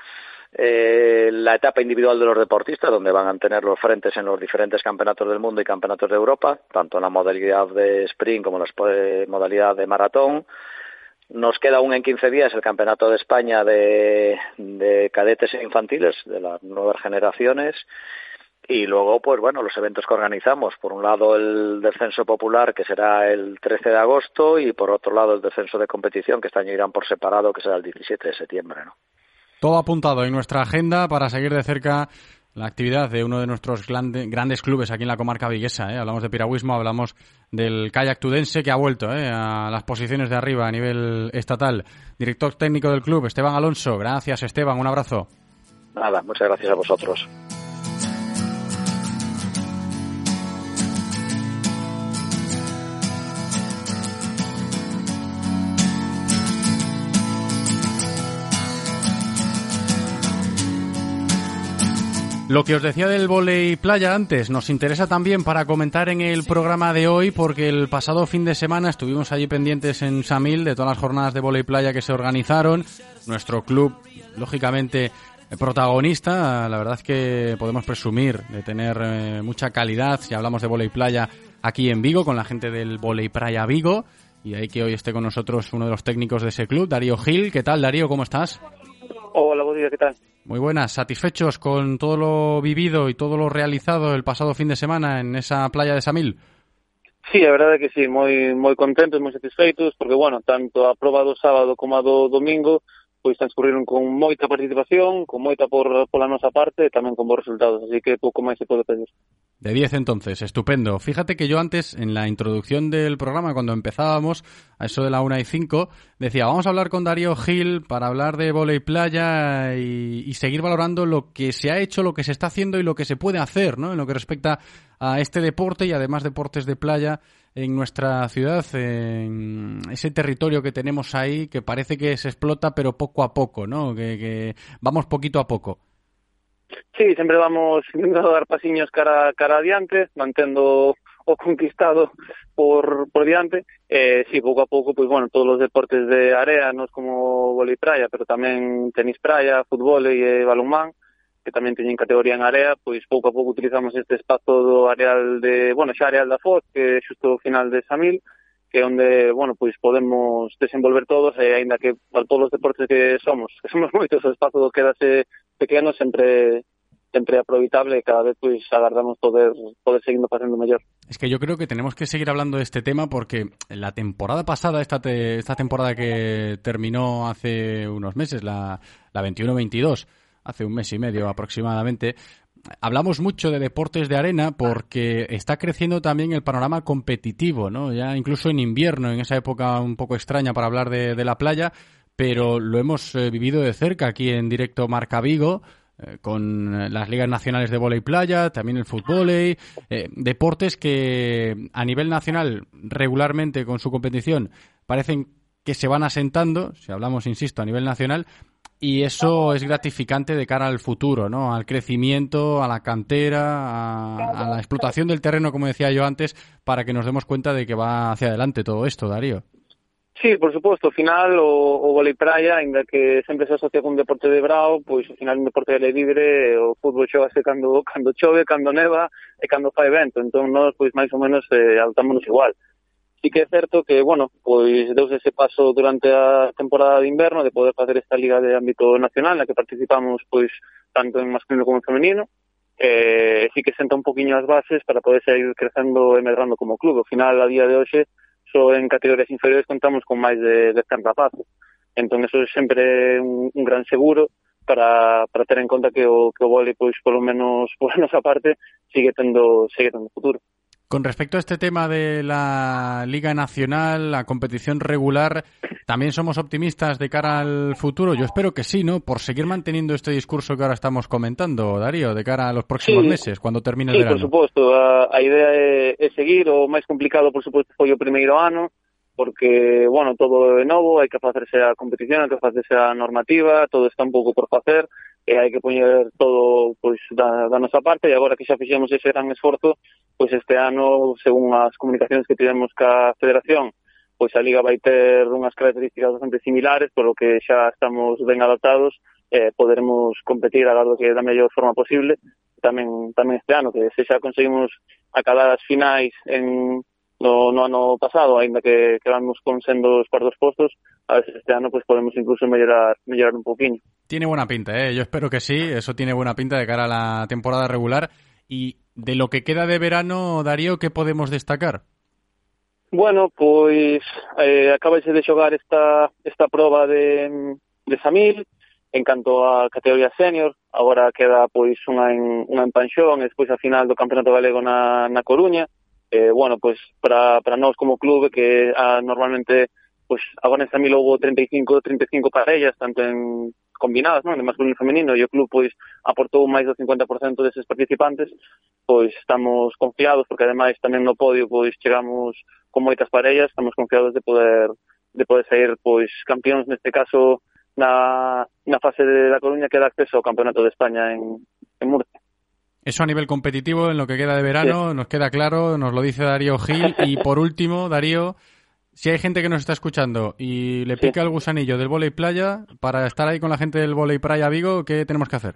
eh, 0.53 1.29
la 1.33 1.55
etapa 1.55 1.81
individual 1.81 2.17
de 2.19 2.25
los 2.25 2.37
deportistas, 2.37 2.89
donde 2.89 3.11
van 3.11 3.27
a 3.27 3.37
tener 3.37 3.63
los 3.63 3.79
frentes 3.79 4.15
en 4.15 4.25
los 4.25 4.39
diferentes 4.39 4.81
campeonatos 4.81 5.27
del 5.27 5.39
mundo 5.39 5.59
y 5.59 5.65
campeonatos 5.65 6.09
de 6.09 6.15
Europa, 6.15 6.59
tanto 6.71 6.97
en 6.97 7.01
la 7.01 7.09
modalidad 7.09 7.67
de 7.67 8.05
sprint 8.05 8.45
como 8.45 8.57
en 8.57 8.63
la 8.63 9.25
modalidad 9.27 9.75
de 9.75 9.87
maratón. 9.87 10.45
Nos 11.29 11.59
queda 11.59 11.77
aún 11.77 11.93
en 11.93 12.03
15 12.03 12.31
días 12.31 12.53
el 12.53 12.61
campeonato 12.61 13.09
de 13.09 13.17
España 13.17 13.65
de, 13.65 14.39
de 14.55 15.09
cadetes 15.11 15.53
e 15.53 15.61
infantiles 15.61 16.15
de 16.25 16.39
las 16.39 16.63
nuevas 16.63 17.01
generaciones 17.01 17.75
y 18.67 18.85
luego, 18.85 19.21
pues 19.21 19.39
bueno, 19.39 19.63
los 19.63 19.75
eventos 19.77 20.05
que 20.05 20.13
organizamos. 20.13 20.73
Por 20.81 20.91
un 20.91 21.01
lado, 21.01 21.35
el 21.35 21.79
descenso 21.81 22.25
popular, 22.25 22.73
que 22.73 22.83
será 22.83 23.31
el 23.31 23.59
13 23.61 23.89
de 23.89 23.97
agosto, 23.97 24.59
y 24.59 24.73
por 24.73 24.91
otro 24.91 25.13
lado, 25.13 25.33
el 25.33 25.41
descenso 25.41 25.77
de 25.77 25.87
competición, 25.87 26.41
que 26.41 26.47
este 26.47 26.59
año 26.59 26.73
irán 26.73 26.91
por 26.91 27.07
separado, 27.07 27.53
que 27.53 27.61
será 27.61 27.77
el 27.77 27.83
17 27.83 28.27
de 28.27 28.33
septiembre, 28.33 28.81
¿no? 28.85 28.93
Todo 29.59 29.77
apuntado 29.77 30.23
en 30.23 30.31
nuestra 30.31 30.61
agenda 30.61 31.07
para 31.07 31.29
seguir 31.29 31.51
de 31.51 31.63
cerca 31.63 32.09
la 32.53 32.65
actividad 32.65 33.09
de 33.09 33.23
uno 33.23 33.39
de 33.39 33.47
nuestros 33.47 33.87
grandes 33.87 34.61
clubes 34.61 34.91
aquí 34.91 35.03
en 35.03 35.07
la 35.07 35.17
comarca 35.17 35.47
viguesa. 35.47 35.91
¿eh? 35.91 35.97
Hablamos 35.97 36.23
de 36.23 36.29
piragüismo, 36.29 36.73
hablamos 36.73 37.15
del 37.51 37.91
kayak 37.91 38.19
tudense 38.19 38.63
que 38.63 38.71
ha 38.71 38.75
vuelto 38.75 39.11
¿eh? 39.11 39.29
a 39.31 39.69
las 39.71 39.83
posiciones 39.83 40.29
de 40.29 40.35
arriba 40.35 40.67
a 40.67 40.71
nivel 40.71 41.29
estatal. 41.33 41.85
Director 42.19 42.55
técnico 42.55 42.89
del 42.89 43.01
club, 43.01 43.25
Esteban 43.25 43.55
Alonso. 43.55 43.97
Gracias, 43.97 44.43
Esteban. 44.43 44.79
Un 44.79 44.87
abrazo. 44.87 45.27
Nada, 45.95 46.21
muchas 46.23 46.47
gracias 46.47 46.71
a 46.71 46.75
vosotros. 46.75 47.27
Lo 62.49 62.63
que 62.63 62.75
os 62.75 62.81
decía 62.81 63.09
del 63.09 63.27
volei 63.27 63.75
playa 63.75 64.15
antes 64.15 64.49
nos 64.49 64.69
interesa 64.69 65.05
también 65.05 65.43
para 65.43 65.65
comentar 65.65 66.07
en 66.07 66.21
el 66.21 66.45
programa 66.45 66.93
de 66.93 67.09
hoy 67.09 67.31
porque 67.31 67.67
el 67.67 67.89
pasado 67.89 68.25
fin 68.25 68.45
de 68.45 68.55
semana 68.55 68.89
estuvimos 68.89 69.33
allí 69.33 69.47
pendientes 69.47 70.01
en 70.01 70.23
Samil 70.23 70.63
de 70.63 70.73
todas 70.73 70.91
las 70.91 70.97
jornadas 70.97 71.33
de 71.33 71.41
volei 71.41 71.63
playa 71.63 71.91
que 71.91 72.01
se 72.01 72.13
organizaron. 72.13 72.85
Nuestro 73.25 73.63
club, 73.63 73.95
lógicamente, 74.37 75.11
protagonista. 75.59 76.69
La 76.69 76.77
verdad 76.77 76.93
es 76.93 77.03
que 77.03 77.57
podemos 77.59 77.83
presumir 77.83 78.41
de 78.47 78.63
tener 78.63 78.97
eh, 79.03 79.41
mucha 79.41 79.71
calidad 79.71 80.21
si 80.21 80.33
hablamos 80.33 80.61
de 80.61 80.69
volei 80.69 80.87
playa 80.87 81.27
aquí 81.61 81.89
en 81.89 82.01
Vigo 82.01 82.23
con 82.23 82.37
la 82.37 82.45
gente 82.45 82.71
del 82.71 82.97
volei 82.97 83.27
playa 83.27 83.65
Vigo. 83.65 84.05
Y 84.45 84.53
ahí 84.53 84.69
que 84.69 84.83
hoy 84.83 84.93
esté 84.93 85.11
con 85.11 85.23
nosotros 85.23 85.73
uno 85.73 85.83
de 85.83 85.91
los 85.91 86.05
técnicos 86.05 86.43
de 86.43 86.49
ese 86.49 86.65
club, 86.65 86.87
Darío 86.87 87.17
Gil. 87.17 87.51
¿Qué 87.51 87.61
tal, 87.61 87.81
Darío? 87.81 88.07
¿Cómo 88.07 88.23
estás? 88.23 88.61
Hola, 89.33 89.65
buen 89.65 89.77
día, 89.79 89.89
¿qué 89.89 89.97
tal? 89.97 90.15
Muy 90.47 90.59
buenas, 90.59 90.93
satisfechos 90.93 91.59
con 91.59 91.97
todo 91.97 92.15
lo 92.15 92.61
vivido 92.61 93.09
y 93.09 93.15
todo 93.15 93.35
lo 93.35 93.49
realizado 93.49 94.15
el 94.15 94.23
pasado 94.23 94.53
fin 94.53 94.69
de 94.69 94.77
semana 94.77 95.19
en 95.19 95.35
esa 95.35 95.67
playa 95.67 95.93
de 95.93 96.01
Samil. 96.01 96.37
Sí, 97.29 97.43
a 97.43 97.51
verdade 97.51 97.79
que 97.79 97.89
sí, 97.89 98.07
moi 98.07 98.55
moi 98.55 98.71
contentos, 98.79 99.19
moi 99.19 99.35
satisfeitos, 99.35 99.91
porque, 99.99 100.15
bueno, 100.15 100.39
tanto 100.39 100.87
a 100.87 100.95
prova 100.95 101.27
do 101.27 101.35
sábado 101.35 101.75
como 101.75 101.99
a 101.99 102.01
do 102.01 102.31
domingo 102.31 102.79
pois 103.19 103.35
transcurriron 103.35 103.83
con 103.83 104.07
moita 104.07 104.47
participación, 104.47 105.27
con 105.27 105.43
moita 105.43 105.67
por, 105.67 106.07
pola 106.07 106.31
nosa 106.31 106.47
parte 106.47 106.87
e 106.87 106.95
tamén 106.95 107.19
con 107.19 107.27
bons 107.27 107.43
resultados, 107.43 107.83
así 107.83 107.99
que 107.99 108.15
pouco 108.15 108.39
máis 108.39 108.55
se 108.55 108.63
pode 108.63 108.87
pedir. 108.87 109.11
De 109.59 109.73
10 109.73 109.93
entonces, 109.93 110.43
estupendo. 110.43 110.99
Fíjate 110.99 111.35
que 111.35 111.47
yo 111.47 111.57
antes, 111.59 111.95
en 111.95 112.13
la 112.13 112.27
introducción 112.27 112.91
del 112.91 113.17
programa, 113.17 113.55
cuando 113.55 113.73
empezábamos, 113.73 114.43
a 114.77 114.85
eso 114.85 115.03
de 115.03 115.09
la 115.09 115.21
1 115.21 115.39
y 115.39 115.45
5, 115.45 115.89
decía, 116.19 116.45
vamos 116.45 116.67
a 116.67 116.69
hablar 116.69 116.89
con 116.89 117.03
Darío 117.03 117.35
Gil 117.35 117.81
para 117.81 118.05
hablar 118.05 118.37
de 118.37 118.51
volei 118.51 118.79
playa 118.79 119.75
y, 119.75 120.23
y, 120.27 120.33
seguir 120.35 120.61
valorando 120.61 121.07
lo 121.07 121.33
que 121.33 121.51
se 121.53 121.71
ha 121.71 121.79
hecho, 121.79 122.03
lo 122.03 122.13
que 122.13 122.23
se 122.23 122.33
está 122.33 122.47
haciendo 122.47 122.77
y 122.77 122.83
lo 122.83 122.93
que 122.93 123.05
se 123.05 123.17
puede 123.17 123.39
hacer, 123.39 123.79
¿no? 123.79 123.93
En 123.93 123.97
lo 123.97 124.05
que 124.05 124.13
respecta 124.13 124.59
a 124.99 125.19
este 125.19 125.41
deporte 125.41 125.87
y 125.87 125.91
además 125.91 126.21
deportes 126.21 126.67
de 126.67 126.75
playa 126.75 127.19
en 127.55 127.75
nuestra 127.75 128.29
ciudad, 128.29 128.63
en 128.75 129.81
ese 129.89 130.11
territorio 130.11 130.61
que 130.61 130.71
tenemos 130.71 131.15
ahí, 131.15 131.47
que 131.47 131.63
parece 131.63 131.97
que 131.97 132.15
se 132.17 132.27
explota, 132.27 132.75
pero 132.75 132.95
poco 132.95 133.23
a 133.23 133.33
poco, 133.33 133.65
¿no? 133.65 133.95
Que, 133.95 134.19
que 134.19 134.55
vamos 134.81 135.07
poquito 135.07 135.39
a 135.39 135.47
poco. 135.47 135.79
Sí, 136.97 137.15
sempre 137.15 137.37
vamos 137.37 137.85
intentando 137.93 138.31
dar 138.33 138.45
pasiños 138.45 138.89
cara, 138.91 139.33
cara 139.33 139.57
adiante, 139.57 140.09
mantendo 140.15 140.95
o 141.25 141.35
conquistado 141.35 142.11
por, 142.55 143.11
por 143.11 143.25
diante. 143.25 143.65
Eh, 143.89 144.25
sí, 144.31 144.41
pouco 144.41 144.61
a 144.61 144.65
pouco, 144.65 144.93
pois, 144.93 145.07
bueno, 145.09 145.27
todos 145.29 145.55
os 145.55 145.59
deportes 145.59 146.07
de 146.07 146.33
area, 146.33 146.71
nos 146.73 146.89
como 146.91 147.53
vóley 147.53 147.75
praia, 147.75 148.07
pero 148.09 148.25
tamén 148.25 148.91
tenis 148.95 149.19
praia, 149.19 149.67
fútbol 149.67 150.07
e 150.07 150.47
balonmán, 150.47 150.95
que 151.43 151.51
tamén 151.51 151.75
teñen 151.75 151.99
categoría 151.99 152.35
en 152.35 152.43
area, 152.43 152.75
pois 152.79 153.03
pouco 153.07 153.31
a 153.31 153.35
pouco 153.35 153.51
utilizamos 153.51 153.95
este 153.95 154.15
espazo 154.19 154.63
do 154.63 154.77
areal 154.91 155.39
de, 155.39 155.71
bueno, 155.71 155.95
xa 155.95 156.07
areal 156.11 156.27
da 156.27 156.39
Foz, 156.39 156.63
que 156.71 156.99
é 156.99 157.03
xusto 157.03 157.35
o 157.35 157.43
final 157.43 157.71
de 157.71 157.83
Samil, 157.87 158.19
que 158.71 158.79
é 158.79 158.87
onde, 158.87 159.31
bueno, 159.31 159.55
pois 159.55 159.75
podemos 159.79 160.51
desenvolver 160.59 161.07
todos, 161.07 161.35
e 161.39 161.55
aínda 161.55 161.79
que 161.79 161.95
para 162.11 162.27
todos 162.27 162.47
os 162.47 162.53
deportes 162.55 162.87
que 162.87 163.15
somos, 163.23 163.51
que 163.63 163.71
somos 163.71 163.91
moitos, 163.91 164.23
o 164.23 164.31
espazo 164.31 164.59
do 164.59 164.71
quédase 164.71 165.27
pequeno, 165.57 165.93
sempre 165.93 166.63
sempre 167.11 167.39
aproveitable 167.39 168.03
cada 168.03 168.21
vez 168.21 168.35
pois 168.39 168.61
agardamos 168.71 169.17
poder 169.17 169.53
poder 169.83 170.01
seguindo 170.03 170.27
facendo 170.27 170.57
mellor. 170.57 170.81
Es 171.09 171.17
que 171.17 171.29
yo 171.29 171.39
creo 171.39 171.57
que 171.57 171.67
tenemos 171.67 171.95
que 171.95 172.05
seguir 172.05 172.29
hablando 172.29 172.57
de 172.57 172.63
este 172.63 172.81
tema 172.81 173.09
porque 173.09 173.49
la 173.69 173.93
temporada 173.93 174.43
pasada, 174.43 174.81
esta, 174.81 174.99
te, 174.99 175.37
esta 175.37 175.55
temporada 175.55 175.95
que 175.95 176.59
terminó 176.61 177.27
hace 177.27 177.87
unos 177.87 178.15
meses, 178.15 178.43
la, 178.43 178.79
la 179.13 179.23
21-22, 179.23 180.05
hace 180.43 180.65
un 180.65 180.73
mes 180.73 180.91
y 180.93 180.99
medio 180.99 181.29
aproximadamente, 181.29 182.15
hablamos 182.81 183.19
mucho 183.19 183.51
de 183.51 183.59
deportes 183.59 184.09
de 184.09 184.17
arena 184.17 184.51
porque 184.51 185.27
está 185.29 185.57
creciendo 185.57 186.01
también 186.01 186.33
el 186.33 186.43
panorama 186.43 186.83
competitivo, 186.83 187.69
¿no? 187.69 187.93
Ya 187.93 188.15
incluso 188.17 188.49
en 188.49 188.59
invierno, 188.59 189.11
en 189.11 189.21
esa 189.21 189.35
época 189.37 189.79
un 189.79 189.95
poco 189.95 190.15
extraña 190.15 190.53
para 190.53 190.67
hablar 190.67 190.89
de, 190.89 191.15
de 191.15 191.25
la 191.25 191.37
playa, 191.37 191.71
pero 192.17 192.59
lo 192.59 192.79
hemos 192.79 193.15
eh, 193.15 193.29
vivido 193.29 193.61
de 193.61 193.73
cerca 193.73 194.07
aquí 194.07 194.31
en 194.31 194.49
directo 194.49 194.87
Marca 194.89 195.21
Vigo 195.21 195.61
eh, 195.99 196.17
con 196.19 196.91
las 196.91 197.09
ligas 197.09 197.29
nacionales 197.29 197.69
de 197.69 197.77
volei 197.77 198.01
playa, 198.01 198.49
también 198.49 198.77
el 198.77 198.85
fútbol, 198.85 199.29
eh, 199.29 199.57
deportes 199.89 200.77
que 200.77 201.69
a 201.71 201.85
nivel 201.85 202.09
nacional 202.09 202.67
regularmente 202.73 203.65
con 203.65 203.79
su 203.79 203.91
competición 203.91 204.49
parecen 204.85 205.29
que 205.63 205.75
se 205.75 205.87
van 205.87 206.03
asentando, 206.03 206.73
si 206.75 206.91
hablamos, 206.91 207.27
insisto, 207.27 207.61
a 207.61 207.65
nivel 207.65 207.83
nacional, 207.83 208.25
y 208.79 209.03
eso 209.03 209.53
es 209.53 209.63
gratificante 209.63 210.35
de 210.35 210.47
cara 210.47 210.67
al 210.67 210.79
futuro, 210.79 211.29
¿no? 211.29 211.53
Al 211.53 211.65
crecimiento, 211.65 212.63
a 212.63 212.67
la 212.67 212.81
cantera, 212.81 214.17
a, 214.17 214.45
a 214.45 214.49
la 214.49 214.57
explotación 214.57 215.07
del 215.07 215.21
terreno, 215.21 215.51
como 215.51 215.67
decía 215.67 215.91
yo 215.91 216.05
antes, 216.05 216.35
para 216.63 216.85
que 216.85 216.93
nos 216.93 217.05
demos 217.05 217.25
cuenta 217.25 217.53
de 217.53 217.65
que 217.65 217.75
va 217.75 218.11
hacia 218.11 218.29
adelante 218.29 218.63
todo 218.63 218.85
esto, 218.85 219.07
Darío. 219.07 219.43
Sí, 220.21 220.35
por 220.37 220.51
suposto, 220.51 220.87
ao 220.87 220.91
final 220.91 221.37
o, 221.37 221.77
o 221.77 221.93
volei 221.93 222.15
praia, 222.15 222.57
ainda 222.57 222.83
que 222.83 223.21
sempre 223.27 223.45
se 223.45 223.53
asocia 223.53 223.83
con 223.83 223.95
deporte 223.95 224.27
de 224.27 224.41
brao, 224.41 224.81
pois 224.81 225.05
ao 225.09 225.15
final 225.15 225.37
un 225.37 225.45
deporte 225.45 225.77
de 225.77 225.91
libre, 225.93 226.57
o 226.57 226.73
fútbol 226.81 227.05
xogase 227.05 227.45
cando, 227.45 227.83
cando 227.85 228.17
chove, 228.17 228.41
cando 228.43 228.73
neva 228.73 229.13
e 229.37 229.45
cando 229.45 229.69
fai 229.69 229.93
vento, 229.93 230.17
entón 230.17 230.49
nós 230.49 230.73
pois 230.73 230.89
máis 230.97 231.13
ou 231.13 231.21
menos 231.21 231.45
eh, 231.53 231.77
adaptámonos 231.77 232.25
igual. 232.25 232.57
Sí 233.21 233.29
que 233.29 233.45
é 233.45 233.47
certo 233.47 233.83
que, 233.85 234.01
bueno, 234.01 234.33
pois 234.41 234.89
deus 234.97 235.11
ese 235.13 235.29
paso 235.31 235.69
durante 235.73 236.09
a 236.09 236.49
temporada 236.57 236.97
de 236.97 237.07
inverno 237.13 237.45
de 237.45 237.53
poder 237.53 237.77
facer 237.77 237.97
esta 238.01 238.17
liga 238.17 238.41
de 238.41 238.57
ámbito 238.57 238.97
nacional 238.97 239.37
na 239.37 239.45
que 239.45 239.53
participamos 239.53 240.25
pois 240.33 240.49
tanto 240.97 241.21
en 241.21 241.29
masculino 241.29 241.61
como 241.61 241.77
en 241.77 241.85
femenino, 241.85 242.23
eh, 242.81 243.49
sí 243.53 243.61
que 243.61 243.73
senta 243.77 243.93
un 243.93 244.01
poquinho 244.01 244.33
as 244.33 244.49
bases 244.49 244.81
para 244.81 245.01
poder 245.01 245.21
seguir 245.21 245.53
crecendo 245.53 246.17
e 246.17 246.25
medrando 246.25 246.57
como 246.57 246.81
club. 246.81 247.05
Ao 247.05 247.09
final, 247.09 247.37
a 247.37 247.45
día 247.45 247.69
de 247.69 247.77
hoxe, 247.77 248.09
só 248.51 248.73
en 248.73 248.87
categorías 248.87 249.29
inferiores 249.29 249.65
contamos 249.65 250.03
con 250.05 250.19
máis 250.19 250.39
de 250.39 250.73
10 250.73 250.85
rapazos. 251.03 251.47
Entón, 251.97 252.23
eso 252.23 252.43
é 252.43 252.47
sempre 252.53 253.17
un, 253.19 253.49
un 253.53 253.63
gran 253.65 253.83
seguro 253.85 254.29
para, 254.67 255.25
para 255.31 255.45
ter 255.45 255.57
en 255.59 255.67
conta 255.67 255.89
que 255.89 256.05
o, 256.05 256.31
que 256.31 256.43
o 256.43 256.49
vole, 256.49 256.75
pois, 256.75 256.93
polo 257.01 257.21
menos 257.21 257.71
por 257.79 257.93
a 257.93 257.97
nosa 257.97 258.21
parte, 258.21 258.59
sigue 258.93 259.13
tendo, 259.13 259.67
sigue 259.75 259.91
tendo 259.91 260.09
futuro. 260.09 260.39
Con 260.87 261.03
respecto 261.03 261.35
a 261.35 261.39
este 261.39 261.57
tema 261.57 261.87
de 261.87 262.23
la 262.23 263.03
Liga 263.07 263.33
Nacional, 263.33 264.11
la 264.11 264.23
competición 264.23 264.79
regular, 264.79 265.43
También 265.87 266.11
somos 266.11 266.37
optimistas 266.37 266.99
de 266.99 267.07
cara 267.07 267.39
al 267.39 267.73
futuro. 267.77 268.13
Yo 268.13 268.25
espero 268.25 268.51
que 268.51 268.65
sí, 268.65 268.83
¿no? 268.83 268.99
Por 268.99 269.19
seguir 269.19 269.45
manteniendo 269.45 269.93
este 269.93 270.11
discurso 270.11 270.57
que 270.57 270.63
ahora 270.63 270.73
estamos 270.73 271.07
comentando, 271.07 271.79
Darío, 271.79 272.13
de 272.13 272.25
cara 272.25 272.49
a 272.49 272.51
los 272.51 272.65
próximos 272.65 273.03
sí, 273.03 273.09
meses, 273.09 273.39
cuando 273.39 273.61
termine 273.61 273.93
sí, 273.93 273.97
el 273.99 274.03
verano. 274.03 274.17
Sí, 274.17 274.23
por 274.27 274.49
suposto. 274.49 274.75
A, 274.75 275.07
a 275.09 275.21
idea 275.21 275.47
é, 275.53 275.95
é 275.97 276.09
seguir. 276.11 276.49
O 276.49 276.67
máis 276.67 276.83
complicado, 276.83 277.31
por 277.31 277.39
suposto, 277.39 277.71
foi 277.79 277.95
o 277.95 277.97
primeiro 277.97 278.35
ano, 278.35 278.75
porque, 279.15 279.87
bueno, 279.87 280.19
todo 280.19 280.59
é 280.59 280.67
novo, 280.67 280.99
hai 280.99 281.07
que 281.07 281.23
facerse 281.23 281.55
a 281.63 281.71
competición, 281.71 282.19
hai 282.19 282.31
que 282.35 282.43
facerse 282.43 282.75
a 282.75 282.91
normativa, 282.91 283.71
todo 283.71 283.87
está 283.87 284.03
un 284.03 284.11
pouco 284.11 284.35
por 284.35 284.51
facer, 284.51 284.91
e 285.23 285.39
hai 285.39 285.47
que 285.55 285.63
poñer 285.63 286.11
todo 286.19 286.75
pois, 286.83 286.99
da, 287.15 287.47
da 287.47 287.63
nosa 287.63 287.79
parte, 287.79 288.11
e 288.11 288.13
agora 288.13 288.35
que 288.35 288.43
xa 288.43 288.59
fixemos 288.59 288.91
ese 288.91 289.15
gran 289.15 289.31
esforzo, 289.31 289.79
pois 290.19 290.35
este 290.35 290.59
ano, 290.59 291.15
según 291.15 291.55
as 291.55 291.79
comunicacións 291.79 292.27
que 292.27 292.35
tivemos 292.35 292.75
ca 292.75 293.15
Federación, 293.15 293.71
pois 294.17 294.35
a 294.35 294.41
Liga 294.41 294.65
vai 294.65 294.81
ter 294.81 295.29
unhas 295.29 295.53
características 295.53 296.17
bastante 296.17 296.41
similares, 296.41 296.91
polo 296.91 297.13
que 297.13 297.39
xa 297.45 297.69
estamos 297.69 298.17
ben 298.25 298.41
adaptados, 298.41 298.97
eh, 299.31 299.53
poderemos 299.55 300.17
competir 300.25 300.67
a 300.67 300.73
lo 300.73 300.97
que 300.97 301.13
da 301.13 301.21
mellor 301.21 301.53
forma 301.53 301.77
posible, 301.77 302.17
tamén 302.59 303.13
tamén 303.13 303.37
este 303.37 303.53
ano, 303.53 303.69
que 303.71 303.93
se 303.93 304.03
xa 304.03 304.17
conseguimos 304.19 304.73
acabar 305.13 305.53
as 305.53 305.63
finais 305.63 306.11
en 306.25 306.81
no, 307.19 307.51
no 307.51 307.65
ano 307.65 307.97
pasado, 307.97 308.37
aínda 308.37 308.61
que 308.61 308.99
quedamos 309.03 309.37
con 309.43 309.61
sendos 309.61 310.05
cuartos 310.09 310.35
postos, 310.37 310.73
a 311.07 311.15
ver 311.15 311.25
se 311.25 311.37
este 311.37 311.53
ano 311.53 311.69
pues 311.69 311.83
podemos 311.85 312.13
incluso 312.15 312.47
mellorar 312.47 312.97
mellorar 313.05 313.33
un 313.35 313.43
poquinho. 313.43 313.81
Tiene 314.07 314.25
buena 314.25 314.47
pinta, 314.47 314.77
¿eh? 314.77 314.95
Yo 314.95 315.01
espero 315.01 315.29
que 315.29 315.39
sí, 315.39 315.57
eso 315.57 315.95
tiene 315.95 316.13
buena 316.13 316.35
pinta 316.35 316.57
de 316.57 316.67
cara 316.67 316.85
a 316.85 316.87
la 316.87 317.27
temporada 317.27 317.67
regular. 317.67 318.09
Y 318.47 318.77
de 318.95 319.15
lo 319.15 319.29
que 319.29 319.43
queda 319.43 319.67
de 319.67 319.79
verano, 319.79 320.41
Darío, 320.43 320.77
¿qué 320.79 320.89
podemos 320.89 321.29
destacar? 321.29 321.83
Bueno, 322.91 323.29
pois 323.29 324.01
eh, 324.37 324.71
acabase 324.71 325.11
de 325.11 325.21
xogar 325.21 325.53
esta, 325.53 326.09
esta 326.23 326.47
proba 326.47 326.87
de, 326.87 327.57
de 327.85 327.99
Samil 327.99 328.47
en 328.93 329.03
canto 329.03 329.43
a 329.43 329.69
categoría 329.69 330.09
senior, 330.15 330.55
agora 330.71 331.11
queda 331.11 331.51
pois 331.51 331.75
unha 331.91 332.15
en, 332.15 332.47
unha 332.47 332.63
en 332.63 332.71
Panxón 332.71 333.19
e 333.19 333.27
despois 333.27 333.51
a 333.51 333.59
final 333.59 333.91
do 333.91 333.99
Campeonato 333.99 334.31
Galego 334.31 334.63
na, 334.63 335.11
na 335.11 335.19
Coruña. 335.19 335.67
Eh, 336.07 336.31
bueno, 336.31 336.55
pois 336.55 336.79
para, 337.03 337.43
para 337.43 337.59
nós 337.59 337.75
como 337.75 337.99
clube 337.99 338.31
que 338.31 338.71
ah, 338.71 339.03
normalmente 339.03 339.67
pois 340.07 340.23
agora 340.39 340.63
en 340.63 340.71
Samil 340.71 340.95
houve 340.95 341.19
35, 341.19 341.83
35 341.83 342.31
parellas, 342.31 342.71
tanto 342.79 343.03
en 343.03 343.51
combinadas, 343.77 344.23
non, 344.25 344.39
de 344.39 344.47
masculino 344.47 344.73
e 344.73 344.79
femenino, 344.79 345.11
e 345.13 345.21
o 345.21 345.29
club 345.29 345.51
pois 345.51 345.69
aportou 346.07 346.47
máis 346.47 346.65
do 346.65 346.73
50% 346.73 347.43
deses 347.43 347.67
participantes, 347.67 348.31
pois 348.87 349.13
estamos 349.19 349.75
confiados 349.75 350.25
porque 350.25 350.47
ademais 350.47 350.79
tamén 350.79 351.03
no 351.03 351.13
podio 351.19 351.45
pois 351.51 351.75
chegamos 351.77 352.39
con 352.77 352.85
moitas 352.85 353.09
parellas, 353.09 353.49
estamos 353.49 353.73
confiados 353.73 354.13
de 354.13 354.21
poder 354.21 354.69
de 355.17 355.25
poder 355.25 355.49
sair 355.49 355.73
pois 355.81 356.13
campións 356.29 356.69
neste 356.69 356.93
caso 356.93 357.41
na, 357.73 358.45
na 358.69 358.77
fase 358.77 359.01
de 359.01 359.33
la 359.33 359.41
Coruña 359.41 359.65
que 359.65 359.81
dá 359.81 359.89
acceso 359.89 360.21
ao 360.21 360.21
Campeonato 360.21 360.61
de 360.61 360.69
España 360.69 361.09
en, 361.09 361.41
en 361.81 361.87
Murcia. 361.89 362.21
Eso 362.85 363.01
a 363.01 363.09
nivel 363.09 363.25
competitivo, 363.25 363.89
en 363.89 363.97
lo 363.97 364.05
que 364.05 364.13
queda 364.13 364.37
de 364.37 364.45
verano, 364.45 364.93
nos 364.93 365.09
queda 365.09 365.33
claro, 365.33 365.81
nos 365.81 365.89
lo 365.89 366.05
dice 366.05 366.21
Darío 366.21 366.61
Gil. 366.61 366.93
Y 367.09 367.17
por 367.17 367.41
último, 367.41 367.89
Darío, 367.89 368.37
si 368.93 369.09
hay 369.09 369.17
gente 369.17 369.41
que 369.41 369.49
nos 369.49 369.65
está 369.65 369.73
escuchando 369.73 370.35
y 370.37 370.85
le 370.85 370.97
pica 370.97 371.25
el 371.25 371.33
gusanillo 371.33 371.79
del 371.79 371.89
volei 371.89 372.11
playa, 372.13 372.69
para 372.79 373.07
estar 373.07 373.27
ahí 373.27 373.39
con 373.39 373.49
la 373.49 373.57
gente 373.57 373.79
del 373.79 373.97
volei 373.97 374.19
playa 374.19 374.49
Vigo, 374.49 374.85
¿qué 374.85 375.03
tenemos 375.03 375.29
que 375.29 375.35
hacer? 375.35 375.55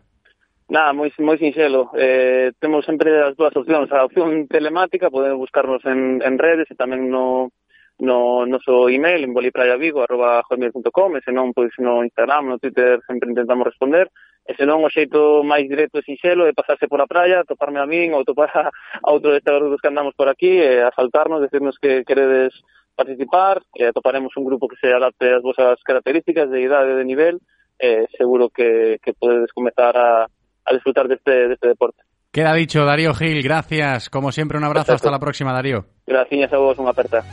Nada, 0.71 0.93
moi, 0.93 1.11
moi 1.19 1.35
sinxelo. 1.35 1.91
Eh, 1.99 2.55
temos 2.63 2.87
sempre 2.87 3.11
as 3.27 3.35
dúas 3.35 3.51
opcións. 3.59 3.91
A 3.91 4.07
opción 4.07 4.47
telemática, 4.47 5.11
poden 5.11 5.35
buscarnos 5.35 5.83
en, 5.83 6.23
en 6.23 6.39
redes 6.39 6.71
e 6.71 6.79
tamén 6.79 7.11
no, 7.11 7.51
no 7.99 8.47
noso 8.47 8.87
email 8.87 9.19
en 9.27 9.35
boliprayavigo 9.35 9.99
arroba 9.99 10.39
hotmail.com 10.47 11.19
e 11.19 11.21
senón 11.27 11.51
pois, 11.51 11.75
no 11.83 12.07
Instagram, 12.07 12.55
no 12.55 12.55
Twitter 12.55 13.03
sempre 13.03 13.27
intentamos 13.35 13.67
responder 13.67 14.07
e 14.47 14.55
senón 14.55 14.79
o 14.79 14.87
xeito 14.87 15.43
máis 15.43 15.67
directo 15.67 15.99
e 15.99 16.07
sinxelo 16.07 16.47
é 16.47 16.55
pasarse 16.55 16.87
pola 16.87 17.03
praia, 17.03 17.43
toparme 17.43 17.83
a 17.83 17.85
min 17.85 18.15
ou 18.15 18.23
topar 18.23 18.49
a, 18.55 18.71
a 18.71 19.09
outro 19.11 19.35
destes 19.35 19.51
grupos 19.51 19.83
que 19.83 19.91
andamos 19.91 20.15
por 20.15 20.31
aquí 20.31 20.55
e 20.55 20.87
asaltarnos, 20.87 21.43
decirnos 21.43 21.75
que 21.83 22.07
queredes 22.07 22.55
participar 22.95 23.59
e 23.75 23.91
toparemos 23.91 24.31
un 24.39 24.47
grupo 24.47 24.71
que 24.71 24.79
se 24.79 24.87
adapte 24.87 25.35
ás 25.35 25.43
vosas 25.43 25.83
características 25.83 26.47
de 26.47 26.63
idade 26.63 26.95
e 26.95 26.99
de 27.03 27.03
nivel 27.03 27.35
e 27.75 28.07
seguro 28.15 28.47
que, 28.47 29.03
que 29.03 29.11
podedes 29.11 29.51
comezar 29.51 29.99
a, 29.99 30.31
a 30.71 30.73
disfrutar 30.73 31.07
deste, 31.07 31.47
deste 31.51 31.67
deporte. 31.67 32.03
Queda 32.31 32.53
dicho, 32.53 32.85
Darío 32.85 33.13
Gil, 33.13 33.43
gracias. 33.43 34.09
Como 34.09 34.31
siempre, 34.31 34.57
un 34.57 34.63
abrazo. 34.63 34.93
Hasta 34.93 35.11
la 35.11 35.19
próxima, 35.19 35.51
Darío. 35.51 35.85
Gracias 36.07 36.53
a 36.53 36.57
vos, 36.57 36.79
unha 36.79 36.95
aperta. 36.95 37.27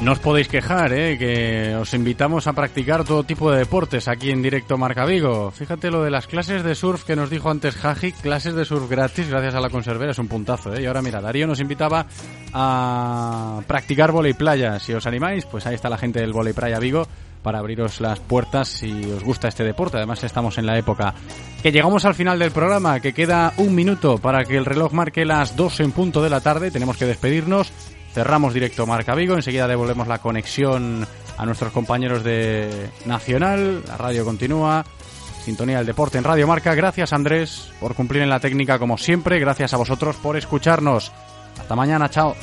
No 0.00 0.12
os 0.12 0.20
podéis 0.20 0.46
quejar, 0.46 0.92
¿eh? 0.92 1.18
que 1.18 1.74
os 1.74 1.92
invitamos 1.92 2.46
a 2.46 2.52
practicar 2.52 3.02
todo 3.02 3.24
tipo 3.24 3.50
de 3.50 3.58
deportes 3.58 4.06
aquí 4.06 4.30
en 4.30 4.42
directo 4.42 4.78
Marca 4.78 5.04
Vigo. 5.04 5.50
Fíjate 5.50 5.90
lo 5.90 6.04
de 6.04 6.10
las 6.10 6.28
clases 6.28 6.62
de 6.62 6.76
surf 6.76 7.02
que 7.02 7.16
nos 7.16 7.30
dijo 7.30 7.50
antes 7.50 7.74
Jaji, 7.74 8.12
clases 8.12 8.54
de 8.54 8.64
surf 8.64 8.88
gratis 8.88 9.28
gracias 9.28 9.56
a 9.56 9.60
la 9.60 9.70
conservera, 9.70 10.12
es 10.12 10.18
un 10.20 10.28
puntazo. 10.28 10.72
¿eh? 10.72 10.82
Y 10.82 10.86
ahora 10.86 11.02
mira, 11.02 11.20
Darío 11.20 11.48
nos 11.48 11.58
invitaba 11.58 12.06
a 12.52 13.60
practicar 13.66 14.12
volei 14.12 14.34
playa. 14.34 14.78
Si 14.78 14.94
os 14.94 15.04
animáis, 15.04 15.44
pues 15.46 15.66
ahí 15.66 15.74
está 15.74 15.88
la 15.88 15.98
gente 15.98 16.20
del 16.20 16.32
volei 16.32 16.52
playa 16.52 16.78
Vigo 16.78 17.08
para 17.42 17.58
abriros 17.58 18.00
las 18.00 18.20
puertas 18.20 18.68
si 18.68 18.92
os 19.10 19.24
gusta 19.24 19.48
este 19.48 19.64
deporte. 19.64 19.96
Además 19.96 20.22
estamos 20.22 20.58
en 20.58 20.66
la 20.66 20.78
época 20.78 21.12
que 21.60 21.72
llegamos 21.72 22.04
al 22.04 22.14
final 22.14 22.38
del 22.38 22.52
programa, 22.52 23.00
que 23.00 23.12
queda 23.12 23.52
un 23.56 23.74
minuto 23.74 24.18
para 24.18 24.44
que 24.44 24.56
el 24.56 24.64
reloj 24.64 24.92
marque 24.92 25.24
las 25.24 25.56
2 25.56 25.80
en 25.80 25.90
punto 25.90 26.22
de 26.22 26.30
la 26.30 26.40
tarde. 26.40 26.70
Tenemos 26.70 26.96
que 26.96 27.04
despedirnos. 27.06 27.72
Cerramos 28.12 28.54
directo 28.54 28.86
Marca 28.86 29.14
Vigo, 29.14 29.34
enseguida 29.34 29.68
devolvemos 29.68 30.08
la 30.08 30.18
conexión 30.18 31.06
a 31.36 31.46
nuestros 31.46 31.72
compañeros 31.72 32.24
de 32.24 32.90
Nacional, 33.04 33.84
la 33.86 33.96
radio 33.96 34.24
continúa, 34.24 34.84
sintonía 35.44 35.78
del 35.78 35.86
deporte 35.86 36.18
en 36.18 36.24
Radio 36.24 36.46
Marca. 36.46 36.74
Gracias 36.74 37.12
Andrés 37.12 37.70
por 37.80 37.94
cumplir 37.94 38.22
en 38.22 38.30
la 38.30 38.40
técnica 38.40 38.78
como 38.78 38.98
siempre, 38.98 39.38
gracias 39.38 39.72
a 39.72 39.76
vosotros 39.76 40.16
por 40.16 40.36
escucharnos. 40.36 41.12
Hasta 41.58 41.76
mañana, 41.76 42.08
chao. 42.10 42.34